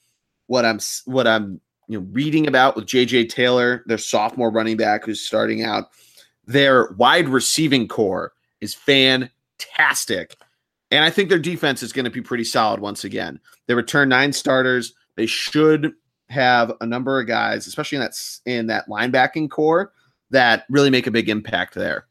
what 0.48 0.66
I'm 0.66 0.80
what 1.06 1.28
I'm 1.28 1.62
you 1.88 2.00
know 2.00 2.08
reading 2.12 2.48
about 2.48 2.76
with 2.76 2.86
JJ 2.86 3.30
Taylor, 3.30 3.84
their 3.86 3.98
sophomore 3.98 4.52
running 4.52 4.76
back 4.76 5.06
who's 5.06 5.22
starting 5.22 5.64
out. 5.64 5.92
Their 6.52 6.92
wide 6.98 7.30
receiving 7.30 7.88
core 7.88 8.34
is 8.60 8.74
fantastic. 8.74 10.36
And 10.92 11.06
I 11.06 11.10
think 11.10 11.30
their 11.30 11.40
defense 11.40 11.82
is 11.82 11.94
going 11.94 12.06
to 12.06 12.12
be 12.12 12.22
pretty 12.22 12.44
solid 12.44 12.82
once 12.82 13.06
again. 13.06 13.40
They 13.68 13.74
return 13.74 14.10
nine 14.10 14.34
starters. 14.34 14.94
They 15.16 15.26
should 15.26 15.94
have 16.30 16.74
a 16.82 16.86
number 16.86 17.20
of 17.20 17.28
guys, 17.28 17.68
especially 17.68 17.98
in 17.98 18.02
that 18.02 18.16
in 18.46 18.68
that 18.68 18.88
linebacking 18.90 19.50
core, 19.50 19.94
that 20.32 20.66
really 20.70 20.90
make 20.90 21.08
a 21.08 21.12
big 21.12 21.30
impact 21.30 21.76
there. 21.76 22.08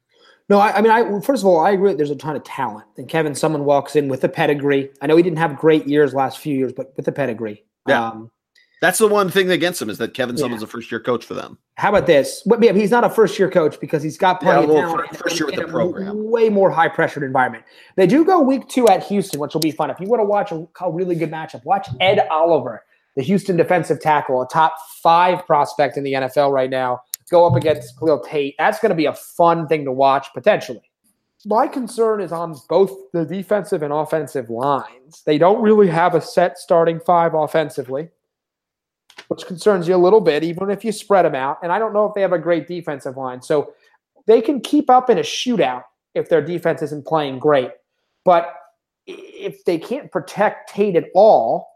No, 0.49 0.59
I, 0.59 0.79
I 0.79 0.81
mean, 0.81 0.91
I 0.91 1.21
first 1.21 1.43
of 1.43 1.47
all, 1.47 1.61
I 1.61 1.71
agree. 1.71 1.95
There's 1.95 2.11
a 2.11 2.17
ton 2.17 2.37
of 2.37 2.45
talent, 2.45 2.87
and 2.97 3.09
Kevin 3.09 3.35
Sumlin 3.35 3.65
walks 3.65 3.95
in 3.95 4.09
with 4.09 4.25
a 4.25 4.29
pedigree. 4.29 4.91
I 5.01 5.07
know 5.07 5.17
he 5.17 5.23
didn't 5.23 5.39
have 5.39 5.57
great 5.57 5.87
years 5.87 6.15
last 6.15 6.39
few 6.39 6.57
years, 6.57 6.73
but 6.73 6.93
with 6.97 7.07
a 7.07 7.13
pedigree. 7.13 7.65
Yeah. 7.87 8.09
Um, 8.09 8.31
that's 8.81 8.99
the 8.99 9.07
one 9.07 9.31
thing 9.31 9.51
against 9.51 9.81
him 9.81 9.91
is 9.91 9.99
that 9.99 10.15
Kevin 10.15 10.37
Sumlin's 10.37 10.63
yeah. 10.63 10.65
a 10.65 10.67
first 10.67 10.91
year 10.91 11.01
coach 11.01 11.25
for 11.25 11.35
them. 11.35 11.59
How 11.77 11.91
about 11.91 12.07
this? 12.07 12.43
But 12.47 12.63
yeah, 12.63 12.73
he's 12.73 12.91
not 12.91 13.05
a 13.05 13.11
first 13.11 13.39
year 13.39 13.51
coach 13.51 13.79
because 13.79 14.03
he's 14.03 14.17
got 14.17 14.41
plenty 14.41 14.67
yeah, 14.67 14.73
well, 14.73 14.85
of 14.85 14.91
talent. 14.91 15.17
First 15.17 15.39
year 15.39 15.47
with 15.47 15.57
the 15.57 15.69
program, 15.69 16.31
way 16.31 16.49
more 16.49 16.71
high 16.71 16.89
pressured 16.89 17.23
environment. 17.23 17.65
They 17.97 18.07
do 18.07 18.25
go 18.25 18.41
week 18.41 18.69
two 18.69 18.89
at 18.89 19.05
Houston, 19.05 19.39
which 19.39 19.53
will 19.53 19.61
be 19.61 19.71
fun. 19.71 19.91
If 19.91 20.01
you 20.01 20.09
want 20.09 20.21
to 20.21 20.25
watch 20.25 20.51
a, 20.51 20.67
a 20.83 20.91
really 20.91 21.15
good 21.15 21.31
matchup, 21.31 21.65
watch 21.65 21.89
Ed 22.01 22.27
Oliver, 22.31 22.85
the 23.17 23.23
Houston 23.23 23.57
defensive 23.57 24.01
tackle, 24.01 24.41
a 24.41 24.49
top 24.49 24.77
five 25.03 25.47
prospect 25.47 25.99
in 25.99 26.05
the 26.05 26.15
NFL 26.15 26.51
right 26.51 26.71
now, 26.71 27.03
go 27.31 27.47
up 27.47 27.57
against 27.57 27.99
Khalil 27.99 28.21
Tate. 28.21 28.55
That's 28.59 28.81
going 28.81 28.91
to 28.91 28.97
be 28.97 29.07
a 29.07 29.15
fun 29.15 29.69
thing 29.69 29.85
to 29.85 29.93
watch 29.93 30.29
potentially. 30.33 30.91
My 31.45 31.67
concern 31.67 32.21
is 32.21 32.33
on 32.33 32.55
both 32.69 32.93
the 33.13 33.25
defensive 33.25 33.83
and 33.83 33.93
offensive 33.93 34.51
lines. 34.51 35.23
They 35.25 35.39
don't 35.39 35.63
really 35.63 35.89
have 35.89 36.15
a 36.15 36.21
set 36.21 36.59
starting 36.59 37.01
five 37.01 37.33
offensively 37.35 38.11
which 39.31 39.47
concerns 39.47 39.87
you 39.87 39.95
a 39.95 39.97
little 39.97 40.21
bit, 40.21 40.43
even 40.43 40.71
if 40.71 40.85
you 40.85 40.91
spread 40.91 41.25
them 41.25 41.37
out. 41.37 41.59
And 41.63 41.71
I 41.71 41.79
don't 41.79 41.93
know 41.93 42.05
if 42.05 42.15
they 42.15 42.21
have 42.21 42.33
a 42.33 42.39
great 42.39 42.67
defensive 42.67 43.17
line. 43.17 43.41
So 43.41 43.73
they 44.27 44.41
can 44.41 44.61
keep 44.61 44.91
up 44.91 45.09
in 45.09 45.19
a 45.19 45.23
shootout 45.23 45.85
if 46.17 46.29
their 46.29 46.43
defense 46.43 46.83
isn't 46.83 47.07
playing 47.07 47.39
great. 47.39 47.71
But 48.25 48.53
if 49.07 49.65
they 49.65 49.79
can't 49.79 50.11
protect 50.11 50.75
Tate 50.75 50.97
at 50.97 51.11
all, 51.15 51.69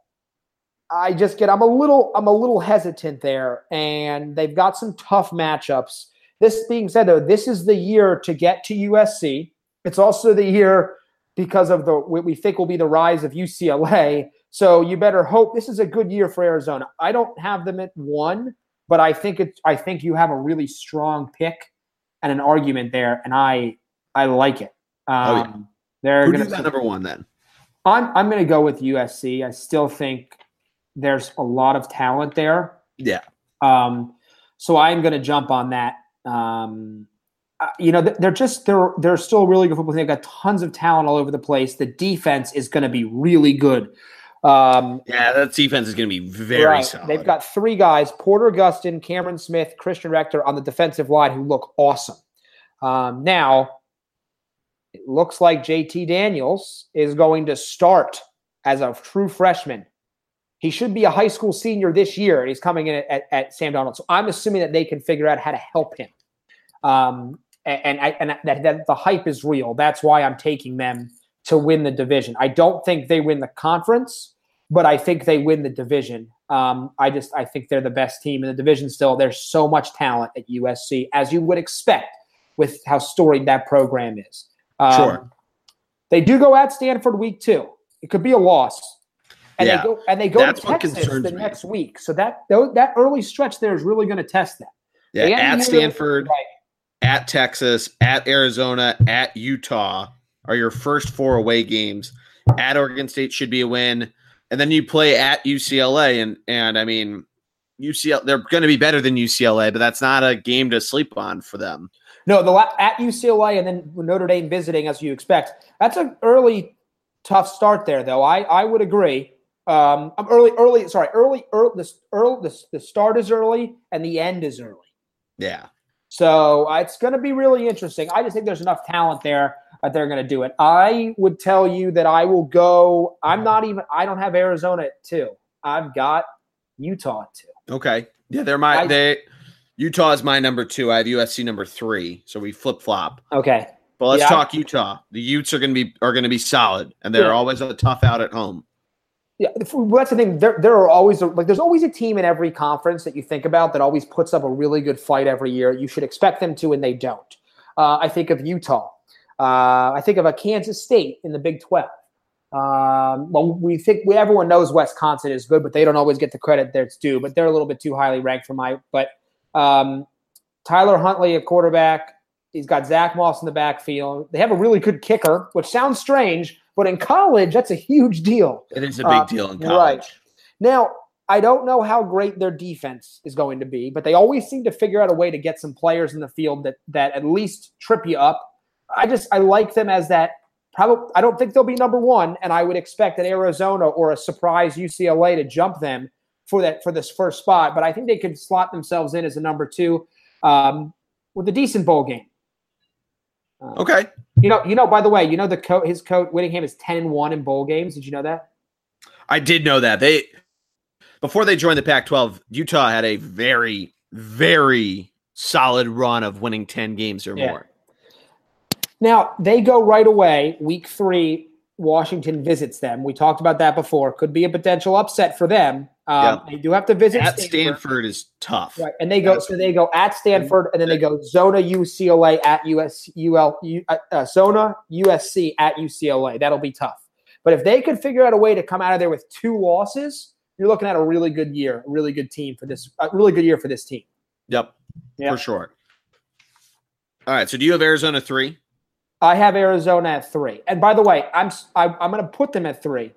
I 0.91 1.13
just 1.13 1.39
get 1.39 1.49
I'm 1.49 1.61
a 1.61 1.67
little 1.67 2.11
I'm 2.17 2.27
a 2.27 2.33
little 2.33 2.59
hesitant 2.59 3.21
there. 3.21 3.63
And 3.71 4.35
they've 4.35 4.55
got 4.55 4.77
some 4.77 4.97
tough 4.97 5.31
matchups. 5.31 6.07
This 6.41 6.65
being 6.69 6.89
said, 6.89 7.07
though, 7.07 7.21
this 7.21 7.47
is 7.47 7.67
the 7.67 7.77
year 7.77 8.19
to 8.25 8.35
get 8.35 8.65
to 8.65 8.75
USC. 8.75 9.53
It's 9.85 10.01
also 10.01 10.35
the 10.35 10.45
year 10.45 10.97
because 11.37 11.71
of 11.71 11.85
the 11.85 11.95
what 12.01 12.25
we 12.25 12.35
think 12.35 12.59
will 12.59 12.67
be 12.67 12.77
the 12.77 12.89
rise 12.89 13.23
of 13.23 13.31
UCLA 13.31 14.31
so 14.55 14.83
you 14.83 14.97
better 14.97 15.25
hope 15.25 15.53
this 15.53 15.69
is 15.69 15.81
a 15.81 15.85
good 15.85 16.13
year 16.13 16.29
for 16.29 16.45
Arizona. 16.45 16.87
I 17.01 17.11
don't 17.11 17.37
have 17.41 17.65
them 17.65 17.81
at 17.81 17.91
one, 17.97 18.55
but 18.87 19.01
I 19.01 19.13
think 19.13 19.41
it. 19.41 19.59
I 19.65 19.75
think 19.75 20.05
you 20.05 20.15
have 20.15 20.31
a 20.31 20.37
really 20.37 20.69
strong 20.69 21.29
pick 21.37 21.73
and 22.23 22.31
an 22.31 22.39
argument 22.39 22.93
there, 22.93 23.21
and 23.25 23.35
I 23.35 23.79
I 24.15 24.27
like 24.27 24.61
it. 24.61 24.73
Um, 25.09 25.17
oh, 25.17 25.35
yeah. 25.35 25.43
Um, 25.43 25.69
they're 26.05 26.27
Who 26.27 26.31
gonna, 26.31 26.45
do 26.45 26.51
you 26.51 26.57
got 26.57 26.63
number 26.63 26.81
one 26.81 27.03
then? 27.03 27.25
I'm 27.85 28.17
I'm 28.17 28.31
going 28.31 28.45
to 28.45 28.49
go 28.49 28.61
with 28.61 28.81
USC. 28.81 29.45
I 29.45 29.51
still 29.51 29.89
think 29.89 30.37
there's 30.95 31.33
a 31.37 31.43
lot 31.43 31.75
of 31.75 31.89
talent 31.89 32.37
there. 32.37 32.77
Yeah. 32.97 33.23
Um, 33.61 34.15
so 34.59 34.77
I'm 34.77 35.03
going 35.03 35.15
to 35.15 35.19
jump 35.19 35.51
on 35.51 35.71
that. 35.71 35.95
Um, 36.25 37.09
uh, 37.59 37.71
you 37.81 37.91
know, 37.91 38.03
they're 38.03 38.31
just 38.31 38.67
they're 38.67 38.93
they're 38.99 39.17
still 39.17 39.49
really 39.49 39.67
good 39.67 39.79
football. 39.79 39.95
team. 39.95 40.07
They've 40.07 40.17
got 40.17 40.23
tons 40.23 40.63
of 40.63 40.71
talent 40.71 41.09
all 41.09 41.17
over 41.17 41.33
the 41.33 41.41
place. 41.41 41.75
The 41.75 41.87
defense 41.87 42.53
is 42.53 42.69
going 42.69 42.85
to 42.85 42.89
be 42.89 43.03
really 43.03 43.53
good. 43.53 43.89
Um, 44.45 45.01
yeah, 45.07 45.33
that 45.33 45.55
defense 45.55 45.89
is 45.89 45.95
going 45.95 46.09
to 46.09 46.21
be 46.21 46.29
very 46.29 46.65
right. 46.65 46.85
solid. 46.85 47.09
They've 47.09 47.25
got 47.25 47.43
three 47.43 47.77
guys: 47.77 48.13
Porter 48.13 48.51
Gustin, 48.51 49.03
Cameron 49.03 49.39
Smith, 49.39 49.75
Christian 49.79 50.11
Rector 50.11 50.47
on 50.47 50.55
the 50.55 50.61
defensive 50.61 51.09
line 51.09 51.33
who 51.33 51.43
look 51.43 51.73
awesome. 51.79 52.17
Um, 52.83 53.25
now, 53.25 53.71
it 54.93 55.09
looks 55.09 55.41
like 55.41 55.65
JT 55.65 56.07
Daniels 56.09 56.89
is 56.93 57.15
going 57.15 57.47
to 57.47 57.57
start 57.57 58.21
as 58.67 58.83
a 58.83 58.95
true 59.03 59.29
freshman. 59.29 59.87
He 60.59 60.71
should 60.71 60.93
be 60.93 61.05
a 61.05 61.11
high 61.11 61.29
school 61.29 61.53
senior 61.53 61.91
this 61.93 62.19
year, 62.19 62.41
and 62.41 62.49
he's 62.49 62.61
coming 62.61 62.89
in 62.89 62.97
at, 62.97 63.11
at, 63.11 63.23
at 63.33 63.55
Sam 63.55 63.73
Darnold. 63.73 63.97
So 63.97 64.05
I'm 64.11 64.29
assuming 64.29 64.61
that 64.61 64.73
they 64.73 64.85
can 64.85 65.01
figure 65.01 65.27
out 65.27 65.39
how 65.39 65.53
to 65.53 65.61
help 65.73 65.97
him. 65.97 66.09
Um, 66.83 67.39
and, 67.65 67.99
and, 67.99 68.17
and 68.21 68.39
that, 68.45 68.63
that 68.63 68.87
the 68.87 68.95
hype 68.95 69.27
is 69.27 69.43
real. 69.43 69.73
That's 69.73 70.03
why 70.03 70.23
I'm 70.23 70.37
taking 70.37 70.77
them 70.77 71.11
to 71.45 71.59
win 71.59 71.83
the 71.83 71.91
division. 71.91 72.35
I 72.39 72.49
don't 72.49 72.85
think 72.85 73.09
they 73.09 73.21
win 73.21 73.41
the 73.41 73.49
conference 73.49 74.34
but 74.71 74.87
I 74.87 74.97
think 74.99 75.25
they 75.25 75.39
win 75.39 75.63
the 75.63 75.69
division. 75.69 76.29
Um, 76.49 76.91
I 76.99 77.11
just 77.11 77.33
I 77.35 77.45
think 77.45 77.69
they're 77.69 77.81
the 77.81 77.91
best 77.91 78.23
team 78.23 78.43
in 78.45 78.49
the 78.49 78.57
division 78.57 78.91
still. 78.91 79.17
There's 79.17 79.41
so 79.41 79.69
much 79.69 79.93
talent 79.95 80.33
at 80.37 80.49
USC, 80.49 81.09
as 81.13 81.33
you 81.33 81.41
would 81.41 81.59
expect 81.59 82.17
with 82.57 82.79
how 82.87 82.99
storied 82.99 83.47
that 83.47 83.67
program 83.67 84.19
is. 84.19 84.47
Um, 84.79 84.93
sure. 84.93 85.31
They 86.11 86.21
do 86.21 86.39
go 86.39 86.55
at 86.55 86.73
Stanford 86.73 87.19
week 87.19 87.41
two. 87.41 87.69
It 88.03 88.11
could 88.11 88.23
be 88.23 88.33
a 88.33 88.39
loss. 88.39 88.81
And 89.59 89.69
yeah. 89.69 89.79
they 89.79 89.83
go 89.83 89.99
and 90.09 90.21
they 90.21 90.29
go 90.29 90.41
That's 90.41 90.61
to 90.61 90.67
Texas 90.67 91.07
the 91.07 91.21
me. 91.21 91.31
next 91.31 91.65
week. 91.65 91.99
So 91.99 92.13
that 92.15 92.43
that 92.49 92.93
early 92.97 93.23
stretch 93.23 93.61
there 93.61 93.75
is 93.75 93.83
really 93.83 94.07
going 94.07 94.19
to 94.19 94.25
test 94.25 94.59
that. 94.59 94.69
Yeah, 95.13 95.27
at 95.27 95.63
Stanford, 95.63 96.29
right. 96.29 97.09
at 97.09 97.29
Texas, 97.29 97.89
at 98.01 98.27
Arizona, 98.27 98.97
at 99.07 99.37
Utah 99.37 100.09
are 100.47 100.57
your 100.57 100.73
first 100.73 101.11
four 101.11 101.37
away 101.37 101.63
games. 101.63 102.13
At 102.59 102.77
Oregon 102.77 103.09
State 103.09 103.33
should 103.33 103.49
be 103.49 103.61
a 103.61 103.69
win 103.69 104.13
and 104.55 104.61
then 104.61 104.71
you 104.71 104.87
play 104.87 105.17
at 105.17 105.45
UCLA, 105.45 106.23
and 106.23 106.37
and 106.47 106.79
I 106.79 106.85
mean, 106.85 107.25
UCLA 107.83 108.25
they're 108.25 108.39
going 108.39 108.63
to 108.63 108.69
be 108.69 108.77
better 108.77 109.01
than 109.01 109.17
UCLA, 109.17 109.73
but 109.73 109.81
that's 109.81 110.01
not 110.01 110.23
a 110.23 110.37
game 110.37 110.71
to 110.71 110.81
sleep 110.81 111.17
on 111.17 111.41
for 111.41 111.59
them. 111.59 111.91
No, 112.29 112.41
the 112.41 112.81
at 112.81 112.95
UCLA 112.99 113.59
and 113.59 113.67
then 113.67 113.91
Notre 113.97 114.29
Dame 114.29 114.49
visiting, 114.49 114.87
as 114.87 115.03
you 115.03 115.13
expect. 115.13 115.67
That's 115.81 115.97
an 115.97 116.17
early 116.23 116.77
tough 117.25 117.49
start 117.49 117.85
there, 117.85 118.05
though. 118.05 118.23
I 118.23 118.43
I 118.43 118.63
would 118.63 118.81
agree. 118.81 119.33
Um, 119.67 120.13
I'm 120.19 120.29
early, 120.29 120.53
early. 120.53 120.87
Sorry, 120.87 121.09
early, 121.13 121.47
early. 121.53 121.73
This 121.75 121.99
early. 122.13 122.49
The, 122.49 122.63
the 122.75 122.81
start 122.81 123.19
is 123.19 123.33
early 123.33 123.75
and 123.91 124.05
the 124.05 124.21
end 124.21 124.45
is 124.45 124.61
early. 124.61 124.87
Yeah. 125.37 125.67
So 126.11 126.71
uh, 126.71 126.77
it's 126.77 126.97
going 126.97 127.15
to 127.15 127.19
be 127.19 127.33
really 127.33 127.67
interesting. 127.67 128.09
I 128.15 128.23
just 128.23 128.35
think 128.35 128.47
there's 128.47 128.61
enough 128.61 128.87
talent 128.87 129.23
there 129.23 129.57
that 129.85 129.93
they're 129.93 130.09
going 130.09 130.23
to 130.23 130.29
do 130.29 130.43
it. 130.45 130.53
I 130.59 131.15
would 131.19 131.39
tell 131.39 131.69
you 131.69 131.91
that 131.91 132.07
I 132.07 132.25
will 132.25 132.45
go. 132.45 133.19
I'm 133.23 133.45
not 133.45 133.65
even. 133.65 133.85
I 133.93 134.07
don't 134.07 134.19
have 134.19 134.35
Arizona 134.35 134.85
at 134.85 135.05
two. 135.05 135.29
I've 135.63 135.95
got 135.95 136.25
Utah 136.79 137.23
at 137.23 137.35
two. 137.35 137.75
Okay. 137.75 138.07
Yeah, 138.31 138.43
they're 138.43 138.59
my. 138.59 138.79
I, 138.79 138.87
they 138.87 139.19
Utah 139.77 140.13
is 140.13 140.23
my 140.23 140.41
number 140.41 140.65
two. 140.65 140.91
I 140.91 140.99
have 140.99 141.07
USC 141.07 141.45
number 141.45 141.67
three. 141.67 142.23
So 142.25 142.41
we 142.41 142.51
flip 142.51 142.81
flop. 142.81 143.21
Okay. 143.31 143.67
But 143.99 144.07
let's 144.07 144.23
yeah, 144.23 144.29
talk 144.29 144.51
I, 144.55 144.57
Utah. 144.57 144.99
The 145.11 145.21
Utes 145.21 145.53
are 145.53 145.59
going 145.59 145.75
to 145.75 145.85
be 145.85 145.95
are 146.01 146.15
going 146.15 146.23
to 146.23 146.31
be 146.31 146.39
solid, 146.39 146.95
and 147.03 147.15
they're 147.15 147.25
yeah. 147.25 147.33
always 147.33 147.61
a 147.61 147.75
tough 147.75 148.03
out 148.03 148.23
at 148.23 148.33
home. 148.33 148.65
Yeah, 149.39 149.49
that's 149.57 150.11
the 150.11 150.17
thing. 150.17 150.39
There, 150.39 150.59
there 150.63 150.75
are 150.75 150.89
always 150.89 151.21
like 151.21 151.47
there's 151.47 151.59
always 151.59 151.83
a 151.83 151.91
team 151.91 152.17
in 152.17 152.25
every 152.25 152.51
conference 152.51 153.05
that 153.05 153.15
you 153.15 153.23
think 153.23 153.45
about 153.45 153.75
that 153.75 153.83
always 153.83 154.07
puts 154.07 154.33
up 154.33 154.45
a 154.45 154.49
really 154.49 154.81
good 154.81 154.99
fight 154.99 155.27
every 155.27 155.51
year. 155.51 155.73
You 155.73 155.89
should 155.89 156.05
expect 156.05 156.41
them 156.41 156.55
to, 156.57 156.73
and 156.73 156.83
they 156.83 156.95
don't. 156.95 157.37
Uh, 157.77 157.99
I 157.99 158.09
think 158.09 158.31
of 158.31 158.47
Utah. 158.47 158.94
Uh, 159.39 159.93
I 159.95 160.03
think 160.05 160.19
of 160.19 160.27
a 160.27 160.33
Kansas 160.33 160.83
State 160.83 161.19
in 161.25 161.33
the 161.33 161.39
Big 161.39 161.61
Twelve. 161.61 161.91
Um, 162.53 163.33
well, 163.33 163.59
we 163.61 163.79
think 163.79 164.03
we 164.07 164.15
everyone 164.15 164.47
knows 164.47 164.73
Wisconsin 164.73 165.33
is 165.33 165.47
good, 165.47 165.63
but 165.63 165.73
they 165.73 165.85
don't 165.85 165.97
always 165.97 166.19
get 166.19 166.33
the 166.33 166.39
credit 166.39 166.73
that's 166.73 166.97
due. 166.97 167.21
But 167.21 167.35
they're 167.35 167.47
a 167.47 167.53
little 167.53 167.67
bit 167.67 167.81
too 167.81 167.95
highly 167.95 168.21
ranked 168.21 168.47
for 168.47 168.55
my. 168.55 168.79
But 168.93 169.09
um, 169.55 170.07
Tyler 170.67 170.99
Huntley, 170.99 171.35
a 171.35 171.41
quarterback, 171.41 172.15
he's 172.53 172.67
got 172.67 172.87
Zach 172.87 173.17
Moss 173.17 173.43
in 173.43 173.47
the 173.47 173.53
backfield. 173.53 174.29
They 174.31 174.39
have 174.39 174.53
a 174.53 174.57
really 174.57 174.79
good 174.79 175.03
kicker, 175.03 175.49
which 175.53 175.67
sounds 175.67 175.99
strange 175.99 176.61
but 176.77 176.87
in 176.87 176.97
college, 176.97 177.55
that's 177.55 177.71
a 177.71 177.77
huge 177.77 178.23
deal. 178.23 178.65
It 178.75 178.83
is 178.83 178.99
a 178.99 179.05
big 179.05 179.13
uh, 179.13 179.25
deal 179.25 179.51
in 179.53 179.59
college. 179.59 179.99
Right. 179.99 180.13
Now, 180.61 180.91
I 181.29 181.41
don't 181.41 181.65
know 181.65 181.83
how 181.83 182.03
great 182.03 182.39
their 182.39 182.51
defense 182.51 183.21
is 183.25 183.35
going 183.35 183.61
to 183.61 183.67
be, 183.67 183.91
but 183.91 184.05
they 184.05 184.15
always 184.15 184.47
seem 184.47 184.65
to 184.65 184.73
figure 184.73 185.01
out 185.01 185.11
a 185.11 185.15
way 185.15 185.31
to 185.31 185.39
get 185.39 185.59
some 185.59 185.73
players 185.73 186.15
in 186.15 186.21
the 186.21 186.29
field 186.29 186.65
that 186.65 186.77
that 186.89 187.13
at 187.13 187.25
least 187.25 187.73
trip 187.81 188.07
you 188.07 188.19
up. 188.19 188.43
I 188.97 189.07
just 189.07 189.29
I 189.33 189.39
like 189.39 189.75
them 189.75 189.89
as 189.89 190.09
that 190.09 190.33
probably 190.75 191.11
I 191.15 191.21
don't 191.21 191.39
think 191.39 191.55
they'll 191.55 191.65
be 191.65 191.77
number 191.77 191.99
one, 191.99 192.37
and 192.43 192.53
I 192.53 192.63
would 192.63 192.77
expect 192.77 193.17
that 193.17 193.27
Arizona 193.27 193.87
or 193.87 194.13
a 194.13 194.17
surprise 194.17 194.77
UCLA 194.77 195.37
to 195.37 195.45
jump 195.45 195.81
them 195.81 196.11
for 196.47 196.61
that 196.63 196.83
for 196.83 196.93
this 196.93 197.11
first 197.11 197.41
spot. 197.41 197.75
But 197.75 197.85
I 197.85 197.93
think 197.93 198.07
they 198.07 198.19
could 198.19 198.39
slot 198.39 198.73
themselves 198.73 199.15
in 199.15 199.25
as 199.25 199.37
a 199.37 199.41
number 199.41 199.67
two 199.67 200.07
um, 200.43 200.93
with 201.35 201.49
a 201.49 201.53
decent 201.53 201.87
bowl 201.87 202.05
game. 202.05 202.27
Uh, 203.63 203.75
okay. 203.81 204.07
You 204.41 204.49
know, 204.49 204.65
you 204.65 204.75
know. 204.75 204.87
By 204.87 205.01
the 205.01 205.09
way, 205.09 205.25
you 205.25 205.37
know 205.37 205.47
the 205.47 205.57
coat. 205.57 205.87
His 205.87 206.03
coach 206.03 206.29
Whittingham 206.33 206.65
is 206.65 206.75
ten 206.75 206.97
and 206.99 207.11
one 207.11 207.33
in 207.33 207.43
bowl 207.43 207.65
games. 207.65 207.95
Did 207.95 208.05
you 208.05 208.13
know 208.13 208.23
that? 208.23 208.51
I 209.29 209.39
did 209.41 209.65
know 209.65 209.81
that 209.81 210.01
they 210.01 210.25
before 211.21 211.47
they 211.47 211.57
joined 211.57 211.79
the 211.79 211.83
Pac-12. 211.83 212.41
Utah 212.51 212.91
had 212.91 213.05
a 213.07 213.17
very, 213.17 213.95
very 214.13 215.11
solid 215.33 215.89
run 215.89 216.23
of 216.23 216.43
winning 216.43 216.67
ten 216.67 216.95
games 216.95 217.27
or 217.27 217.37
Yeah. 217.37 217.51
more. 217.51 217.71
Now 219.05 219.35
they 219.39 219.61
go 219.61 219.83
right 219.85 220.07
away. 220.07 220.57
Week 220.61 220.89
three, 220.89 221.51
Washington 221.77 222.43
visits 222.43 222.79
them. 222.79 223.05
We 223.05 223.13
talked 223.13 223.39
about 223.39 223.59
that 223.59 223.75
before. 223.75 224.15
Could 224.15 224.33
be 224.33 224.45
a 224.45 224.49
potential 224.49 224.97
upset 224.97 225.37
for 225.37 225.47
them. 225.47 225.91
Um, 226.07 226.41
They 226.49 226.57
do 226.57 226.73
have 226.73 226.87
to 226.87 226.95
visit 226.95 227.21
At 227.21 227.39
Stanford 227.39 228.07
is 228.07 228.27
tough. 228.41 228.79
Right, 228.79 228.95
and 229.01 229.13
they 229.13 229.21
go. 229.21 229.39
So 229.41 229.59
they 229.59 229.75
go 229.75 229.91
at 229.93 230.15
Stanford, 230.15 230.69
and 230.73 230.81
then 230.81 230.89
they 230.89 230.97
go 230.97 231.21
Zona 231.23 231.59
UCLA 231.59 232.45
at 232.47 232.65
US 232.65 233.11
UL 233.15 233.59
uh, 233.89 233.97
uh, 234.11 234.25
Zona 234.25 234.75
USC 234.91 235.55
at 235.59 235.77
UCLA. 235.77 236.41
That'll 236.41 236.57
be 236.57 236.73
tough. 236.73 237.07
But 237.43 237.53
if 237.53 237.63
they 237.63 237.83
could 237.83 238.01
figure 238.01 238.25
out 238.25 238.33
a 238.33 238.39
way 238.39 238.55
to 238.55 238.63
come 238.63 238.81
out 238.81 238.95
of 238.95 239.01
there 239.01 239.11
with 239.11 239.29
two 239.29 239.59
losses, 239.59 240.33
you're 240.57 240.69
looking 240.69 240.89
at 240.89 240.97
a 240.97 241.03
really 241.05 241.29
good 241.29 241.55
year, 241.55 241.85
a 241.87 241.91
really 241.91 242.13
good 242.13 242.31
team 242.31 242.57
for 242.57 242.65
this, 242.65 242.89
a 243.01 243.11
really 243.13 243.33
good 243.33 243.45
year 243.45 243.59
for 243.59 243.69
this 243.69 243.85
team. 243.85 244.05
Yep, 244.49 244.75
Yep. 245.19 245.31
for 245.31 245.37
sure. 245.37 245.71
All 247.27 247.35
right. 247.35 247.51
So 247.51 247.59
do 247.59 247.67
you 247.67 247.73
have 247.73 247.83
Arizona 247.83 248.19
three? 248.19 248.59
I 249.25 249.35
have 249.37 249.57
Arizona 249.57 250.11
at 250.11 250.31
three, 250.31 250.61
and 250.67 250.81
by 250.81 250.93
the 250.93 251.03
way, 251.03 251.25
I'm 251.33 251.51
I, 251.75 251.87
am 251.87 251.97
i 251.99 252.05
am 252.05 252.11
going 252.11 252.23
to 252.23 252.29
put 252.29 252.53
them 252.53 252.67
at 252.67 252.83
three, 252.83 253.11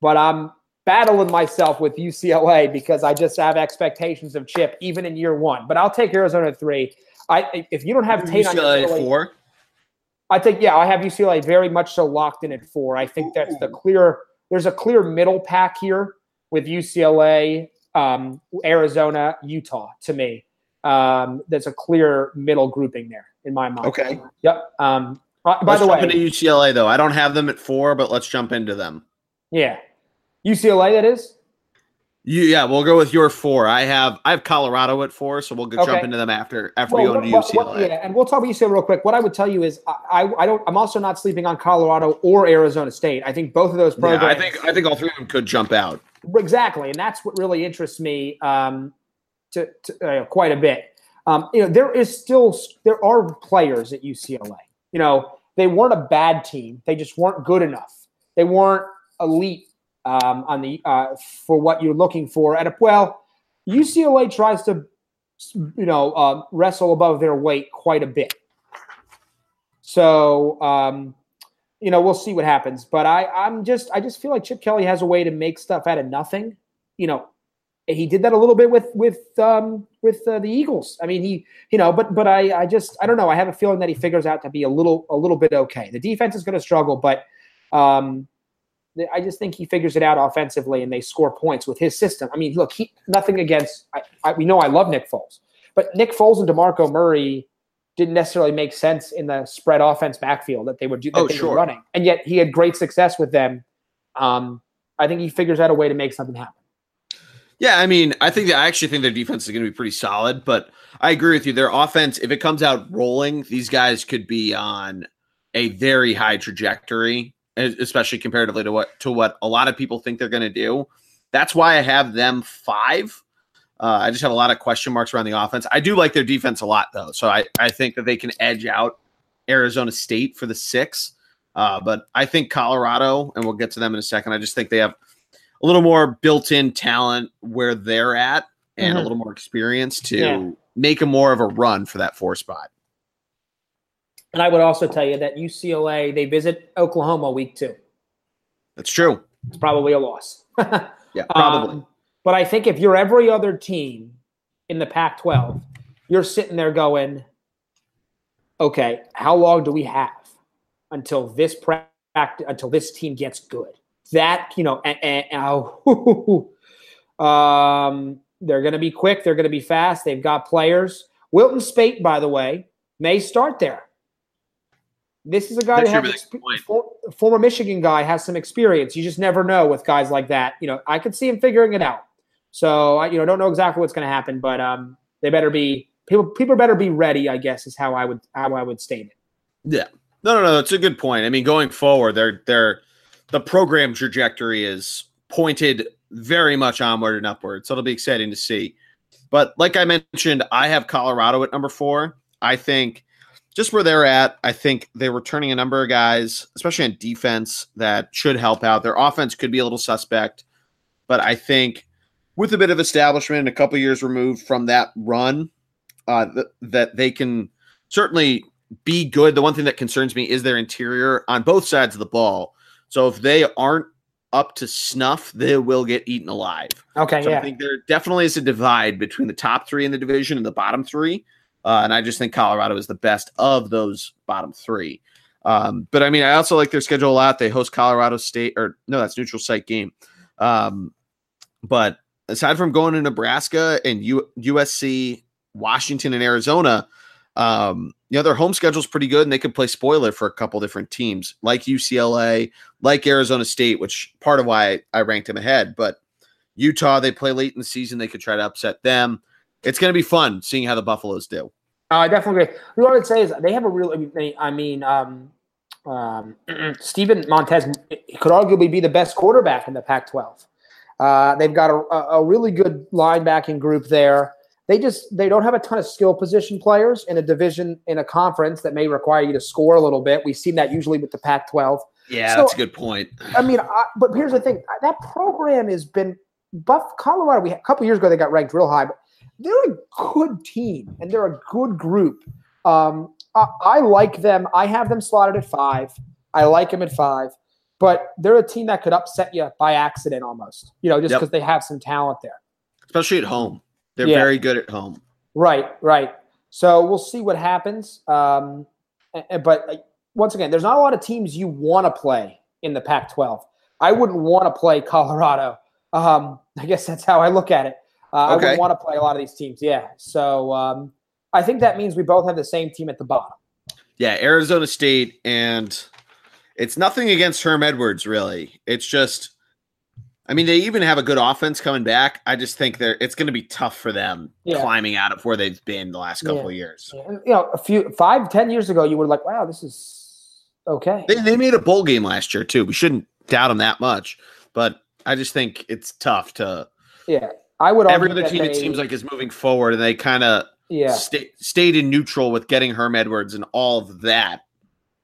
but 0.00 0.16
I'm 0.16 0.52
battling 0.86 1.30
myself 1.30 1.80
with 1.80 1.96
UCLA 1.96 2.72
because 2.72 3.02
I 3.02 3.14
just 3.14 3.36
have 3.36 3.56
expectations 3.56 4.36
of 4.36 4.46
Chip 4.46 4.76
even 4.80 5.04
in 5.04 5.16
year 5.16 5.34
one. 5.34 5.66
But 5.66 5.76
I'll 5.76 5.90
take 5.90 6.14
Arizona 6.14 6.48
at 6.48 6.60
three. 6.60 6.92
I 7.28 7.66
if 7.72 7.84
you 7.84 7.94
don't 7.94 8.04
have 8.04 8.24
Tate 8.24 8.46
on 8.46 8.54
UCLA 8.54 8.84
at 8.84 8.88
four. 8.90 9.32
I 10.30 10.38
think 10.38 10.62
yeah, 10.62 10.76
I 10.76 10.86
have 10.86 11.00
UCLA 11.00 11.44
very 11.44 11.68
much 11.68 11.94
so 11.94 12.06
locked 12.06 12.44
in 12.44 12.52
at 12.52 12.64
four. 12.64 12.96
I 12.96 13.06
think 13.06 13.34
that's 13.34 13.58
the 13.58 13.68
clear. 13.68 14.18
There's 14.50 14.66
a 14.66 14.72
clear 14.72 15.02
middle 15.02 15.40
pack 15.40 15.78
here 15.80 16.14
with 16.52 16.66
UCLA, 16.66 17.68
um, 17.96 18.40
Arizona, 18.64 19.36
Utah. 19.42 19.88
To 20.02 20.12
me, 20.12 20.44
um, 20.84 21.42
there's 21.48 21.66
a 21.66 21.72
clear 21.72 22.30
middle 22.36 22.68
grouping 22.68 23.08
there 23.08 23.26
in 23.44 23.52
my 23.52 23.68
mind. 23.68 23.88
Okay. 23.88 24.20
Yep. 24.42 24.72
Um, 24.78 25.20
by 25.44 25.76
the 25.76 25.86
jump 25.86 25.92
way, 25.92 26.02
into 26.02 26.16
UCLA 26.16 26.74
though. 26.74 26.86
I 26.86 26.96
don't 26.96 27.12
have 27.12 27.34
them 27.34 27.48
at 27.48 27.58
four, 27.58 27.94
but 27.94 28.10
let's 28.10 28.28
jump 28.28 28.52
into 28.52 28.74
them. 28.74 29.04
yeah, 29.50 29.78
UCLA. 30.46 30.92
That 30.92 31.04
is. 31.04 31.36
You, 32.22 32.42
yeah, 32.42 32.64
we'll 32.64 32.84
go 32.84 32.98
with 32.98 33.14
your 33.14 33.30
four. 33.30 33.66
I 33.66 33.80
have 33.82 34.20
I 34.26 34.32
have 34.32 34.44
Colorado 34.44 35.02
at 35.02 35.10
four, 35.10 35.40
so 35.40 35.54
we'll 35.54 35.64
go 35.66 35.82
jump 35.86 36.04
into 36.04 36.18
them 36.18 36.28
after 36.28 36.74
after 36.76 36.94
Well, 36.96 37.04
we 37.04 37.08
go 37.08 37.14
into 37.20 37.30
what- 37.30 37.46
UCLA. 37.46 37.64
what- 37.66 37.80
yeah, 37.80 37.86
and 38.02 38.14
we'll 38.14 38.26
talk 38.26 38.40
about 38.40 38.50
UCLA 38.50 38.70
real 38.70 38.82
quick. 38.82 39.06
What 39.06 39.14
I 39.14 39.20
would 39.20 39.32
tell 39.32 39.48
you 39.48 39.62
is, 39.62 39.80
I, 39.86 39.94
I, 40.24 40.42
I 40.42 40.46
don't. 40.46 40.62
I'm 40.66 40.76
also 40.76 40.98
not 41.00 41.18
sleeping 41.18 41.46
on 41.46 41.56
Colorado 41.56 42.18
or 42.20 42.46
Arizona 42.46 42.90
State. 42.90 43.22
I 43.24 43.32
think 43.32 43.54
both 43.54 43.70
of 43.70 43.78
those 43.78 43.94
programs. 43.94 44.22
Yeah. 44.22 44.28
I 44.28 44.34
think 44.34 44.64
I 44.66 44.74
think 44.74 44.86
all 44.86 44.96
three 44.96 45.08
of 45.08 45.16
them 45.16 45.28
could 45.28 45.46
jump 45.46 45.72
out. 45.72 45.98
Exactly, 46.36 46.90
and 46.90 46.98
that's 46.98 47.24
what 47.24 47.38
really 47.38 47.64
interests 47.64 47.98
me 47.98 48.38
um, 48.40 48.92
to, 49.52 49.70
to 49.84 50.06
uh, 50.06 50.24
quite 50.26 50.52
a 50.52 50.56
bit. 50.56 51.00
Um, 51.26 51.48
you 51.54 51.62
know, 51.62 51.68
there 51.68 51.90
is 51.90 52.14
still 52.14 52.54
there 52.84 53.02
are 53.02 53.32
players 53.36 53.94
at 53.94 54.04
UCLA. 54.04 54.58
You 54.92 54.98
know, 54.98 55.38
they 55.56 55.66
weren't 55.66 55.92
a 55.92 56.06
bad 56.10 56.44
team; 56.44 56.82
they 56.86 56.96
just 56.96 57.16
weren't 57.18 57.44
good 57.44 57.62
enough. 57.62 58.06
They 58.36 58.44
weren't 58.44 58.86
elite 59.20 59.66
um, 60.04 60.44
on 60.46 60.62
the 60.62 60.80
uh, 60.84 61.16
for 61.46 61.60
what 61.60 61.82
you're 61.82 61.94
looking 61.94 62.28
for. 62.28 62.56
At 62.56 62.66
a 62.66 62.74
well, 62.80 63.22
UCLA 63.68 64.34
tries 64.34 64.62
to 64.62 64.84
you 65.54 65.86
know 65.86 66.12
uh, 66.12 66.42
wrestle 66.52 66.92
above 66.92 67.20
their 67.20 67.34
weight 67.34 67.70
quite 67.72 68.02
a 68.02 68.06
bit. 68.06 68.34
So 69.82 70.60
um, 70.60 71.14
you 71.80 71.90
know, 71.90 72.00
we'll 72.00 72.14
see 72.14 72.34
what 72.34 72.44
happens. 72.44 72.84
But 72.84 73.06
I, 73.06 73.24
I'm 73.26 73.64
just, 73.64 73.90
I 73.92 74.00
just 74.00 74.20
feel 74.20 74.30
like 74.30 74.44
Chip 74.44 74.60
Kelly 74.60 74.84
has 74.84 75.02
a 75.02 75.06
way 75.06 75.24
to 75.24 75.30
make 75.30 75.58
stuff 75.58 75.86
out 75.86 75.98
of 75.98 76.06
nothing. 76.06 76.56
You 76.98 77.06
know, 77.06 77.29
he 77.94 78.06
did 78.06 78.22
that 78.22 78.32
a 78.32 78.38
little 78.38 78.54
bit 78.54 78.70
with 78.70 78.86
with 78.94 79.18
um, 79.38 79.86
with 80.02 80.26
uh, 80.28 80.38
the 80.38 80.50
Eagles. 80.50 80.98
I 81.02 81.06
mean, 81.06 81.22
he, 81.22 81.46
you 81.70 81.78
know, 81.78 81.92
but 81.92 82.14
but 82.14 82.26
I, 82.26 82.60
I 82.62 82.66
just, 82.66 82.96
I 83.00 83.06
don't 83.06 83.16
know. 83.16 83.28
I 83.28 83.34
have 83.34 83.48
a 83.48 83.52
feeling 83.52 83.78
that 83.80 83.88
he 83.88 83.94
figures 83.94 84.26
out 84.26 84.42
to 84.42 84.50
be 84.50 84.62
a 84.62 84.68
little, 84.68 85.06
a 85.10 85.16
little 85.16 85.36
bit 85.36 85.52
okay. 85.52 85.90
The 85.90 86.00
defense 86.00 86.34
is 86.34 86.42
going 86.42 86.54
to 86.54 86.60
struggle, 86.60 86.96
but 86.96 87.24
um, 87.72 88.26
I 89.12 89.20
just 89.20 89.38
think 89.38 89.54
he 89.54 89.64
figures 89.66 89.96
it 89.96 90.02
out 90.02 90.18
offensively, 90.18 90.82
and 90.82 90.92
they 90.92 91.00
score 91.00 91.34
points 91.36 91.66
with 91.66 91.78
his 91.78 91.98
system. 91.98 92.28
I 92.34 92.36
mean, 92.36 92.54
look, 92.54 92.72
he 92.72 92.92
nothing 93.08 93.40
against. 93.40 93.86
I, 93.94 94.02
I, 94.24 94.32
we 94.32 94.44
know 94.44 94.58
I 94.58 94.66
love 94.66 94.88
Nick 94.88 95.10
Foles, 95.10 95.38
but 95.74 95.94
Nick 95.94 96.12
Foles 96.12 96.40
and 96.40 96.48
Demarco 96.48 96.90
Murray 96.90 97.46
didn't 97.96 98.14
necessarily 98.14 98.52
make 98.52 98.72
sense 98.72 99.12
in 99.12 99.26
the 99.26 99.44
spread 99.46 99.80
offense 99.80 100.16
backfield 100.16 100.66
that 100.68 100.78
they 100.78 100.86
would 100.86 101.00
do 101.00 101.10
that 101.10 101.18
Oh, 101.18 101.28
they 101.28 101.36
sure. 101.36 101.50
were 101.50 101.56
running, 101.56 101.82
and 101.94 102.04
yet 102.04 102.26
he 102.26 102.36
had 102.36 102.52
great 102.52 102.76
success 102.76 103.18
with 103.18 103.32
them. 103.32 103.64
Um, 104.16 104.60
I 104.98 105.06
think 105.08 105.20
he 105.20 105.28
figures 105.28 105.60
out 105.60 105.70
a 105.70 105.74
way 105.74 105.88
to 105.88 105.94
make 105.94 106.12
something 106.12 106.34
happen. 106.34 106.59
Yeah, 107.60 107.78
I 107.78 107.86
mean, 107.86 108.14
I 108.22 108.30
think 108.30 108.48
that 108.48 108.56
I 108.56 108.66
actually 108.66 108.88
think 108.88 109.02
their 109.02 109.10
defense 109.10 109.46
is 109.46 109.52
going 109.52 109.62
to 109.62 109.70
be 109.70 109.74
pretty 109.74 109.90
solid, 109.90 110.46
but 110.46 110.70
I 111.00 111.10
agree 111.10 111.36
with 111.36 111.46
you. 111.46 111.52
Their 111.52 111.70
offense, 111.70 112.18
if 112.18 112.30
it 112.30 112.38
comes 112.38 112.62
out 112.62 112.90
rolling, 112.90 113.42
these 113.44 113.68
guys 113.68 114.02
could 114.04 114.26
be 114.26 114.54
on 114.54 115.06
a 115.52 115.68
very 115.68 116.14
high 116.14 116.38
trajectory, 116.38 117.34
especially 117.56 118.18
comparatively 118.18 118.64
to 118.64 118.72
what 118.72 118.98
to 119.00 119.12
what 119.12 119.36
a 119.42 119.48
lot 119.48 119.68
of 119.68 119.76
people 119.76 119.98
think 119.98 120.18
they're 120.18 120.30
going 120.30 120.40
to 120.40 120.48
do. 120.48 120.88
That's 121.32 121.54
why 121.54 121.76
I 121.76 121.82
have 121.82 122.14
them 122.14 122.40
five. 122.42 123.22
Uh, 123.78 123.98
I 124.02 124.10
just 124.10 124.22
have 124.22 124.32
a 124.32 124.34
lot 124.34 124.50
of 124.50 124.58
question 124.58 124.94
marks 124.94 125.12
around 125.12 125.26
the 125.26 125.38
offense. 125.38 125.66
I 125.70 125.80
do 125.80 125.96
like 125.96 126.14
their 126.14 126.24
defense 126.24 126.62
a 126.62 126.66
lot, 126.66 126.88
though, 126.94 127.12
so 127.12 127.28
I, 127.28 127.44
I 127.58 127.70
think 127.70 127.94
that 127.94 128.04
they 128.04 128.16
can 128.16 128.30
edge 128.40 128.64
out 128.64 128.98
Arizona 129.48 129.92
State 129.92 130.36
for 130.36 130.46
the 130.46 130.54
six. 130.54 131.12
Uh, 131.54 131.80
but 131.80 132.06
I 132.14 132.24
think 132.24 132.50
Colorado, 132.50 133.32
and 133.36 133.44
we'll 133.44 133.54
get 133.54 133.70
to 133.72 133.80
them 133.80 133.94
in 133.94 133.98
a 133.98 134.02
second. 134.02 134.32
I 134.32 134.38
just 134.38 134.54
think 134.54 134.70
they 134.70 134.78
have 134.78 134.94
a 135.62 135.66
little 135.66 135.82
more 135.82 136.18
built-in 136.22 136.72
talent 136.72 137.30
where 137.40 137.74
they're 137.74 138.16
at 138.16 138.46
and 138.76 138.96
a 138.96 139.00
Mhm. 139.00 139.02
little 139.02 139.18
more 139.18 139.32
experience 139.32 140.00
to 140.00 140.16
Yeah. 140.18 140.50
make 140.74 141.00
a 141.02 141.06
more 141.06 141.32
of 141.32 141.40
a 141.40 141.46
run 141.46 141.84
for 141.86 141.98
that 141.98 142.16
four 142.16 142.34
spot. 142.34 142.70
And 144.32 144.42
I 144.42 144.48
would 144.48 144.60
also 144.60 144.86
tell 144.86 145.04
you 145.04 145.16
that 145.18 145.36
UCLA 145.36 146.12
they 146.12 146.24
visit 146.24 146.72
Oklahoma 146.76 147.30
week 147.30 147.56
two. 147.56 147.74
That's 148.76 148.90
true. 148.90 149.22
It's 149.48 149.58
probably 149.58 149.92
a 149.92 149.98
loss. 149.98 150.44
Yeah, 151.12 151.24
probably. 151.28 151.74
Um, 151.74 151.86
but 152.22 152.34
I 152.34 152.44
think 152.44 152.68
if 152.68 152.78
you're 152.78 152.94
every 152.96 153.28
other 153.28 153.56
team 153.56 154.16
in 154.68 154.78
the 154.78 154.86
Pac 154.86 155.18
12, 155.18 155.60
you're 156.06 156.22
sitting 156.22 156.54
there 156.54 156.70
going, 156.70 157.24
okay, 158.60 159.02
how 159.14 159.34
long 159.34 159.64
do 159.64 159.72
we 159.72 159.82
have 159.82 160.12
until 160.92 161.26
this 161.26 161.56
practice, 161.56 162.46
until 162.46 162.70
this 162.70 162.92
team 162.92 163.16
gets 163.16 163.40
good? 163.40 163.72
That, 164.12 164.52
you 164.56 164.64
know, 164.64 164.80
and, 164.84 164.98
and, 165.02 165.24
oh, 165.32 166.50
um, 167.24 168.20
they're 168.40 168.62
going 168.62 168.72
to 168.72 168.78
be 168.78 168.90
quick. 168.90 169.22
They're 169.22 169.34
going 169.34 169.44
to 169.44 169.50
be 169.50 169.60
fast. 169.60 170.04
They've 170.04 170.22
got 170.22 170.46
players. 170.46 171.04
Wilton 171.32 171.60
Speight, 171.60 172.02
by 172.02 172.18
the 172.20 172.28
way, 172.28 172.66
may 172.98 173.20
start 173.20 173.58
there. 173.58 173.84
This 175.24 175.50
is 175.50 175.58
a 175.58 175.64
guy 175.64 175.84
that 175.84 175.90
has 175.90 176.02
big 176.02 176.14
expe- 176.14 176.40
point. 176.40 176.60
for- 176.60 176.90
former 177.16 177.38
Michigan 177.38 177.80
guy 177.80 178.02
has 178.02 178.24
some 178.24 178.36
experience. 178.36 178.96
You 178.96 179.02
just 179.02 179.18
never 179.18 179.44
know 179.44 179.66
with 179.66 179.84
guys 179.84 180.10
like 180.10 180.28
that. 180.28 180.54
You 180.60 180.66
know, 180.66 180.80
I 180.86 180.98
could 180.98 181.14
see 181.14 181.28
him 181.28 181.38
figuring 181.38 181.74
it 181.74 181.82
out. 181.82 182.06
So 182.52 182.96
I, 182.98 183.08
you 183.08 183.18
know, 183.18 183.26
don't 183.26 183.38
know 183.38 183.48
exactly 183.48 183.80
what's 183.80 183.92
going 183.92 184.06
to 184.06 184.12
happen, 184.12 184.40
but 184.40 184.60
um, 184.60 184.96
they 185.20 185.30
better 185.30 185.50
be 185.50 185.88
people. 186.08 186.24
People 186.24 186.56
better 186.56 186.74
be 186.74 186.88
ready. 186.88 187.28
I 187.28 187.36
guess 187.36 187.66
is 187.66 187.76
how 187.76 187.94
I 187.94 188.06
would 188.06 188.20
how 188.34 188.54
I 188.54 188.62
would 188.62 188.80
state 188.80 189.06
it. 189.06 189.12
Yeah. 189.64 189.86
No, 190.24 190.34
no, 190.34 190.42
no. 190.42 190.54
That's 190.54 190.72
a 190.72 190.78
good 190.78 190.98
point. 190.98 191.24
I 191.24 191.28
mean, 191.28 191.44
going 191.44 191.68
forward, 191.68 192.14
they're 192.14 192.42
they're 192.46 192.80
the 193.30 193.40
program 193.40 193.94
trajectory 193.94 194.64
is 194.64 195.04
pointed 195.28 195.86
very 196.10 196.56
much 196.56 196.80
onward 196.80 197.16
and 197.16 197.26
upward. 197.26 197.66
So 197.66 197.74
it'll 197.74 197.84
be 197.84 197.92
exciting 197.92 198.30
to 198.30 198.36
see. 198.36 198.74
But 199.30 199.54
like 199.58 199.76
I 199.76 199.84
mentioned, 199.84 200.42
I 200.50 200.68
have 200.68 200.86
Colorado 200.86 201.42
at 201.42 201.52
number 201.52 201.68
four. 201.68 202.16
I 202.42 202.56
think 202.56 203.04
just 203.54 203.72
where 203.72 203.82
they're 203.82 204.06
at, 204.06 204.38
I 204.42 204.52
think 204.52 204.90
they're 204.94 205.12
returning 205.12 205.52
a 205.52 205.56
number 205.56 205.82
of 205.82 205.88
guys, 205.88 206.46
especially 206.56 206.86
on 206.86 206.96
defense, 206.98 207.66
that 207.76 208.08
should 208.12 208.36
help 208.36 208.64
out. 208.64 208.82
Their 208.82 208.96
offense 208.96 209.34
could 209.34 209.52
be 209.52 209.58
a 209.58 209.64
little 209.64 209.78
suspect, 209.78 210.44
but 211.06 211.20
I 211.20 211.34
think 211.34 211.86
with 212.36 212.52
a 212.54 212.58
bit 212.58 212.70
of 212.70 212.80
establishment, 212.80 213.40
and 213.40 213.48
a 213.48 213.52
couple 213.52 213.76
years 213.78 214.02
removed 214.02 214.46
from 214.46 214.66
that 214.66 214.88
run, 214.96 215.50
uh, 216.08 216.26
th- 216.32 216.46
that 216.62 216.96
they 216.96 217.10
can 217.10 217.50
certainly 217.88 218.44
be 218.84 219.04
good. 219.04 219.34
The 219.34 219.42
one 219.42 219.52
thing 219.52 219.64
that 219.64 219.76
concerns 219.76 220.16
me 220.16 220.28
is 220.28 220.42
their 220.42 220.56
interior 220.56 221.24
on 221.28 221.42
both 221.42 221.66
sides 221.66 221.94
of 221.94 221.98
the 221.98 222.06
ball. 222.06 222.54
So 222.90 223.08
if 223.08 223.22
they 223.22 223.46
aren't 223.56 223.86
up 224.32 224.54
to 224.56 224.68
snuff, 224.68 225.32
they 225.32 225.56
will 225.56 225.84
get 225.84 226.04
eaten 226.06 226.28
alive. 226.28 226.68
Okay, 226.96 227.22
So 227.22 227.32
I 227.32 227.40
think 227.40 227.58
there 227.58 227.78
definitely 227.88 228.26
is 228.26 228.36
a 228.36 228.40
divide 228.40 228.98
between 228.98 229.28
the 229.28 229.34
top 229.34 229.68
three 229.68 229.84
in 229.84 229.92
the 229.92 229.98
division 229.98 230.36
and 230.36 230.44
the 230.44 230.52
bottom 230.52 230.84
three. 230.84 231.24
Uh, 231.64 231.80
and 231.84 231.92
I 231.94 232.02
just 232.02 232.18
think 232.18 232.32
Colorado 232.32 232.76
is 232.76 232.86
the 232.86 232.94
best 232.94 233.30
of 233.38 233.70
those 233.70 234.12
bottom 234.26 234.52
three. 234.52 235.00
Um, 235.44 235.88
but 235.90 236.02
I 236.02 236.10
mean, 236.10 236.22
I 236.22 236.32
also 236.32 236.56
like 236.56 236.70
their 236.70 236.80
schedule 236.80 237.10
a 237.10 237.12
lot. 237.12 237.38
They 237.38 237.48
host 237.48 237.72
Colorado 237.72 238.16
State, 238.16 238.54
or 238.56 238.76
no, 238.88 239.00
that's 239.00 239.16
neutral 239.16 239.40
site 239.40 239.66
game. 239.66 239.92
Um, 240.38 240.92
but 241.62 241.98
aside 242.28 242.56
from 242.56 242.72
going 242.72 242.94
to 242.94 243.02
Nebraska 243.02 243.80
and 243.84 244.02
U- 244.02 244.28
USC, 244.38 245.22
Washington, 245.54 246.12
and 246.12 246.22
Arizona, 246.22 246.88
um, 247.36 247.92
you 248.10 248.18
know, 248.18 248.22
their 248.24 248.34
home 248.34 248.52
schedule's 248.52 248.88
pretty 248.88 249.06
good 249.06 249.22
and 249.22 249.32
they 249.32 249.38
could 249.38 249.54
play 249.54 249.68
spoiler 249.68 250.10
for 250.10 250.26
a 250.26 250.32
couple 250.32 250.58
different 250.58 250.90
teams 250.90 251.36
like 251.42 251.62
UCLA, 251.62 252.50
like 252.82 253.06
Arizona 253.06 253.44
State, 253.44 253.78
which 253.78 254.12
part 254.18 254.40
of 254.40 254.46
why 254.46 254.82
I 254.92 255.02
ranked 255.02 255.28
them 255.28 255.36
ahead. 255.36 255.76
But 255.76 256.00
Utah, 256.56 256.98
they 256.98 257.12
play 257.12 257.30
late 257.30 257.54
in 257.54 257.60
the 257.60 257.64
season. 257.64 257.98
They 257.98 258.08
could 258.08 258.20
try 258.20 258.34
to 258.34 258.44
upset 258.44 258.82
them. 258.82 259.22
It's 259.62 259.78
going 259.78 259.90
to 259.90 259.96
be 259.96 260.02
fun 260.02 260.42
seeing 260.42 260.66
how 260.66 260.74
the 260.74 260.82
Buffaloes 260.82 261.28
do. 261.28 261.52
Uh, 261.92 261.98
I 261.98 262.08
definitely 262.08 262.42
agree. 262.42 262.56
What 262.74 262.90
I 262.90 262.94
would 262.94 263.06
say 263.06 263.22
is 263.22 263.32
they 263.40 263.52
have 263.52 263.64
a 263.64 263.68
real, 263.68 263.94
I 264.38 264.50
mean, 264.50 264.82
um, 264.82 265.30
um, 265.86 266.34
Steven 266.80 267.24
Montez 267.28 267.66
could 268.18 268.32
arguably 268.32 268.70
be 268.70 268.80
the 268.80 268.88
best 268.88 269.14
quarterback 269.14 269.68
in 269.68 269.74
the 269.74 269.82
Pac 269.82 270.10
12. 270.10 270.46
Uh, 270.98 271.36
they've 271.36 271.54
got 271.54 271.70
a, 271.70 271.94
a 271.94 272.24
really 272.24 272.50
good 272.50 272.90
linebacking 272.90 273.60
group 273.60 273.86
there 273.86 274.34
they 274.70 274.78
just 274.78 275.04
they 275.16 275.28
don't 275.28 275.42
have 275.42 275.52
a 275.52 275.58
ton 275.58 275.78
of 275.78 275.86
skill 275.86 276.14
position 276.14 276.60
players 276.60 277.04
in 277.08 277.18
a 277.18 277.22
division 277.22 277.80
in 277.88 277.98
a 277.98 278.04
conference 278.04 278.62
that 278.62 278.72
may 278.72 278.86
require 278.86 279.20
you 279.20 279.32
to 279.32 279.40
score 279.40 279.74
a 279.74 279.80
little 279.80 280.00
bit. 280.00 280.22
We've 280.24 280.36
seen 280.36 280.54
that 280.54 280.70
usually 280.70 280.98
with 280.98 281.10
the 281.10 281.18
Pac-12. 281.18 281.80
Yeah, 282.08 282.36
so, 282.36 282.42
that's 282.42 282.54
a 282.54 282.56
good 282.56 282.72
point. 282.72 283.08
I 283.36 283.42
mean, 283.42 283.58
I, 283.58 283.84
but 283.96 284.14
here's 284.14 284.30
the 284.30 284.40
thing: 284.40 284.62
that 284.80 284.94
program 285.00 285.68
has 285.68 285.84
been 285.84 286.16
Buff 286.52 286.84
Colorado. 287.00 287.42
We 287.42 287.50
a 287.50 287.58
couple 287.66 287.84
years 287.84 287.98
ago 287.98 288.08
they 288.08 288.16
got 288.16 288.30
ranked 288.30 288.54
real 288.54 288.70
high, 288.70 288.84
but 288.84 288.96
they're 289.40 289.72
a 289.72 289.76
good 289.98 290.44
team 290.44 290.96
and 291.00 291.10
they're 291.10 291.26
a 291.26 291.40
good 291.50 291.76
group. 291.76 292.22
Um, 292.64 293.12
I, 293.34 293.46
I 293.62 293.78
like 293.80 294.22
them. 294.22 294.46
I 294.54 294.66
have 294.66 294.88
them 294.88 295.00
slotted 295.00 295.34
at 295.34 295.50
five. 295.50 295.90
I 296.32 296.44
like 296.44 296.70
them 296.70 296.82
at 296.82 296.92
five, 296.92 297.30
but 297.80 298.12
they're 298.18 298.38
a 298.38 298.46
team 298.46 298.66
that 298.66 298.82
could 298.82 298.92
upset 298.92 299.34
you 299.34 299.50
by 299.58 299.72
accident 299.72 300.22
almost. 300.22 300.70
You 300.82 300.90
know, 300.90 301.00
just 301.00 301.12
because 301.12 301.26
yep. 301.26 301.32
they 301.32 301.40
have 301.40 301.64
some 301.64 301.80
talent 301.80 302.18
there, 302.22 302.40
especially 302.84 303.18
at 303.18 303.24
home. 303.24 303.62
They're 303.96 304.08
yeah. 304.08 304.18
very 304.18 304.38
good 304.38 304.56
at 304.56 304.70
home. 304.70 305.00
Right, 305.34 305.66
right. 305.82 306.14
So 306.50 306.84
we'll 306.84 306.98
see 306.98 307.20
what 307.20 307.36
happens. 307.36 308.00
Um, 308.08 308.66
but 309.12 309.68
uh, 309.68 309.76
once 310.14 310.34
again, 310.34 310.50
there's 310.50 310.62
not 310.62 310.76
a 310.76 310.80
lot 310.80 310.94
of 310.94 311.00
teams 311.00 311.36
you 311.36 311.48
want 311.48 311.86
to 311.86 311.90
play 311.90 312.40
in 312.62 312.74
the 312.74 312.80
Pac-12. 312.80 313.40
I 313.80 313.92
wouldn't 313.92 314.18
want 314.18 314.44
to 314.44 314.58
play 314.58 314.80
Colorado. 314.80 315.58
Um, 315.92 316.38
I 316.58 316.66
guess 316.66 316.86
that's 316.86 317.04
how 317.04 317.20
I 317.20 317.28
look 317.28 317.50
at 317.50 317.66
it. 317.66 317.76
Uh, 318.12 318.24
okay. 318.24 318.32
I 318.32 318.36
wouldn't 318.36 318.60
want 318.60 318.70
to 318.72 318.84
play 318.84 318.96
a 318.96 319.00
lot 319.00 319.16
of 319.16 319.20
these 319.20 319.34
teams. 319.34 319.62
Yeah. 319.62 319.88
So 319.96 320.52
um, 320.52 320.92
I 321.32 321.42
think 321.42 321.60
that 321.60 321.78
means 321.78 321.96
we 321.96 322.02
both 322.02 322.26
have 322.26 322.36
the 322.36 322.44
same 322.44 322.70
team 322.70 322.88
at 322.88 322.98
the 322.98 323.04
bottom. 323.04 323.32
Yeah, 323.96 324.16
Arizona 324.20 324.66
State, 324.66 325.20
and 325.24 325.78
it's 326.56 326.76
nothing 326.76 327.10
against 327.10 327.42
Herm 327.42 327.62
Edwards, 327.62 328.06
really. 328.06 328.60
It's 328.66 328.86
just 328.86 329.30
I 330.30 330.34
mean, 330.34 330.46
they 330.46 330.58
even 330.58 330.80
have 330.82 330.96
a 330.96 331.02
good 331.02 331.18
offense 331.18 331.60
coming 331.60 331.82
back. 331.82 332.20
I 332.24 332.36
just 332.36 332.56
think 332.56 332.78
they're 332.78 332.96
it's 333.00 333.16
going 333.16 333.26
to 333.26 333.32
be 333.32 333.42
tough 333.42 333.76
for 333.76 333.90
them 333.90 334.32
yeah. 334.44 334.60
climbing 334.60 334.94
out 334.94 335.10
of 335.10 335.24
where 335.24 335.36
they've 335.36 335.62
been 335.64 335.90
the 335.90 335.98
last 335.98 336.22
couple 336.22 336.42
yeah. 336.42 336.46
of 336.46 336.52
years. 336.52 336.94
Yeah. 336.94 337.10
You 337.10 337.32
know, 337.32 337.50
a 337.52 337.58
few 337.58 337.90
five, 337.98 338.30
ten 338.30 338.48
years 338.48 338.70
ago, 338.70 338.84
you 338.84 338.96
were 338.96 339.08
like, 339.08 339.24
"Wow, 339.24 339.44
this 339.44 339.64
is 339.64 340.44
okay." 340.68 341.04
They, 341.08 341.16
they 341.16 341.36
made 341.36 341.52
a 341.52 341.58
bowl 341.58 341.82
game 341.82 342.04
last 342.04 342.32
year 342.32 342.44
too. 342.44 342.64
We 342.64 342.72
shouldn't 342.72 343.08
doubt 343.26 343.48
them 343.48 343.58
that 343.58 343.80
much, 343.80 344.18
but 344.52 344.80
I 345.04 345.16
just 345.16 345.32
think 345.32 345.66
it's 345.68 345.90
tough 345.92 346.32
to. 346.34 346.68
Yeah, 347.08 347.30
I 347.58 347.72
would. 347.72 347.88
Every 347.88 348.12
other 348.12 348.28
team, 348.28 348.44
they, 348.44 348.50
it 348.50 348.56
seems 348.56 348.78
like, 348.78 348.92
is 348.92 349.04
moving 349.10 349.30
forward, 349.30 349.72
and 349.72 349.82
they 349.82 349.94
kind 349.94 350.22
of 350.22 350.44
yeah 350.68 350.92
stay, 350.92 351.30
stayed 351.38 351.74
in 351.74 351.90
neutral 351.90 352.30
with 352.30 352.46
getting 352.46 352.72
Herm 352.72 352.94
Edwards 352.94 353.34
and 353.34 353.44
all 353.50 353.78
of 353.78 354.02
that 354.02 354.44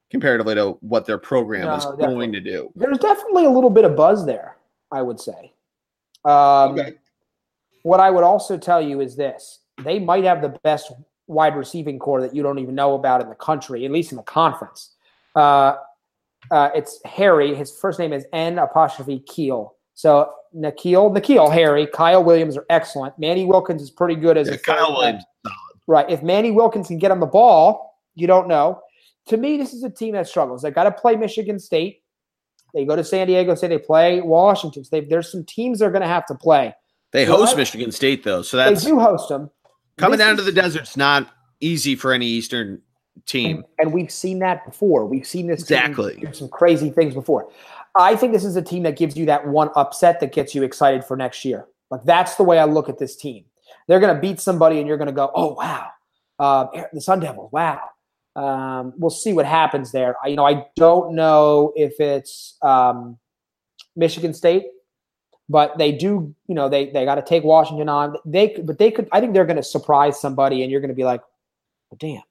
comparatively 0.09 0.55
to 0.55 0.77
what 0.79 1.05
their 1.05 1.17
program 1.17 1.65
no, 1.65 1.75
is 1.75 1.83
definitely. 1.83 2.15
going 2.15 2.31
to 2.31 2.39
do. 2.39 2.71
There's 2.75 2.97
definitely 2.97 3.43
a 3.43 3.49
little 3.49 3.69
bit 3.69 3.83
of 3.83 3.97
buzz 3.97 4.25
there. 4.25 4.56
I 4.91 5.01
would 5.01 5.19
say. 5.19 5.53
Um, 6.25 6.71
okay. 6.71 6.93
What 7.83 7.99
I 7.99 8.09
would 8.09 8.23
also 8.23 8.57
tell 8.57 8.81
you 8.81 9.01
is 9.01 9.15
this: 9.15 9.59
they 9.83 9.99
might 9.99 10.23
have 10.23 10.41
the 10.41 10.57
best 10.63 10.91
wide 11.27 11.55
receiving 11.55 11.99
corps 11.99 12.21
that 12.21 12.35
you 12.35 12.41
don't 12.41 12.59
even 12.59 12.75
know 12.75 12.95
about 12.95 13.21
in 13.21 13.29
the 13.29 13.35
country, 13.35 13.85
at 13.85 13.91
least 13.91 14.11
in 14.11 14.17
the 14.17 14.23
conference. 14.23 14.95
Uh, 15.35 15.75
uh, 16.51 16.69
it's 16.73 16.99
Harry. 17.05 17.53
His 17.53 17.71
first 17.71 17.99
name 17.99 18.13
is 18.13 18.25
N 18.33 18.59
apostrophe 18.59 19.19
Keel. 19.27 19.75
So 19.93 20.31
N'Keal, 20.55 21.15
N'Keal, 21.15 21.51
Harry, 21.51 21.87
Kyle 21.87 22.23
Williams 22.23 22.55
are 22.57 22.65
excellent. 22.69 23.17
Manny 23.17 23.45
Wilkins 23.45 23.81
is 23.81 23.89
pretty 23.89 24.15
good 24.15 24.37
as 24.37 24.47
yeah, 24.47 24.55
a 24.55 24.57
Kyle 24.57 24.93
Williams. 24.93 25.23
Right. 25.87 26.09
If 26.09 26.21
Manny 26.21 26.51
Wilkins 26.51 26.87
can 26.87 26.97
get 26.97 27.11
on 27.11 27.19
the 27.19 27.25
ball, 27.25 27.97
you 28.15 28.27
don't 28.27 28.47
know. 28.47 28.81
To 29.27 29.37
me, 29.37 29.57
this 29.57 29.73
is 29.73 29.83
a 29.83 29.89
team 29.89 30.13
that 30.13 30.27
struggles. 30.27 30.61
They 30.61 30.71
got 30.71 30.83
to 30.83 30.91
play 30.91 31.15
Michigan 31.15 31.59
State. 31.59 32.01
They 32.77 32.85
go 32.85 32.95
to 32.95 33.03
San 33.03 33.25
Diego, 33.25 33.55
say 33.55 33.67
they 33.67 33.79
play 33.79 34.21
Washington 34.21 34.83
State. 34.83 35.09
There's 35.09 35.31
some 35.31 35.43
teams 35.43 35.79
they're 35.79 35.89
going 35.89 36.03
to 36.03 36.07
have 36.07 36.27
to 36.27 36.35
play. 36.35 36.75
They 37.11 37.25
host 37.25 37.57
Michigan 37.57 37.91
State 37.91 38.23
though, 38.23 38.43
so 38.43 38.55
that's 38.55 38.83
they 38.83 38.91
do 38.91 38.99
host 38.99 39.29
them. 39.29 39.49
Coming 39.97 40.19
this 40.19 40.27
down 40.27 40.35
is, 40.35 40.41
to 40.41 40.43
the 40.43 40.51
desert's 40.51 40.95
not 40.95 41.27
easy 41.59 41.95
for 41.95 42.13
any 42.13 42.27
Eastern 42.27 42.79
team, 43.25 43.55
and, 43.57 43.65
and 43.79 43.93
we've 43.93 44.11
seen 44.11 44.37
that 44.39 44.63
before. 44.63 45.07
We've 45.07 45.25
seen 45.25 45.47
this 45.47 45.61
exactly 45.61 46.17
do 46.21 46.31
some 46.33 46.49
crazy 46.49 46.91
things 46.91 47.15
before. 47.15 47.49
I 47.97 48.15
think 48.15 48.31
this 48.31 48.45
is 48.45 48.55
a 48.55 48.61
team 48.61 48.83
that 48.83 48.95
gives 48.95 49.17
you 49.17 49.25
that 49.25 49.47
one 49.47 49.71
upset 49.75 50.19
that 50.19 50.31
gets 50.31 50.53
you 50.53 50.61
excited 50.61 51.03
for 51.03 51.17
next 51.17 51.43
year. 51.43 51.65
Like 51.89 52.03
that's 52.03 52.35
the 52.35 52.43
way 52.43 52.59
I 52.59 52.65
look 52.65 52.89
at 52.89 52.99
this 52.99 53.15
team. 53.15 53.45
They're 53.87 53.99
going 53.99 54.13
to 54.13 54.21
beat 54.21 54.39
somebody, 54.39 54.77
and 54.77 54.87
you're 54.87 54.97
going 54.97 55.07
to 55.07 55.13
go, 55.13 55.31
"Oh 55.33 55.55
wow, 55.55 55.87
uh, 56.37 56.67
the 56.93 57.01
Sun 57.01 57.21
Devils, 57.21 57.51
wow." 57.51 57.81
Um, 58.37 58.93
we'll 58.97 59.09
see 59.09 59.33
what 59.33 59.47
happens 59.47 59.91
there. 59.91 60.15
I, 60.23 60.27
you 60.27 60.35
know, 60.35 60.45
I 60.45 60.67
don't 60.75 61.15
know 61.15 61.73
if 61.75 61.99
it's 61.99 62.55
um, 62.61 63.17
Michigan 63.95 64.33
State, 64.33 64.65
but 65.49 65.77
they 65.77 65.91
do. 65.91 66.33
You 66.47 66.55
know, 66.55 66.69
they 66.69 66.91
they 66.91 67.03
got 67.03 67.15
to 67.15 67.23
take 67.23 67.43
Washington 67.43 67.89
on. 67.89 68.15
They 68.25 68.55
but 68.63 68.77
they 68.77 68.91
could. 68.91 69.09
I 69.11 69.19
think 69.19 69.33
they're 69.33 69.45
going 69.45 69.57
to 69.57 69.63
surprise 69.63 70.21
somebody, 70.21 70.61
and 70.61 70.71
you're 70.71 70.81
going 70.81 70.89
to 70.89 70.95
be 70.95 71.03
like, 71.03 71.21
"Damn." 71.97 72.21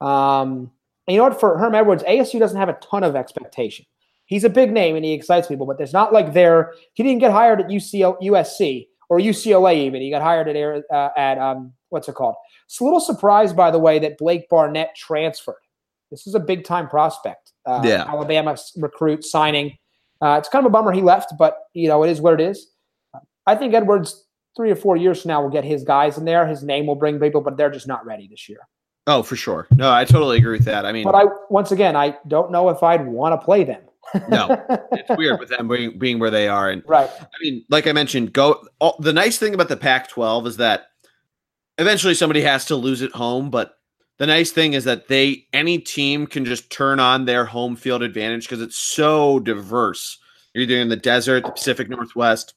Um, 0.00 0.70
and 1.06 1.14
you 1.14 1.16
know 1.16 1.24
what? 1.24 1.40
For 1.40 1.56
Herm 1.56 1.74
Edwards, 1.74 2.02
ASU 2.02 2.38
doesn't 2.38 2.58
have 2.58 2.68
a 2.68 2.74
ton 2.74 3.02
of 3.02 3.16
expectation. 3.16 3.86
He's 4.26 4.44
a 4.44 4.50
big 4.50 4.70
name 4.70 4.94
and 4.94 5.02
he 5.02 5.14
excites 5.14 5.48
people, 5.48 5.64
but 5.64 5.78
there's 5.78 5.94
not 5.94 6.12
like 6.12 6.34
there. 6.34 6.74
He 6.92 7.02
didn't 7.02 7.20
get 7.20 7.32
hired 7.32 7.62
at 7.62 7.68
UCL, 7.68 8.20
USC 8.20 8.88
or 9.08 9.18
UCLA 9.18 9.76
even. 9.76 10.02
He 10.02 10.10
got 10.10 10.20
hired 10.20 10.48
at 10.48 10.84
uh, 10.92 11.10
at 11.16 11.38
um, 11.38 11.72
what's 11.90 12.08
it 12.08 12.14
called? 12.14 12.34
It's 12.66 12.80
a 12.80 12.84
little 12.84 13.00
surprised, 13.00 13.56
by 13.56 13.70
the 13.70 13.78
way, 13.78 13.98
that 13.98 14.18
Blake 14.18 14.48
Barnett 14.48 14.94
transferred. 14.94 15.56
This 16.10 16.26
is 16.26 16.34
a 16.34 16.40
big 16.40 16.64
time 16.64 16.88
prospect. 16.88 17.52
Uh, 17.66 17.82
yeah. 17.84 18.04
Alabama 18.08 18.56
recruit 18.76 19.24
signing. 19.24 19.76
Uh, 20.20 20.36
it's 20.38 20.48
kind 20.48 20.64
of 20.64 20.70
a 20.70 20.72
bummer 20.72 20.92
he 20.92 21.02
left, 21.02 21.34
but 21.38 21.58
you 21.74 21.88
know 21.88 22.02
it 22.02 22.10
is 22.10 22.20
what 22.20 22.34
it 22.34 22.40
is. 22.40 22.68
I 23.46 23.54
think 23.54 23.74
Edwards 23.74 24.24
three 24.56 24.70
or 24.70 24.76
four 24.76 24.96
years 24.96 25.22
from 25.22 25.30
now 25.30 25.42
will 25.42 25.50
get 25.50 25.64
his 25.64 25.84
guys 25.84 26.18
in 26.18 26.24
there. 26.24 26.46
His 26.46 26.62
name 26.62 26.86
will 26.86 26.96
bring 26.96 27.20
people, 27.20 27.40
but 27.40 27.56
they're 27.56 27.70
just 27.70 27.86
not 27.86 28.04
ready 28.04 28.26
this 28.26 28.48
year. 28.48 28.60
Oh, 29.06 29.22
for 29.22 29.36
sure. 29.36 29.66
No, 29.70 29.90
I 29.90 30.04
totally 30.04 30.38
agree 30.38 30.52
with 30.52 30.66
that. 30.66 30.84
I 30.84 30.92
mean, 30.92 31.04
but 31.04 31.14
I 31.14 31.24
once 31.48 31.72
again, 31.72 31.96
I 31.96 32.16
don't 32.26 32.50
know 32.50 32.68
if 32.68 32.82
I'd 32.82 33.06
want 33.06 33.38
to 33.38 33.44
play 33.44 33.64
them. 33.64 33.82
no, 34.28 34.64
it's 34.92 35.16
weird 35.16 35.38
with 35.38 35.50
them 35.50 35.68
being, 35.68 35.98
being 35.98 36.18
where 36.18 36.30
they 36.30 36.48
are, 36.48 36.70
and 36.70 36.82
right. 36.86 37.10
I 37.20 37.26
mean, 37.40 37.64
like 37.68 37.86
I 37.86 37.92
mentioned, 37.92 38.32
go. 38.32 38.66
All, 38.80 38.96
the 38.98 39.12
nice 39.12 39.38
thing 39.38 39.54
about 39.54 39.68
the 39.68 39.76
Pac-12 39.76 40.46
is 40.46 40.56
that 40.56 40.88
eventually 41.78 42.14
somebody 42.14 42.42
has 42.42 42.64
to 42.66 42.76
lose 42.76 43.02
at 43.02 43.12
home, 43.12 43.50
but 43.50 43.78
the 44.18 44.26
nice 44.26 44.50
thing 44.50 44.72
is 44.72 44.84
that 44.84 45.08
they 45.08 45.46
any 45.52 45.78
team 45.78 46.26
can 46.26 46.44
just 46.44 46.70
turn 46.70 47.00
on 47.00 47.24
their 47.24 47.44
home 47.44 47.76
field 47.76 48.02
advantage 48.02 48.44
because 48.44 48.60
it's 48.60 48.76
so 48.76 49.38
diverse. 49.40 50.18
You're 50.52 50.64
either 50.64 50.76
in 50.76 50.88
the 50.88 50.96
desert, 50.96 51.44
the 51.44 51.52
Pacific 51.52 51.88
Northwest, 51.88 52.54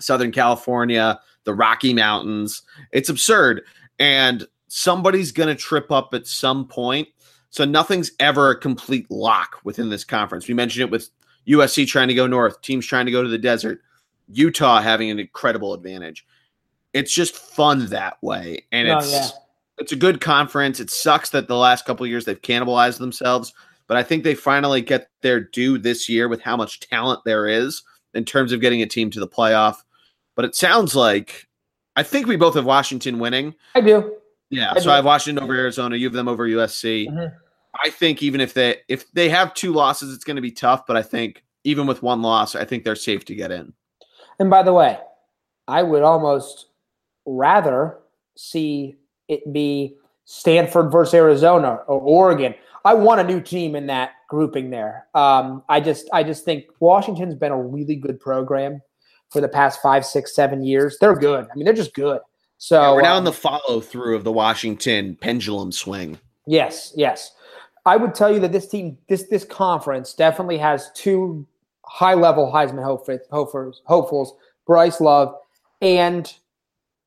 Southern 0.00 0.32
California, 0.32 1.20
the 1.44 1.54
Rocky 1.54 1.92
Mountains. 1.92 2.62
It's 2.90 3.10
absurd. 3.10 3.62
And 3.98 4.46
somebody's 4.68 5.30
going 5.30 5.54
to 5.54 5.62
trip 5.62 5.92
up 5.92 6.14
at 6.14 6.26
some 6.26 6.66
point. 6.66 7.08
So 7.50 7.64
nothing's 7.64 8.12
ever 8.18 8.50
a 8.50 8.58
complete 8.58 9.08
lock 9.10 9.60
within 9.62 9.90
this 9.90 10.04
conference. 10.04 10.48
We 10.48 10.54
mentioned 10.54 10.84
it 10.84 10.90
with 10.90 11.10
USC 11.46 11.86
trying 11.86 12.08
to 12.08 12.14
go 12.14 12.26
north, 12.26 12.60
teams 12.62 12.86
trying 12.86 13.06
to 13.06 13.12
go 13.12 13.22
to 13.22 13.28
the 13.28 13.38
desert, 13.38 13.82
Utah 14.28 14.80
having 14.80 15.10
an 15.10 15.20
incredible 15.20 15.74
advantage 15.74 16.26
it's 16.94 17.12
just 17.12 17.36
fun 17.36 17.86
that 17.86 18.16
way, 18.22 18.64
and 18.72 18.88
oh, 18.88 18.98
it's 18.98 19.12
yeah. 19.12 19.28
it's 19.78 19.92
a 19.92 19.96
good 19.96 20.20
conference. 20.20 20.80
It 20.80 20.90
sucks 20.90 21.30
that 21.30 21.48
the 21.48 21.56
last 21.56 21.84
couple 21.84 22.06
years 22.06 22.24
they've 22.24 22.40
cannibalized 22.40 22.98
themselves, 22.98 23.52
but 23.86 23.96
I 23.96 24.02
think 24.02 24.24
they 24.24 24.34
finally 24.34 24.80
get 24.80 25.10
their 25.20 25.40
due 25.40 25.76
this 25.76 26.08
year 26.08 26.28
with 26.28 26.40
how 26.40 26.56
much 26.56 26.80
talent 26.80 27.20
there 27.24 27.46
is 27.46 27.82
in 28.14 28.24
terms 28.24 28.52
of 28.52 28.60
getting 28.60 28.80
a 28.80 28.86
team 28.86 29.10
to 29.10 29.20
the 29.20 29.28
playoff. 29.28 29.78
But 30.36 30.44
it 30.44 30.54
sounds 30.54 30.94
like 30.94 31.46
I 31.96 32.02
think 32.02 32.26
we 32.26 32.36
both 32.36 32.54
have 32.54 32.64
Washington 32.64 33.18
winning. 33.18 33.54
I 33.74 33.80
do. 33.80 34.16
Yeah, 34.50 34.72
I 34.72 34.78
so 34.78 34.84
do. 34.84 34.90
I 34.90 34.96
have 34.96 35.04
Washington 35.04 35.42
over 35.42 35.54
Arizona. 35.54 35.96
You 35.96 36.06
have 36.06 36.14
them 36.14 36.28
over 36.28 36.48
USC. 36.48 37.08
Mm-hmm. 37.08 37.36
I 37.82 37.90
think 37.90 38.22
even 38.22 38.40
if 38.40 38.54
they 38.54 38.78
if 38.88 39.10
they 39.12 39.28
have 39.28 39.52
two 39.54 39.72
losses, 39.72 40.14
it's 40.14 40.24
going 40.24 40.36
to 40.36 40.42
be 40.42 40.52
tough. 40.52 40.86
But 40.86 40.96
I 40.96 41.02
think 41.02 41.42
even 41.64 41.88
with 41.88 42.02
one 42.02 42.22
loss, 42.22 42.54
I 42.54 42.64
think 42.64 42.84
they're 42.84 42.94
safe 42.94 43.24
to 43.26 43.34
get 43.34 43.50
in. 43.50 43.72
And 44.38 44.48
by 44.48 44.62
the 44.62 44.72
way, 44.72 44.98
I 45.66 45.82
would 45.82 46.02
almost 46.02 46.66
rather 47.26 47.98
see 48.36 48.96
it 49.28 49.52
be 49.52 49.96
Stanford 50.24 50.90
versus 50.90 51.14
Arizona 51.14 51.80
or 51.86 52.00
Oregon. 52.00 52.54
I 52.84 52.94
want 52.94 53.20
a 53.20 53.24
new 53.24 53.40
team 53.40 53.74
in 53.74 53.86
that 53.86 54.12
grouping 54.28 54.70
there. 54.70 55.06
Um, 55.14 55.62
I 55.68 55.80
just 55.80 56.08
I 56.12 56.22
just 56.22 56.44
think 56.44 56.66
Washington's 56.80 57.34
been 57.34 57.52
a 57.52 57.62
really 57.62 57.96
good 57.96 58.20
program 58.20 58.82
for 59.30 59.40
the 59.40 59.48
past 59.48 59.80
five, 59.82 60.04
six, 60.04 60.34
seven 60.34 60.62
years. 60.62 60.98
They're 61.00 61.16
good. 61.16 61.46
I 61.50 61.54
mean, 61.54 61.64
they're 61.64 61.74
just 61.74 61.94
good. 61.94 62.20
So 62.58 62.80
yeah, 62.80 62.92
we're 62.92 63.02
now 63.02 63.12
um, 63.14 63.18
in 63.18 63.24
the 63.24 63.32
follow 63.32 63.80
through 63.80 64.16
of 64.16 64.24
the 64.24 64.32
Washington 64.32 65.16
pendulum 65.20 65.72
swing. 65.72 66.18
Yes, 66.46 66.92
yes. 66.96 67.32
I 67.86 67.96
would 67.96 68.14
tell 68.14 68.32
you 68.32 68.40
that 68.40 68.52
this 68.52 68.68
team, 68.68 68.96
this 69.08 69.24
this 69.24 69.44
conference, 69.44 70.14
definitely 70.14 70.58
has 70.58 70.90
two 70.94 71.46
high 71.84 72.14
level 72.14 72.50
Heisman 72.52 72.82
hopefuls, 72.82 73.82
hopefuls, 73.86 74.34
Bryce 74.66 75.00
Love 75.00 75.34
and 75.80 76.32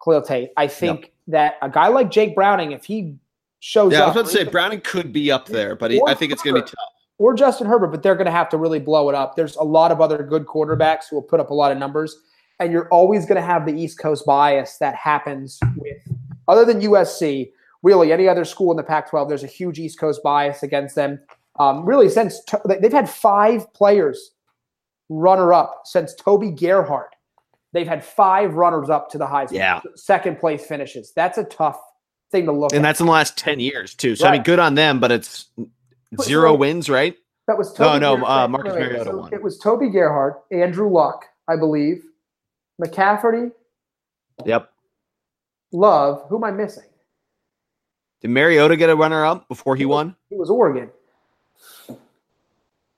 Khalil 0.04 0.22
Tate. 0.22 0.52
I 0.58 0.68
think 0.68 1.02
yep. 1.02 1.12
that 1.28 1.56
a 1.62 1.70
guy 1.70 1.88
like 1.88 2.12
Jake 2.12 2.36
Browning, 2.36 2.72
if 2.72 2.86
he 2.86 3.16
shows 3.60 3.94
yeah, 3.94 4.00
up, 4.00 4.04
I 4.04 4.08
was 4.08 4.16
about 4.16 4.26
to 4.32 4.46
say 4.46 4.50
Browning 4.50 4.82
could 4.82 5.12
be 5.12 5.32
up 5.32 5.48
there, 5.48 5.76
but 5.76 5.92
he, 5.92 6.02
I 6.08 6.14
think 6.14 6.32
it's 6.32 6.42
going 6.42 6.56
to 6.56 6.62
be 6.62 6.68
tough. 6.68 6.94
Or 7.20 7.34
Justin 7.34 7.68
Herbert, 7.68 7.88
but 7.88 8.04
they're 8.04 8.16
going 8.16 8.28
to 8.28 8.32
have 8.32 8.50
to 8.50 8.58
really 8.58 8.80
blow 8.80 9.10
it 9.10 9.16
up. 9.16 9.36
There's 9.36 9.56
a 9.56 9.64
lot 9.64 9.92
of 9.92 10.02
other 10.02 10.22
good 10.22 10.46
quarterbacks 10.46 11.10
who 11.10 11.16
will 11.16 11.24
put 11.24 11.40
up 11.40 11.50
a 11.50 11.54
lot 11.54 11.72
of 11.72 11.78
numbers, 11.78 12.16
and 12.60 12.72
you're 12.72 12.88
always 12.90 13.26
going 13.26 13.38
to 13.38 13.42
have 13.42 13.66
the 13.66 13.74
East 13.74 13.98
Coast 13.98 14.26
bias 14.26 14.78
that 14.78 14.96
happens 14.96 15.60
with, 15.78 15.98
other 16.48 16.64
than 16.64 16.82
USC, 16.82 17.52
really 17.82 18.12
any 18.12 18.28
other 18.28 18.46
school 18.46 18.72
in 18.72 18.78
the 18.78 18.84
Pac-12. 18.84 19.28
There's 19.28 19.44
a 19.44 19.48
huge 19.48 19.80
East 19.80 20.00
Coast 20.00 20.22
bias 20.24 20.62
against 20.62 20.96
them. 20.96 21.20
Um, 21.60 21.84
really, 21.86 22.08
since 22.08 22.40
they've 22.80 22.92
had 22.92 23.10
five 23.10 23.74
players 23.74 24.34
runner 25.10 25.54
up 25.54 25.82
since 25.86 26.14
Toby 26.16 26.52
Gerhart. 26.52 27.16
They've 27.78 27.88
had 27.88 28.04
five 28.04 28.56
runners 28.56 28.90
up 28.90 29.12
to 29.12 29.20
the 29.20 29.28
Heisman. 29.28 29.52
Yeah. 29.52 29.82
Second 29.94 30.40
place 30.40 30.66
finishes. 30.66 31.14
That's 31.16 31.38
a 31.38 31.44
tough 31.44 31.80
thing 32.32 32.46
to 32.46 32.52
look 32.52 32.72
and 32.74 32.80
at. 32.80 32.90
that's 32.90 33.00
in 33.00 33.06
the 33.06 33.12
last 33.12 33.38
10 33.38 33.60
years, 33.60 33.94
too. 33.94 34.16
So, 34.16 34.26
right. 34.26 34.32
I 34.32 34.34
mean, 34.34 34.42
good 34.42 34.58
on 34.58 34.74
them, 34.74 35.00
but 35.00 35.12
it's 35.12 35.46
zero 36.24 36.56
wins, 36.56 36.90
right? 36.90 37.16
That 37.46 37.56
was 37.56 37.72
Toby 37.72 38.00
no, 38.00 38.16
no. 38.16 38.26
Uh, 38.26 38.48
Marcus 38.48 38.74
Mariota 38.74 39.04
so 39.12 39.18
won. 39.18 39.32
It 39.32 39.44
was 39.44 39.60
Toby 39.60 39.90
Gerhart, 39.90 40.42
Andrew 40.52 40.92
Luck, 40.92 41.26
I 41.48 41.56
believe, 41.56 42.04
McCafferty. 42.84 43.52
Yep. 44.44 44.72
Love. 45.72 46.26
Who 46.30 46.38
am 46.38 46.46
I 46.46 46.50
missing? 46.50 46.90
Did 48.22 48.32
Mariota 48.32 48.76
get 48.76 48.90
a 48.90 48.96
runner 48.96 49.24
up 49.24 49.48
before 49.48 49.76
he, 49.76 49.82
he 49.82 49.86
won? 49.86 50.16
He 50.32 50.36
was 50.36 50.50
Oregon. 50.50 50.90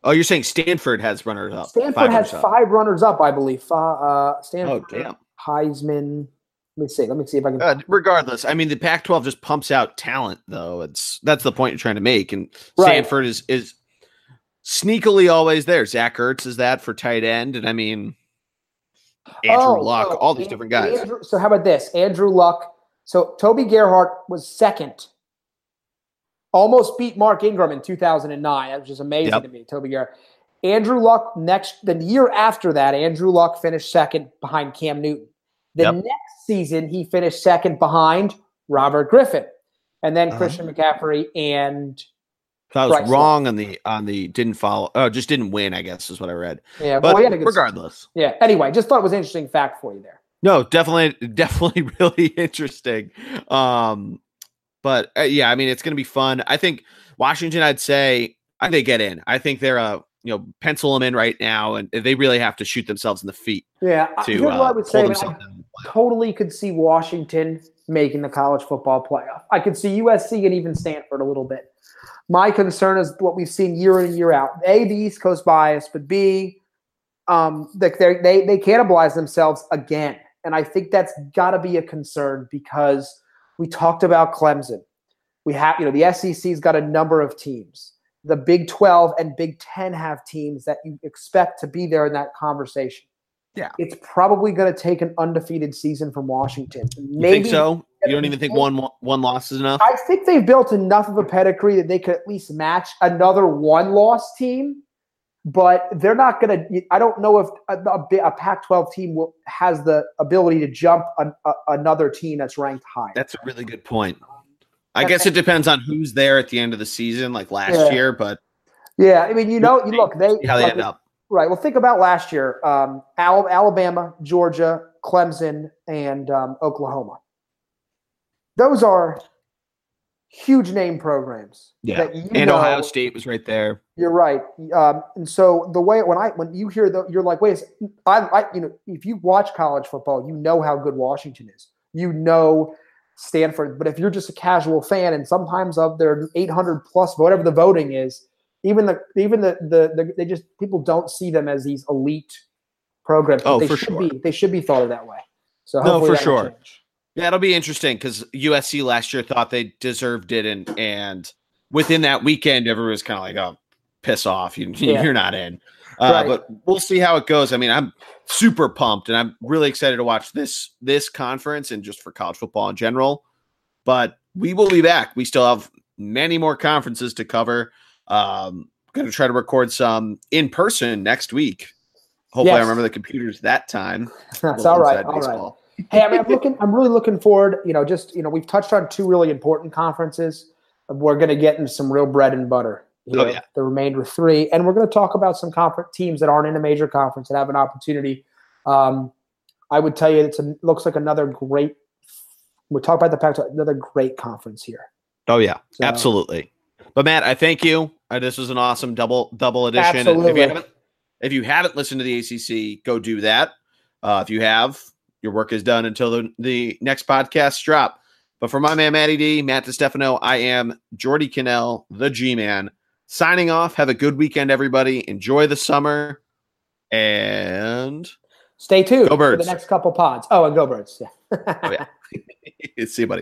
Oh, 0.03 0.11
you're 0.11 0.23
saying 0.23 0.43
Stanford 0.43 1.01
has 1.01 1.25
runners 1.25 1.53
up. 1.53 1.67
Stanford 1.67 2.11
has 2.11 2.33
up. 2.33 2.41
five 2.41 2.69
runners 2.69 3.03
up, 3.03 3.19
I 3.19 3.31
believe. 3.31 3.69
Uh, 3.71 4.41
Stanford, 4.41 4.83
oh, 4.93 4.97
damn. 4.97 5.17
Heisman. 5.45 6.27
Let 6.77 6.83
me 6.83 6.87
see. 6.87 7.07
Let 7.07 7.17
me 7.17 7.25
see 7.25 7.37
if 7.37 7.45
I 7.45 7.51
can. 7.51 7.61
Uh, 7.61 7.79
regardless, 7.87 8.45
I 8.45 8.53
mean, 8.53 8.69
the 8.69 8.77
Pac-12 8.77 9.25
just 9.25 9.41
pumps 9.41 9.71
out 9.71 9.97
talent, 9.97 10.39
though. 10.47 10.81
It's 10.81 11.19
that's 11.23 11.43
the 11.43 11.51
point 11.51 11.73
you're 11.73 11.79
trying 11.79 11.95
to 11.95 12.01
make, 12.01 12.31
and 12.31 12.47
right. 12.77 12.85
Stanford 12.85 13.25
is 13.25 13.43
is 13.49 13.73
sneakily 14.63 15.29
always 15.29 15.65
there. 15.65 15.85
Zach 15.85 16.15
Ertz 16.15 16.45
is 16.45 16.57
that 16.57 16.79
for 16.81 16.93
tight 16.93 17.25
end, 17.25 17.57
and 17.57 17.67
I 17.67 17.73
mean, 17.73 18.15
Andrew 19.43 19.79
oh, 19.79 19.83
Luck, 19.83 20.07
oh, 20.11 20.15
all 20.15 20.33
these 20.33 20.45
Andrew, 20.45 20.67
different 20.67 20.71
guys. 20.71 20.99
Andrew, 20.99 21.19
so 21.21 21.37
how 21.37 21.47
about 21.47 21.65
this? 21.65 21.89
Andrew 21.93 22.29
Luck. 22.29 22.73
So 23.03 23.35
Toby 23.41 23.65
Gerhart 23.65 24.11
was 24.29 24.47
second 24.47 25.07
almost 26.51 26.97
beat 26.97 27.17
Mark 27.17 27.43
Ingram 27.43 27.71
in 27.71 27.81
2009. 27.81 28.71
That 28.71 28.79
was 28.79 28.87
just 28.87 29.01
amazing 29.01 29.33
yep. 29.33 29.43
to 29.43 29.49
me, 29.49 29.65
Toby 29.69 29.89
Garrett. 29.89 30.09
Andrew 30.63 30.99
Luck 30.99 31.37
next 31.37 31.85
the 31.85 31.95
year 31.95 32.29
after 32.29 32.73
that, 32.73 32.93
Andrew 32.93 33.31
Luck 33.31 33.61
finished 33.61 33.91
second 33.91 34.29
behind 34.41 34.73
Cam 34.73 35.01
Newton. 35.01 35.27
The 35.75 35.83
yep. 35.83 35.95
next 35.95 36.45
season, 36.45 36.89
he 36.89 37.05
finished 37.05 37.41
second 37.41 37.79
behind 37.79 38.35
Robert 38.67 39.09
Griffin, 39.09 39.45
and 40.03 40.17
then 40.17 40.29
uh-huh. 40.29 40.37
Christian 40.37 40.67
McCaffrey 40.67 41.25
and. 41.35 42.03
So 42.73 42.81
I 42.81 42.85
was 42.85 42.97
Bryce 42.97 43.09
wrong 43.09 43.47
on 43.47 43.55
the 43.55 43.79
on 43.83 44.05
the 44.05 44.27
didn't 44.27 44.53
follow. 44.53 44.91
Oh, 44.93 45.09
just 45.09 45.27
didn't 45.27 45.49
win. 45.49 45.73
I 45.73 45.81
guess 45.81 46.11
is 46.11 46.19
what 46.19 46.29
I 46.29 46.33
read. 46.33 46.61
Yeah, 46.79 46.99
but 46.99 47.15
well, 47.15 47.31
regardless. 47.31 48.09
Yeah. 48.13 48.35
Anyway, 48.41 48.71
just 48.71 48.87
thought 48.87 48.99
it 48.99 49.03
was 49.03 49.11
an 49.11 49.17
interesting 49.17 49.47
fact 49.47 49.81
for 49.81 49.91
you 49.93 50.03
there. 50.03 50.21
No, 50.43 50.63
definitely, 50.63 51.27
definitely, 51.33 51.89
really 51.99 52.27
interesting. 52.27 53.09
Um, 53.47 54.19
but 54.81 55.11
uh, 55.17 55.21
yeah, 55.21 55.49
I 55.49 55.55
mean, 55.55 55.69
it's 55.69 55.81
going 55.81 55.91
to 55.91 55.97
be 55.97 56.03
fun. 56.03 56.43
I 56.47 56.57
think 56.57 56.83
Washington, 57.17 57.61
I'd 57.61 57.79
say, 57.79 58.35
I 58.59 58.65
think 58.65 58.73
they 58.73 58.83
get 58.83 59.01
in. 59.01 59.21
I 59.27 59.37
think 59.37 59.59
they're 59.59 59.77
a 59.77 60.03
you 60.23 60.33
know 60.33 60.45
pencil 60.61 60.93
them 60.93 61.03
in 61.03 61.15
right 61.15 61.35
now, 61.39 61.75
and 61.75 61.89
they 61.91 62.15
really 62.15 62.39
have 62.39 62.55
to 62.57 62.65
shoot 62.65 62.87
themselves 62.87 63.23
in 63.23 63.27
the 63.27 63.33
feet. 63.33 63.65
Yeah, 63.81 64.07
to, 64.25 64.31
here's 64.31 64.41
uh, 64.41 64.45
what 64.45 64.61
I 64.61 64.71
would 64.71 64.87
say. 64.87 65.05
I 65.05 65.35
totally 65.85 66.33
could 66.33 66.51
see 66.51 66.71
Washington 66.71 67.61
making 67.87 68.21
the 68.21 68.29
college 68.29 68.63
football 68.63 69.05
playoff. 69.05 69.43
I 69.51 69.59
could 69.59 69.77
see 69.77 69.99
USC 69.99 70.45
and 70.45 70.53
even 70.53 70.75
Stanford 70.75 71.21
a 71.21 71.23
little 71.23 71.45
bit. 71.45 71.71
My 72.27 72.51
concern 72.51 72.99
is 72.99 73.13
what 73.19 73.35
we've 73.35 73.49
seen 73.49 73.75
year 73.75 73.99
in 73.99 74.07
and 74.07 74.17
year 74.17 74.31
out. 74.31 74.51
A, 74.65 74.85
the 74.85 74.95
East 74.95 75.21
Coast 75.21 75.43
bias, 75.43 75.89
but 75.91 76.07
B, 76.07 76.61
um, 77.27 77.69
they 77.75 77.89
they 77.89 78.45
they 78.45 78.57
cannibalize 78.57 79.15
themselves 79.15 79.63
again, 79.71 80.17
and 80.43 80.53
I 80.53 80.63
think 80.63 80.91
that's 80.91 81.13
got 81.33 81.51
to 81.51 81.59
be 81.59 81.77
a 81.77 81.81
concern 81.81 82.47
because 82.51 83.21
we 83.59 83.67
talked 83.67 84.03
about 84.03 84.33
Clemson. 84.33 84.81
We 85.45 85.53
have, 85.53 85.75
you 85.79 85.85
know, 85.85 85.91
the 85.91 86.11
SEC's 86.13 86.59
got 86.59 86.75
a 86.75 86.81
number 86.81 87.21
of 87.21 87.37
teams. 87.37 87.93
The 88.23 88.35
Big 88.35 88.67
12 88.67 89.13
and 89.19 89.35
Big 89.35 89.59
10 89.59 89.93
have 89.93 90.25
teams 90.25 90.65
that 90.65 90.77
you 90.83 90.97
expect 91.03 91.59
to 91.59 91.67
be 91.67 91.85
there 91.85 92.07
in 92.07 92.13
that 92.13 92.33
conversation. 92.33 93.05
Yeah. 93.55 93.71
It's 93.77 93.95
probably 94.01 94.53
going 94.53 94.73
to 94.73 94.79
take 94.79 95.01
an 95.01 95.13
undefeated 95.17 95.75
season 95.75 96.11
from 96.11 96.27
Washington. 96.27 96.87
Maybe 96.97 97.37
you 97.37 97.43
think 97.43 97.45
so? 97.47 97.85
You 98.05 98.13
don't 98.13 98.23
even 98.23 98.39
think 98.39 98.53
one 98.53 98.77
one 99.01 99.21
loss 99.21 99.51
is 99.51 99.59
enough? 99.59 99.81
I 99.83 99.95
think 100.07 100.25
they've 100.25 100.45
built 100.45 100.71
enough 100.71 101.09
of 101.09 101.17
a 101.17 101.23
pedigree 101.23 101.75
that 101.75 101.89
they 101.89 101.99
could 101.99 102.15
at 102.15 102.27
least 102.27 102.51
match 102.51 102.87
another 103.01 103.45
one 103.45 103.91
loss 103.91 104.35
team 104.35 104.83
but 105.45 105.87
they're 105.95 106.15
not 106.15 106.41
going 106.41 106.59
to. 106.59 106.81
I 106.91 106.99
don't 106.99 107.19
know 107.19 107.39
if 107.39 107.47
a, 107.69 107.77
a, 107.77 108.27
a 108.27 108.31
Pac-12 108.31 108.91
team 108.91 109.15
will, 109.15 109.35
has 109.45 109.83
the 109.83 110.03
ability 110.19 110.59
to 110.59 110.69
jump 110.69 111.05
a, 111.17 111.31
another 111.67 112.09
team 112.09 112.39
that's 112.39 112.57
ranked 112.57 112.85
high. 112.93 113.11
That's 113.15 113.35
a 113.35 113.37
really 113.45 113.63
good 113.63 113.83
point. 113.83 114.17
I 114.95 115.05
guess 115.05 115.25
it 115.25 115.33
depends 115.33 115.67
on 115.67 115.79
who's 115.81 116.13
there 116.13 116.37
at 116.37 116.49
the 116.49 116.59
end 116.59 116.73
of 116.73 116.79
the 116.79 116.85
season, 116.85 117.31
like 117.31 117.51
last 117.51 117.75
yeah. 117.75 117.91
year. 117.91 118.11
But 118.11 118.39
yeah, 118.97 119.21
I 119.21 119.33
mean, 119.33 119.49
you 119.49 119.59
know, 119.59 119.85
you 119.85 119.93
look 119.93 120.17
they 120.17 120.27
how 120.45 120.57
they 120.57 120.63
like, 120.63 120.73
end 120.73 120.81
up. 120.81 121.01
Right. 121.29 121.47
Well, 121.47 121.57
think 121.57 121.75
about 121.75 121.99
last 121.99 122.31
year: 122.31 122.59
um, 122.65 123.01
Alabama, 123.17 124.13
Georgia, 124.21 124.81
Clemson, 125.03 125.71
and 125.87 126.29
um, 126.29 126.57
Oklahoma. 126.61 127.19
Those 128.57 128.83
are 128.83 129.21
huge 130.29 130.71
name 130.71 130.99
programs. 130.99 131.73
Yeah, 131.83 132.03
and 132.03 132.47
know, 132.47 132.57
Ohio 132.57 132.81
State 132.81 133.13
was 133.13 133.25
right 133.25 133.43
there. 133.45 133.81
You're 133.97 134.11
right. 134.11 134.41
Um, 134.73 135.03
and 135.15 135.27
so 135.27 135.69
the 135.73 135.81
way 135.81 136.01
when 136.03 136.17
I 136.17 136.29
when 136.35 136.53
you 136.53 136.69
hear 136.69 136.89
the, 136.89 137.05
you're 137.09 137.23
like, 137.23 137.41
wait, 137.41 137.61
I, 138.05 138.19
I, 138.19 138.45
you 138.53 138.61
know, 138.61 138.71
if 138.87 139.05
you 139.05 139.17
watch 139.17 139.53
college 139.55 139.87
football, 139.87 140.27
you 140.27 140.35
know 140.35 140.61
how 140.61 140.77
good 140.77 140.95
Washington 140.95 141.49
is. 141.53 141.67
You 141.93 142.13
know 142.13 142.75
Stanford, 143.17 143.77
but 143.77 143.87
if 143.87 143.99
you're 143.99 144.09
just 144.09 144.29
a 144.29 144.33
casual 144.33 144.81
fan, 144.81 145.13
and 145.13 145.27
sometimes 145.27 145.77
of 145.77 145.97
their 145.97 146.29
800 146.35 146.85
plus 146.85 147.17
whatever 147.17 147.43
the 147.43 147.51
voting 147.51 147.93
is, 147.93 148.27
even 148.63 148.85
the 148.85 148.99
even 149.17 149.41
the 149.41 149.57
the, 149.61 149.91
the 149.95 150.13
they 150.17 150.25
just 150.25 150.43
people 150.59 150.81
don't 150.81 151.09
see 151.09 151.31
them 151.31 151.49
as 151.49 151.65
these 151.65 151.83
elite 151.89 152.33
programs. 153.03 153.41
Oh, 153.45 153.59
they 153.59 153.67
for 153.67 153.75
should 153.75 153.89
sure. 153.89 154.09
Be, 154.09 154.19
they 154.23 154.31
should 154.31 154.51
be 154.51 154.61
thought 154.61 154.83
of 154.83 154.89
that 154.89 155.05
way. 155.05 155.17
So 155.65 155.81
no, 155.81 156.05
for 156.05 156.15
sure. 156.15 156.45
Yeah, 156.45 156.51
it'll 157.27 157.39
be 157.39 157.53
interesting 157.53 157.97
because 157.97 158.23
USC 158.35 158.83
last 158.83 159.13
year 159.13 159.23
thought 159.23 159.49
they 159.49 159.73
deserved 159.79 160.31
it, 160.31 160.45
and 160.45 160.69
and 160.77 161.31
within 161.71 162.01
that 162.01 162.23
weekend, 162.23 162.67
everyone 162.67 162.91
was 162.91 163.03
kind 163.03 163.17
of 163.17 163.23
like, 163.23 163.35
"Oh, 163.35 163.57
piss 164.01 164.25
off, 164.25 164.57
you, 164.57 164.69
yeah. 164.75 165.03
you're 165.03 165.13
not 165.13 165.33
in." 165.33 165.59
Uh, 165.99 166.11
right. 166.13 166.27
But 166.27 166.47
we'll 166.65 166.79
see 166.79 166.99
how 166.99 167.17
it 167.17 167.27
goes. 167.27 167.51
I 167.51 167.57
mean, 167.57 167.71
I'm 167.71 167.93
super 168.25 168.69
pumped, 168.69 169.09
and 169.09 169.17
I'm 169.17 169.35
really 169.41 169.69
excited 169.69 169.97
to 169.97 170.03
watch 170.03 170.31
this 170.31 170.71
this 170.81 171.09
conference 171.09 171.71
and 171.71 171.83
just 171.83 172.01
for 172.01 172.11
college 172.11 172.37
football 172.37 172.69
in 172.69 172.75
general. 172.75 173.23
But 173.85 174.17
we 174.35 174.53
will 174.53 174.69
be 174.69 174.81
back. 174.81 175.15
We 175.15 175.25
still 175.25 175.45
have 175.45 175.69
many 175.97 176.37
more 176.37 176.55
conferences 176.55 177.13
to 177.15 177.25
cover. 177.25 177.73
Um, 178.07 178.69
going 178.93 179.05
to 179.05 179.11
try 179.11 179.27
to 179.27 179.33
record 179.33 179.71
some 179.71 180.19
in 180.31 180.49
person 180.49 181.03
next 181.03 181.33
week. 181.33 181.67
Hopefully, 182.31 182.51
yes. 182.51 182.57
I 182.57 182.61
remember 182.61 182.83
the 182.83 182.89
computers 182.89 183.41
that 183.41 183.67
time. 183.67 184.09
That's 184.41 184.65
all 184.65 184.79
right. 184.79 185.03
All 185.03 185.19
right 185.19 185.53
hey, 185.91 186.01
I 186.01 186.09
mean, 186.09 186.19
I'm 186.19 186.27
looking. 186.27 186.57
I'm 186.59 186.73
really 186.73 186.89
looking 186.89 187.19
forward. 187.19 187.59
You 187.65 187.73
know, 187.73 187.85
just 187.85 188.15
you 188.15 188.21
know, 188.21 188.29
we've 188.29 188.47
touched 188.47 188.73
on 188.73 188.89
two 188.89 189.07
really 189.07 189.29
important 189.29 189.73
conferences. 189.73 190.51
We're 190.87 191.15
going 191.15 191.29
to 191.29 191.35
get 191.35 191.57
into 191.57 191.71
some 191.71 191.91
real 191.91 192.05
bread 192.05 192.33
and 192.33 192.49
butter. 192.49 192.85
oh, 193.13 193.25
yeah. 193.27 193.41
The 193.53 193.61
remainder 193.61 194.03
three, 194.03 194.49
and 194.49 194.65
we're 194.65 194.73
going 194.73 194.87
to 194.87 194.93
talk 194.93 195.13
about 195.13 195.37
some 195.37 195.51
conference 195.51 195.89
teams 195.93 196.19
that 196.19 196.29
aren't 196.29 196.47
in 196.47 196.55
a 196.55 196.59
major 196.59 196.87
conference 196.87 197.29
that 197.29 197.37
have 197.37 197.49
an 197.49 197.55
opportunity. 197.55 198.25
Um, 198.65 199.11
I 199.71 199.79
would 199.79 199.95
tell 199.95 200.09
you, 200.09 200.19
it 200.19 200.35
looks 200.61 200.85
like 200.85 200.95
another 200.95 201.27
great. 201.27 201.75
we'll 202.69 202.81
talk 202.81 202.99
about 202.99 203.11
the 203.11 203.17
Pac, 203.17 203.37
another 203.51 203.75
great 203.75 204.17
conference 204.17 204.63
here. 204.63 204.85
Oh 205.27 205.37
yeah, 205.37 205.57
so, 205.71 205.85
absolutely. 205.85 206.51
But 206.95 207.05
Matt, 207.05 207.23
I 207.23 207.35
thank 207.35 207.63
you. 207.63 207.91
Uh, 208.09 208.19
this 208.19 208.37
was 208.37 208.49
an 208.49 208.57
awesome 208.57 208.95
double 208.95 209.31
double 209.37 209.67
edition. 209.67 209.95
Absolutely. 209.95 210.31
If 210.31 210.37
you 210.37 210.47
haven't, 210.47 210.65
if 211.21 211.33
you 211.33 211.43
haven't 211.43 211.75
listened 211.75 211.99
to 211.99 212.03
the 212.03 212.17
ACC, 212.19 212.83
go 212.83 212.97
do 212.97 213.21
that. 213.21 213.51
Uh, 214.01 214.23
if 214.25 214.29
you 214.29 214.41
have, 214.41 214.81
your 215.21 215.31
work 215.33 215.51
is 215.51 215.63
done 215.63 215.85
until 215.85 216.11
the, 216.11 216.33
the 216.39 216.77
next 216.81 217.07
podcast 217.07 217.63
drop. 217.63 217.99
But 218.39 218.49
for 218.49 218.59
my 218.59 218.73
man, 218.75 218.93
Matty 218.93 219.17
D, 219.17 219.41
Matt 219.41 219.65
Destefano, 219.65 220.17
I 220.21 220.37
am 220.37 220.79
Geordie 220.95 221.27
Connell, 221.27 221.85
the 221.89 222.09
G 222.09 222.35
Man, 222.35 222.71
signing 223.07 223.49
off. 223.49 223.75
Have 223.75 223.89
a 223.89 223.93
good 223.93 224.17
weekend, 224.17 224.49
everybody. 224.49 225.07
Enjoy 225.09 225.45
the 225.45 225.57
summer 225.57 226.21
and 226.91 228.09
stay 228.57 228.83
tuned 228.83 229.09
go 229.09 229.17
birds. 229.17 229.41
for 229.41 229.45
the 229.45 229.51
next 229.51 229.67
couple 229.67 229.91
pods. 229.91 230.25
Oh, 230.31 230.45
and 230.45 230.55
go 230.55 230.65
birds. 230.65 231.01
Yeah. 231.01 231.57
oh, 231.63 231.71
yeah. 231.71 231.85
See 232.85 233.01
you, 233.01 233.07
buddy. 233.07 233.17